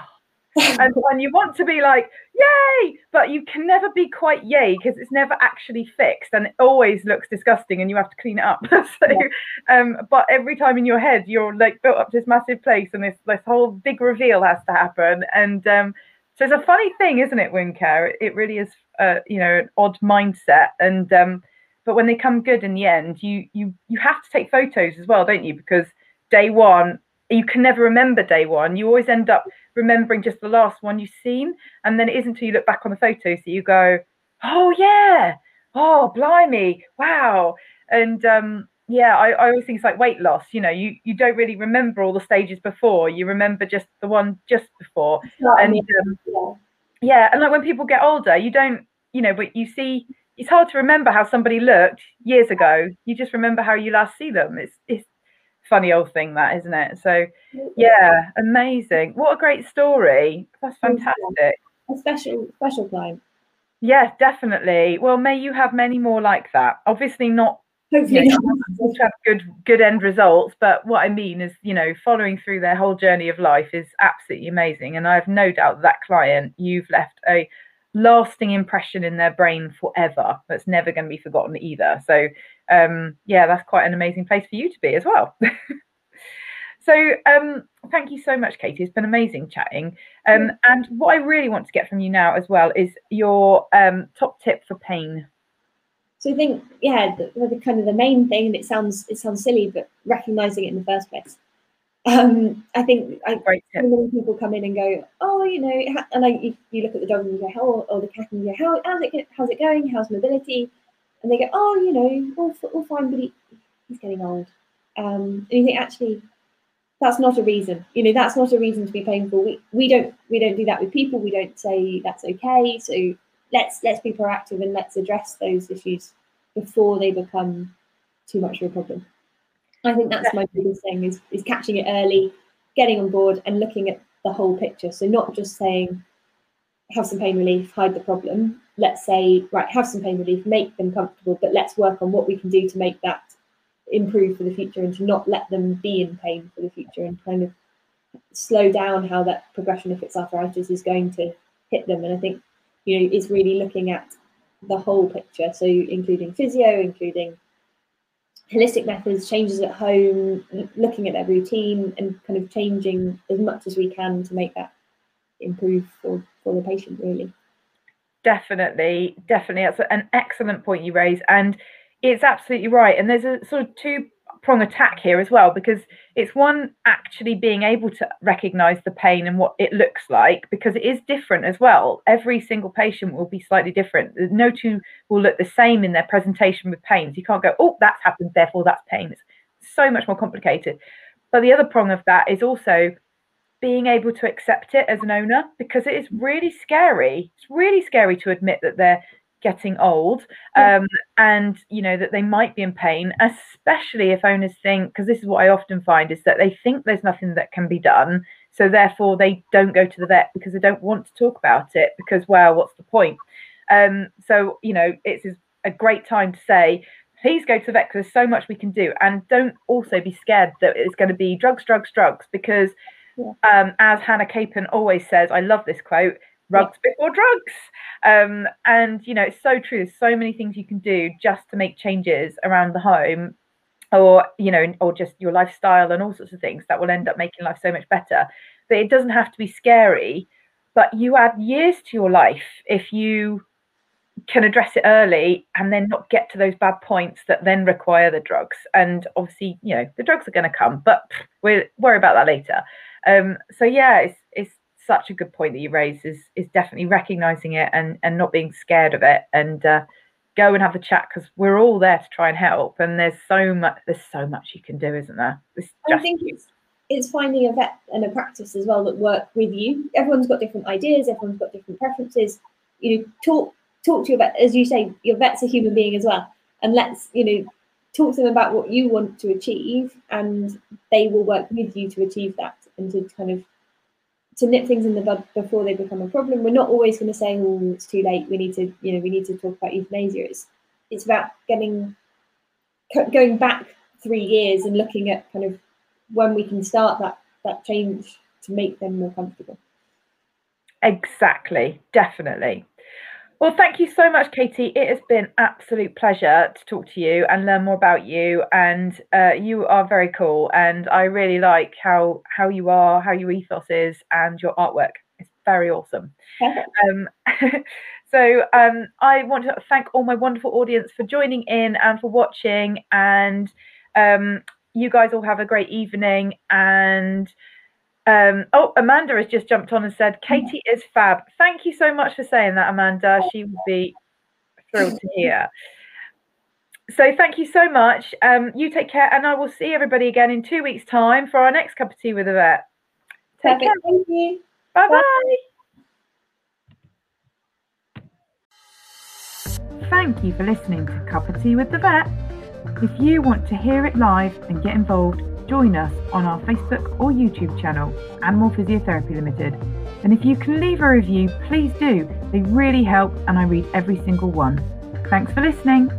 and, 0.55 0.93
and 1.11 1.21
you 1.21 1.31
want 1.31 1.55
to 1.57 1.65
be 1.65 1.81
like, 1.81 2.09
yay, 2.33 2.97
but 3.11 3.29
you 3.29 3.43
can 3.43 3.67
never 3.67 3.89
be 3.91 4.09
quite 4.09 4.43
yay 4.43 4.77
because 4.77 4.97
it's 4.97 5.11
never 5.11 5.35
actually 5.41 5.85
fixed 5.97 6.33
and 6.33 6.47
it 6.47 6.55
always 6.59 7.03
looks 7.05 7.27
disgusting 7.29 7.81
and 7.81 7.89
you 7.89 7.95
have 7.95 8.09
to 8.09 8.15
clean 8.21 8.39
it 8.39 8.45
up. 8.45 8.59
so, 8.69 9.07
yeah. 9.09 9.79
um, 9.79 9.97
but 10.09 10.25
every 10.29 10.55
time 10.55 10.77
in 10.77 10.85
your 10.85 10.99
head, 10.99 11.25
you're 11.27 11.55
like 11.55 11.81
built 11.81 11.97
up 11.97 12.11
this 12.11 12.27
massive 12.27 12.61
place 12.63 12.89
and 12.93 13.03
this, 13.03 13.17
this 13.25 13.41
whole 13.45 13.71
big 13.71 13.99
reveal 13.99 14.43
has 14.43 14.59
to 14.67 14.73
happen. 14.73 15.23
And 15.33 15.65
um, 15.67 15.93
so 16.37 16.45
it's 16.45 16.53
a 16.53 16.65
funny 16.65 16.91
thing, 16.97 17.19
isn't 17.19 17.39
it, 17.39 17.51
wound 17.51 17.77
care? 17.77 18.07
It, 18.07 18.17
it 18.21 18.35
really 18.35 18.57
is, 18.57 18.69
uh, 18.99 19.15
you 19.27 19.39
know, 19.39 19.59
an 19.59 19.69
odd 19.77 19.97
mindset. 20.01 20.69
And, 20.79 21.11
um, 21.11 21.43
but 21.85 21.95
when 21.95 22.07
they 22.07 22.15
come 22.15 22.41
good 22.41 22.63
in 22.63 22.73
the 22.73 22.85
end, 22.85 23.21
you, 23.21 23.45
you, 23.53 23.73
you 23.89 23.99
have 23.99 24.23
to 24.23 24.29
take 24.31 24.51
photos 24.51 24.93
as 24.99 25.07
well, 25.07 25.25
don't 25.25 25.43
you? 25.43 25.53
Because 25.53 25.85
day 26.31 26.49
one, 26.49 26.99
you 27.29 27.45
can 27.45 27.61
never 27.61 27.81
remember 27.81 28.23
day 28.23 28.45
one. 28.45 28.75
You 28.75 28.87
always 28.87 29.09
end 29.09 29.29
up 29.29 29.45
remembering 29.75 30.21
just 30.21 30.39
the 30.41 30.47
last 30.47 30.81
one 30.81 30.99
you've 30.99 31.09
seen. 31.23 31.55
And 31.83 31.99
then 31.99 32.09
it 32.09 32.15
isn't 32.17 32.31
until 32.31 32.47
you 32.47 32.53
look 32.53 32.65
back 32.65 32.81
on 32.85 32.91
the 32.91 32.97
photos 32.97 33.39
that 33.45 33.47
you 33.47 33.63
go, 33.63 33.99
oh, 34.43 34.73
yeah, 34.77 35.35
oh, 35.73 36.11
blimey, 36.15 36.83
wow. 36.97 37.55
And 37.89 38.23
um, 38.25 38.67
yeah, 38.87 39.17
I, 39.17 39.31
I 39.31 39.49
always 39.49 39.65
think 39.65 39.77
it's 39.77 39.83
like 39.83 39.99
weight 39.99 40.21
loss. 40.21 40.45
You 40.51 40.61
know, 40.61 40.69
you, 40.69 40.95
you 41.03 41.15
don't 41.15 41.35
really 41.35 41.55
remember 41.55 42.03
all 42.03 42.13
the 42.13 42.19
stages 42.19 42.59
before, 42.59 43.09
you 43.09 43.25
remember 43.25 43.65
just 43.65 43.87
the 44.01 44.07
one 44.07 44.39
just 44.47 44.65
before. 44.79 45.21
and 45.39 45.73
um, 45.75 46.55
yeah, 47.01 47.29
and 47.31 47.41
like 47.41 47.51
when 47.51 47.61
people 47.61 47.85
get 47.85 48.03
older, 48.03 48.37
you 48.37 48.51
don't, 48.51 48.85
you 49.13 49.21
know, 49.21 49.33
but 49.33 49.55
you 49.55 49.67
see, 49.67 50.07
it's 50.37 50.49
hard 50.49 50.69
to 50.69 50.77
remember 50.77 51.11
how 51.11 51.23
somebody 51.23 51.59
looked 51.59 52.01
years 52.23 52.49
ago. 52.51 52.89
You 53.05 53.15
just 53.15 53.33
remember 53.33 53.61
how 53.61 53.73
you 53.73 53.91
last 53.91 54.17
see 54.17 54.31
them. 54.31 54.57
It's 54.57 54.73
it's 54.87 55.05
funny 55.69 55.91
old 55.91 56.11
thing 56.13 56.33
that 56.35 56.57
isn't 56.57 56.73
it? 56.73 56.97
So 57.01 57.25
yeah 57.75 58.29
amazing. 58.37 59.13
What 59.13 59.33
a 59.33 59.37
great 59.37 59.67
story. 59.67 60.47
That's 60.61 60.77
fantastic. 60.77 61.59
A 61.93 61.97
special 61.97 62.47
special 62.55 62.89
client 62.89 63.21
yeah 63.81 64.11
definitely. 64.19 64.97
Well 64.97 65.17
may 65.17 65.37
you 65.37 65.53
have 65.53 65.73
many 65.73 65.99
more 65.99 66.21
like 66.21 66.51
that. 66.53 66.81
Obviously 66.85 67.29
not 67.29 67.59
hopefully 67.93 68.25
you 68.25 68.37
know, 68.79 68.93
have 69.01 69.11
good 69.23 69.43
good 69.63 69.79
end 69.79 70.01
results 70.01 70.55
but 70.59 70.85
what 70.87 71.01
i 71.01 71.07
mean 71.07 71.39
is 71.39 71.53
you 71.61 71.71
know 71.71 71.93
following 72.03 72.35
through 72.35 72.59
their 72.59 72.75
whole 72.75 72.95
journey 72.95 73.29
of 73.29 73.37
life 73.37 73.69
is 73.73 73.85
absolutely 74.01 74.47
amazing 74.47 74.97
and 74.97 75.07
i 75.07 75.13
have 75.13 75.27
no 75.27 75.51
doubt 75.51 75.75
that, 75.75 75.81
that 75.83 76.01
client 76.01 76.51
you've 76.57 76.89
left 76.89 77.19
a 77.29 77.47
lasting 77.95 78.51
impression 78.51 79.05
in 79.05 79.15
their 79.15 79.31
brain 79.31 79.73
forever 79.79 80.37
that's 80.49 80.67
never 80.67 80.91
going 80.91 81.05
to 81.05 81.09
be 81.09 81.17
forgotten 81.17 81.55
either. 81.55 82.01
So 82.05 82.27
um 82.71 83.15
yeah 83.25 83.47
that's 83.47 83.67
quite 83.67 83.85
an 83.85 83.93
amazing 83.93 84.25
place 84.25 84.45
for 84.49 84.55
you 84.55 84.71
to 84.71 84.79
be 84.81 84.95
as 84.95 85.05
well. 85.05 85.35
So 86.85 87.13
um 87.25 87.63
thank 87.89 88.11
you 88.11 88.21
so 88.21 88.37
much 88.37 88.59
katie. 88.59 88.83
It's 88.83 88.93
been 88.93 89.05
amazing 89.05 89.49
chatting. 89.49 89.97
Um 90.27 90.51
and 90.67 90.87
what 90.89 91.13
i 91.13 91.15
really 91.15 91.49
want 91.49 91.65
to 91.65 91.71
get 91.71 91.89
from 91.89 91.99
you 91.99 92.11
now 92.11 92.35
as 92.35 92.47
well 92.47 92.71
is 92.75 92.91
your 93.09 93.65
um 93.73 94.07
top 94.17 94.39
tip 94.39 94.63
for 94.67 94.75
pain. 94.75 95.27
So 96.19 96.31
i 96.31 96.35
think 96.35 96.63
yeah 96.81 97.15
the, 97.15 97.31
the 97.47 97.59
kind 97.59 97.79
of 97.79 97.87
the 97.87 97.93
main 97.93 98.29
thing 98.29 98.45
and 98.47 98.55
it 98.55 98.65
sounds 98.65 99.05
it 99.09 99.17
sounds 99.17 99.43
silly 99.43 99.71
but 99.71 99.89
recognizing 100.05 100.65
it 100.65 100.69
in 100.69 100.75
the 100.75 100.83
first 100.83 101.09
place. 101.09 101.37
Um, 102.07 102.63
I 102.75 102.83
think 102.83 103.19
I, 103.25 103.41
many 103.73 104.11
people 104.11 104.35
come 104.35 104.53
in 104.53 104.63
and 104.63 104.75
go, 104.75 105.07
oh, 105.21 105.43
you 105.43 105.59
know, 105.59 106.03
and 106.11 106.23
I, 106.23 106.27
you, 106.27 106.55
you 106.69 106.83
look 106.83 106.93
at 106.93 107.01
the 107.01 107.07
dog 107.07 107.21
and 107.21 107.33
you 107.33 107.39
go, 107.39 107.51
how, 107.51 107.61
or 107.89 107.99
the 107.99 108.07
cat 108.07 108.27
and 108.31 108.45
you 108.45 108.55
go, 108.55 108.63
how, 108.63 108.79
how's 108.85 109.01
it, 109.01 109.27
how's 109.35 109.49
it 109.49 109.57
going? 109.57 109.87
How's 109.87 110.11
mobility? 110.11 110.69
And 111.25 111.31
they 111.31 111.39
go, 111.39 111.49
oh, 111.53 111.75
you 111.83 111.91
know, 111.91 112.33
all, 112.37 112.53
all 112.71 112.85
fine, 112.85 113.09
but 113.09 113.19
he, 113.19 113.33
he's 113.87 113.97
getting 113.97 114.21
old. 114.21 114.45
Um, 114.95 115.47
and 115.49 115.59
you 115.59 115.65
think 115.65 115.79
actually, 115.79 116.21
that's 117.01 117.17
not 117.17 117.39
a 117.39 117.41
reason. 117.41 117.83
You 117.95 118.03
know, 118.03 118.13
that's 118.13 118.37
not 118.37 118.53
a 118.53 118.59
reason 118.59 118.85
to 118.85 118.91
be 118.91 119.03
painful. 119.03 119.43
We 119.43 119.59
we 119.71 119.87
don't 119.87 120.13
we 120.29 120.37
don't 120.37 120.55
do 120.55 120.65
that 120.65 120.79
with 120.79 120.93
people. 120.93 121.17
We 121.17 121.31
don't 121.31 121.57
say 121.59 121.99
that's 122.01 122.23
okay. 122.23 122.77
So 122.77 122.93
let's 123.51 123.79
let's 123.83 124.01
be 124.01 124.13
proactive 124.13 124.61
and 124.61 124.71
let's 124.71 124.97
address 124.97 125.33
those 125.41 125.71
issues 125.71 126.13
before 126.53 126.99
they 126.99 127.09
become 127.09 127.73
too 128.27 128.39
much 128.39 128.61
of 128.61 128.69
a 128.69 128.73
problem. 128.73 129.03
I 129.83 129.95
think 129.95 130.11
that's 130.11 130.31
my 130.35 130.45
biggest 130.53 130.83
thing 130.83 131.05
is, 131.05 131.21
is 131.31 131.41
catching 131.41 131.77
it 131.77 131.87
early, 131.87 132.31
getting 132.75 132.99
on 132.99 133.09
board 133.09 133.41
and 133.47 133.59
looking 133.59 133.89
at 133.89 133.99
the 134.23 134.31
whole 134.31 134.55
picture. 134.55 134.91
So 134.91 135.07
not 135.07 135.33
just 135.33 135.57
saying, 135.57 136.03
have 136.91 137.07
some 137.07 137.17
pain 137.17 137.35
relief, 137.35 137.71
hide 137.71 137.95
the 137.95 137.99
problem. 137.99 138.61
Let's 138.77 139.05
say, 139.05 139.45
right, 139.51 139.69
have 139.69 139.87
some 139.87 140.01
pain 140.01 140.17
relief, 140.17 140.45
make 140.45 140.75
them 140.77 140.91
comfortable, 140.91 141.37
but 141.41 141.53
let's 141.53 141.77
work 141.77 142.01
on 142.01 142.11
what 142.11 142.27
we 142.27 142.37
can 142.37 142.49
do 142.49 142.67
to 142.67 142.77
make 142.77 142.99
that 143.01 143.21
improve 143.91 144.37
for 144.37 144.43
the 144.43 144.53
future 144.53 144.81
and 144.81 144.95
to 144.95 145.03
not 145.03 145.27
let 145.27 145.49
them 145.49 145.75
be 145.75 146.01
in 146.01 146.17
pain 146.17 146.51
for 146.53 146.61
the 146.61 146.69
future 146.69 147.05
and 147.05 147.23
kind 147.23 147.43
of 147.43 147.51
slow 148.33 148.71
down 148.71 149.07
how 149.07 149.23
that 149.23 149.53
progression 149.53 149.91
if 149.91 150.03
it's 150.03 150.15
arthritis 150.15 150.69
is 150.69 150.83
going 150.83 151.11
to 151.11 151.31
hit 151.71 151.87
them. 151.87 152.03
And 152.03 152.13
I 152.13 152.17
think, 152.17 152.41
you 152.85 152.99
know, 152.99 153.09
it's 153.11 153.29
really 153.29 153.55
looking 153.55 153.91
at 153.91 154.13
the 154.67 154.77
whole 154.77 155.09
picture. 155.09 155.51
So 155.53 155.65
including 155.65 156.33
physio, 156.33 156.79
including 156.79 157.37
holistic 158.51 158.85
methods, 158.85 159.29
changes 159.29 159.59
at 159.61 159.71
home, 159.71 160.43
looking 160.75 161.07
at 161.07 161.13
their 161.13 161.25
routine 161.25 161.93
and 161.97 162.21
kind 162.25 162.41
of 162.41 162.49
changing 162.49 163.19
as 163.29 163.39
much 163.39 163.67
as 163.67 163.77
we 163.77 163.89
can 163.89 164.23
to 164.23 164.33
make 164.33 164.53
that 164.55 164.73
improve 165.39 165.85
for, 166.01 166.23
for 166.43 166.53
the 166.55 166.67
patient 166.67 166.99
really. 167.01 167.31
Definitely, 168.25 169.15
definitely. 169.27 169.63
That's 169.63 169.89
an 169.91 170.09
excellent 170.11 170.65
point 170.65 170.83
you 170.83 170.91
raise. 170.91 171.21
And 171.29 171.55
it's 172.01 172.23
absolutely 172.23 172.67
right. 172.67 172.97
And 172.97 173.07
there's 173.07 173.23
a 173.23 173.39
sort 173.45 173.61
of 173.61 173.67
two 173.81 174.07
prong 174.41 174.61
attack 174.61 174.99
here 174.99 175.19
as 175.19 175.29
well 175.31 175.51
because 175.53 175.81
it's 176.15 176.35
one 176.35 176.71
actually 176.85 177.35
being 177.35 177.63
able 177.63 177.89
to 177.89 178.07
recognize 178.21 178.79
the 178.83 178.91
pain 178.91 179.27
and 179.27 179.37
what 179.37 179.53
it 179.59 179.71
looks 179.73 180.03
like 180.09 180.47
because 180.51 180.75
it 180.75 180.83
is 180.83 180.99
different 181.07 181.45
as 181.45 181.59
well 181.59 182.01
every 182.05 182.39
single 182.39 182.69
patient 182.69 183.13
will 183.13 183.27
be 183.27 183.39
slightly 183.39 183.71
different 183.71 184.11
no 184.31 184.51
two 184.51 184.79
will 185.09 185.21
look 185.21 185.37
the 185.39 185.45
same 185.45 185.83
in 185.83 185.93
their 185.93 186.05
presentation 186.09 186.69
with 186.69 186.81
pains 186.83 187.17
you 187.17 187.23
can't 187.23 187.41
go 187.41 187.53
oh 187.59 187.75
that's 187.79 188.03
happened 188.03 188.29
therefore 188.35 188.63
that's 188.63 188.83
pain 188.87 189.09
it's 189.11 189.21
so 189.73 189.89
much 189.89 190.07
more 190.07 190.17
complicated 190.17 190.77
but 191.31 191.41
the 191.41 191.51
other 191.53 191.65
prong 191.65 191.89
of 191.89 192.01
that 192.05 192.29
is 192.29 192.43
also 192.43 192.91
being 193.65 193.87
able 193.87 194.13
to 194.13 194.27
accept 194.27 194.75
it 194.75 194.85
as 194.87 195.01
an 195.01 195.09
owner 195.09 195.43
because 195.57 195.87
it 195.87 195.95
is 195.95 196.07
really 196.11 196.51
scary. 196.51 197.31
It's 197.35 197.47
really 197.49 197.81
scary 197.81 198.15
to 198.17 198.29
admit 198.29 198.59
that 198.61 198.77
they're 198.77 199.03
getting 199.41 199.75
old 199.77 200.21
um, 200.55 200.85
and 201.17 201.57
you 201.69 201.81
know 201.81 201.97
that 201.97 202.11
they 202.11 202.21
might 202.21 202.55
be 202.55 202.63
in 202.63 202.71
pain 202.71 203.13
especially 203.21 204.09
if 204.09 204.25
owners 204.25 204.53
think 204.63 204.87
because 204.87 205.05
this 205.05 205.19
is 205.19 205.25
what 205.25 205.43
i 205.43 205.49
often 205.49 205.81
find 205.81 206.09
is 206.09 206.23
that 206.23 206.37
they 206.39 206.57
think 206.63 206.83
there's 206.83 207.03
nothing 207.03 207.35
that 207.35 207.51
can 207.51 207.67
be 207.67 207.77
done 207.77 208.23
so 208.51 208.67
therefore 208.67 209.15
they 209.15 209.43
don't 209.51 209.75
go 209.75 209.85
to 209.85 209.99
the 209.99 210.07
vet 210.07 210.31
because 210.33 210.51
they 210.51 210.59
don't 210.59 210.81
want 210.81 211.05
to 211.05 211.13
talk 211.13 211.37
about 211.37 211.67
it 211.75 211.91
because 211.95 212.27
well 212.27 212.55
what's 212.55 212.75
the 212.75 212.83
point 212.83 213.17
um, 213.69 214.07
so 214.25 214.57
you 214.63 214.73
know 214.73 214.93
it's 215.03 215.27
a 215.63 215.69
great 215.69 216.07
time 216.07 216.31
to 216.31 216.39
say 216.47 216.83
please 217.21 217.45
go 217.45 217.59
to 217.59 217.67
the 217.67 217.73
vet 217.73 217.87
because 217.87 218.05
there's 218.05 218.13
so 218.13 218.27
much 218.27 218.47
we 218.47 218.55
can 218.55 218.71
do 218.71 218.93
and 218.99 219.27
don't 219.27 219.53
also 219.67 220.01
be 220.01 220.17
scared 220.19 220.53
that 220.59 220.75
it's 220.75 220.95
going 220.95 221.09
to 221.09 221.13
be 221.13 221.35
drugs 221.35 221.63
drugs 221.63 221.91
drugs 221.93 222.25
because 222.31 222.71
yeah. 223.17 223.33
um, 223.49 223.73
as 223.79 223.99
hannah 224.01 224.25
capon 224.25 224.65
always 224.67 225.07
says 225.07 225.31
i 225.31 225.39
love 225.39 225.63
this 225.65 225.81
quote 225.81 226.17
rugs 226.49 226.77
before 226.83 227.09
drugs. 227.09 227.53
Um, 228.03 228.47
and 228.65 229.05
you 229.05 229.13
know, 229.13 229.23
it's 229.23 229.41
so 229.41 229.59
true. 229.59 229.79
There's 229.79 229.97
so 229.99 230.15
many 230.15 230.33
things 230.33 230.55
you 230.55 230.65
can 230.65 230.79
do 230.79 231.09
just 231.21 231.49
to 231.49 231.57
make 231.57 231.77
changes 231.77 232.35
around 232.43 232.73
the 232.73 232.79
home, 232.79 233.35
or 233.91 234.25
you 234.37 234.51
know, 234.51 234.73
or 234.81 234.93
just 234.93 235.13
your 235.19 235.31
lifestyle 235.31 235.91
and 235.91 236.01
all 236.01 236.13
sorts 236.13 236.33
of 236.33 236.39
things 236.39 236.63
that 236.69 236.79
will 236.79 236.89
end 236.89 237.07
up 237.07 237.17
making 237.17 237.45
life 237.45 237.59
so 237.61 237.71
much 237.71 237.87
better. 237.89 238.27
But 238.69 238.79
it 238.79 238.89
doesn't 238.89 239.09
have 239.09 239.31
to 239.31 239.37
be 239.37 239.47
scary. 239.47 240.27
But 240.73 240.93
you 240.93 241.15
add 241.15 241.39
years 241.39 241.75
to 241.77 241.97
your 241.97 242.11
life 242.11 242.43
if 242.65 242.91
you 242.91 243.45
can 244.27 244.43
address 244.43 244.75
it 244.75 244.81
early 244.85 245.45
and 245.55 245.71
then 245.71 245.87
not 245.87 246.09
get 246.09 246.31
to 246.31 246.37
those 246.37 246.55
bad 246.55 246.75
points 246.81 247.21
that 247.27 247.43
then 247.43 247.65
require 247.65 248.09
the 248.09 248.19
drugs. 248.19 248.57
And 248.73 249.07
obviously, 249.15 249.57
you 249.61 249.75
know, 249.75 249.89
the 249.97 250.03
drugs 250.03 250.27
are 250.27 250.31
going 250.31 250.49
to 250.49 250.57
come, 250.57 250.81
but 250.85 251.03
we'll 251.41 251.63
worry 251.77 251.97
about 251.97 252.15
that 252.15 252.27
later. 252.27 252.61
Um, 253.05 253.37
so 253.57 253.65
yeah, 253.65 253.99
it's 253.99 254.19
it's 254.31 254.51
such 254.85 255.09
a 255.09 255.13
good 255.13 255.33
point 255.33 255.53
that 255.53 255.59
you 255.59 255.69
raised 255.69 256.05
is 256.05 256.19
is 256.35 256.47
definitely 256.53 256.85
recognizing 256.85 257.53
it 257.53 257.69
and 257.73 257.97
and 258.03 258.17
not 258.17 258.31
being 258.31 258.53
scared 258.53 258.93
of 258.93 259.03
it 259.03 259.23
and 259.33 259.65
uh, 259.65 259.85
go 260.35 260.53
and 260.53 260.61
have 260.61 260.75
a 260.75 260.79
chat 260.79 261.07
because 261.09 261.29
we're 261.37 261.59
all 261.59 261.79
there 261.79 261.97
to 261.97 262.07
try 262.11 262.29
and 262.29 262.37
help 262.37 262.79
and 262.79 262.99
there's 262.99 263.17
so 263.27 263.53
much 263.53 263.77
there's 263.85 264.01
so 264.11 264.27
much 264.27 264.51
you 264.53 264.61
can 264.61 264.77
do 264.77 264.93
isn't 264.93 265.15
there? 265.15 265.41
Just, 265.57 265.71
i 265.91 265.97
think 265.99 266.21
it's 266.23 266.47
it's 266.89 267.09
finding 267.09 267.49
a 267.49 267.53
vet 267.53 267.79
and 267.93 268.05
a 268.05 268.09
practice 268.09 268.55
as 268.55 268.67
well 268.67 268.83
that 268.83 268.95
work 268.97 269.27
with 269.33 269.51
you. 269.51 269.89
Everyone's 269.95 270.27
got 270.27 270.39
different 270.39 270.67
ideas 270.67 271.07
everyone's 271.07 271.39
got 271.39 271.51
different 271.51 271.79
preferences. 271.79 272.39
You 272.79 272.99
know 272.99 273.05
talk 273.23 273.53
talk 273.85 274.05
to 274.05 274.11
your 274.11 274.19
vet 274.19 274.35
as 274.39 274.55
you 274.55 274.65
say 274.65 274.91
your 275.03 275.17
vet's 275.17 275.43
a 275.43 275.47
human 275.47 275.73
being 275.73 275.95
as 275.95 276.05
well 276.05 276.31
and 276.61 276.73
let's 276.73 277.09
you 277.13 277.23
know 277.25 277.51
talk 277.95 278.15
to 278.15 278.21
them 278.21 278.31
about 278.31 278.53
what 278.53 278.69
you 278.69 278.89
want 278.89 279.17
to 279.19 279.31
achieve 279.31 279.95
and 280.09 280.59
they 280.91 281.07
will 281.07 281.23
work 281.23 281.49
with 281.51 281.75
you 281.77 281.89
to 281.89 282.03
achieve 282.03 282.35
that 282.37 282.57
and 282.77 282.91
to 282.91 283.09
kind 283.15 283.31
of 283.31 283.43
to 284.37 284.47
nip 284.47 284.67
things 284.67 284.85
in 284.85 284.95
the 284.95 285.01
bud 285.01 285.23
before 285.33 285.63
they 285.63 285.73
become 285.73 286.01
a 286.01 286.09
problem. 286.09 286.43
We're 286.43 286.49
not 286.49 286.69
always 286.69 286.99
going 286.99 287.11
to 287.11 287.17
say, 287.17 287.37
"Oh, 287.37 287.73
it's 287.73 287.85
too 287.87 288.01
late. 288.03 288.29
We 288.29 288.37
need 288.37 288.53
to, 288.55 288.73
you 288.81 288.93
know, 288.93 288.99
we 288.99 289.09
need 289.09 289.25
to 289.25 289.37
talk 289.37 289.57
about 289.57 289.73
euthanasia." 289.73 290.25
It's 290.25 290.47
it's 290.91 291.05
about 291.05 291.31
getting 291.47 291.95
going 293.11 293.37
back 293.37 293.65
three 294.01 294.23
years 294.23 294.65
and 294.65 294.77
looking 294.77 295.09
at 295.09 295.31
kind 295.31 295.45
of 295.45 295.59
when 296.13 296.35
we 296.35 296.43
can 296.43 296.63
start 296.63 296.99
that 296.99 297.17
that 297.43 297.63
change 297.63 298.19
to 298.43 298.51
make 298.51 298.79
them 298.79 298.99
more 298.99 299.11
comfortable. 299.11 299.57
Exactly, 300.83 301.81
definitely. 301.93 302.65
Well, 303.39 303.53
thank 303.57 303.79
you 303.79 303.91
so 303.91 304.09
much, 304.09 304.31
Katie. 304.31 304.71
It 304.75 304.87
has 304.87 304.99
been 305.09 305.27
absolute 305.37 305.95
pleasure 305.95 306.53
to 306.55 306.65
talk 306.65 306.87
to 306.93 307.01
you 307.01 307.25
and 307.29 307.45
learn 307.45 307.65
more 307.65 307.75
about 307.75 308.05
you. 308.05 308.43
And 308.51 308.99
uh, 309.13 309.33
you 309.33 309.65
are 309.67 309.85
very 309.87 310.09
cool, 310.09 310.49
and 310.53 310.87
I 310.89 311.03
really 311.03 311.39
like 311.39 311.73
how 311.81 312.21
how 312.35 312.47
you 312.49 312.69
are, 312.69 313.01
how 313.01 313.11
your 313.11 313.31
ethos 313.31 313.65
is, 313.69 313.97
and 314.11 314.39
your 314.41 314.55
artwork. 314.55 314.91
It's 315.19 315.29
very 315.45 315.69
awesome. 315.69 316.11
um, 316.89 317.09
so 318.11 318.43
um, 318.53 318.87
I 319.01 319.23
want 319.23 319.43
to 319.45 319.55
thank 319.67 319.87
all 319.93 320.03
my 320.05 320.15
wonderful 320.15 320.51
audience 320.51 320.91
for 320.95 321.03
joining 321.03 321.43
in 321.43 321.75
and 321.75 321.99
for 321.99 322.09
watching. 322.09 322.79
And 322.93 323.51
um, 323.95 324.43
you 324.73 324.89
guys 324.89 325.11
all 325.13 325.21
have 325.21 325.39
a 325.39 325.45
great 325.45 325.69
evening. 325.69 326.35
And 326.49 327.27
um, 328.07 328.45
oh, 328.53 328.73
Amanda 328.77 329.15
has 329.15 329.27
just 329.27 329.47
jumped 329.47 329.73
on 329.73 329.83
and 329.83 329.93
said, 329.93 330.19
Katie 330.21 330.61
is 330.71 330.83
fab. 330.93 331.19
Thank 331.37 331.65
you 331.65 331.73
so 331.73 331.93
much 331.93 332.15
for 332.15 332.23
saying 332.23 332.55
that, 332.55 332.69
Amanda. 332.69 333.21
She 333.31 333.43
would 333.43 333.55
be 333.65 333.95
thrilled 334.71 334.99
to 334.99 335.07
hear. 335.15 335.49
So 336.91 337.15
thank 337.17 337.39
you 337.39 337.47
so 337.47 337.67
much. 337.67 338.13
Um, 338.21 338.51
you 338.55 338.69
take 338.69 338.89
care, 338.89 339.11
and 339.11 339.25
I 339.25 339.33
will 339.33 339.49
see 339.49 339.73
everybody 339.73 340.07
again 340.07 340.29
in 340.29 340.43
two 340.43 340.61
weeks' 340.61 340.85
time 340.85 341.25
for 341.27 341.39
our 341.39 341.51
next 341.51 341.75
cup 341.75 341.91
of 341.91 341.97
tea 341.97 342.13
with 342.13 342.27
a 342.27 342.33
vet. 342.33 342.67
Take 343.41 343.59
Perfect. 343.59 343.63
care. 343.63 343.73
Thank 343.83 344.07
you. 344.07 344.41
Bye 344.75 344.87
bye. 344.89 345.35
Thank 349.89 350.23
you 350.23 350.33
for 350.33 350.43
listening 350.43 350.85
to 350.85 351.05
Cup 351.09 351.27
of 351.27 351.41
Tea 351.41 351.55
with 351.55 351.71
the 351.71 351.79
Vet. 351.79 352.07
If 352.83 352.91
you 352.99 353.21
want 353.21 353.47
to 353.47 353.55
hear 353.55 353.85
it 353.85 353.95
live 353.95 354.37
and 354.49 354.61
get 354.61 354.75
involved, 354.75 355.21
join 355.47 355.75
us 355.75 355.93
on 356.11 356.25
our 356.25 356.39
Facebook 356.41 356.99
or 356.99 357.11
YouTube 357.11 357.59
channel, 357.61 357.93
Animal 358.23 358.49
Physiotherapy 358.49 359.15
Limited. 359.15 359.53
And 360.03 360.13
if 360.13 360.23
you 360.25 360.35
can 360.35 360.59
leave 360.59 360.81
a 360.81 360.89
review, 360.89 361.29
please 361.47 361.71
do. 361.79 362.09
They 362.31 362.41
really 362.41 362.83
help 362.83 363.13
and 363.27 363.37
I 363.39 363.43
read 363.43 363.65
every 363.73 363.97
single 364.05 364.31
one. 364.31 364.63
Thanks 365.09 365.33
for 365.33 365.41
listening. 365.41 365.91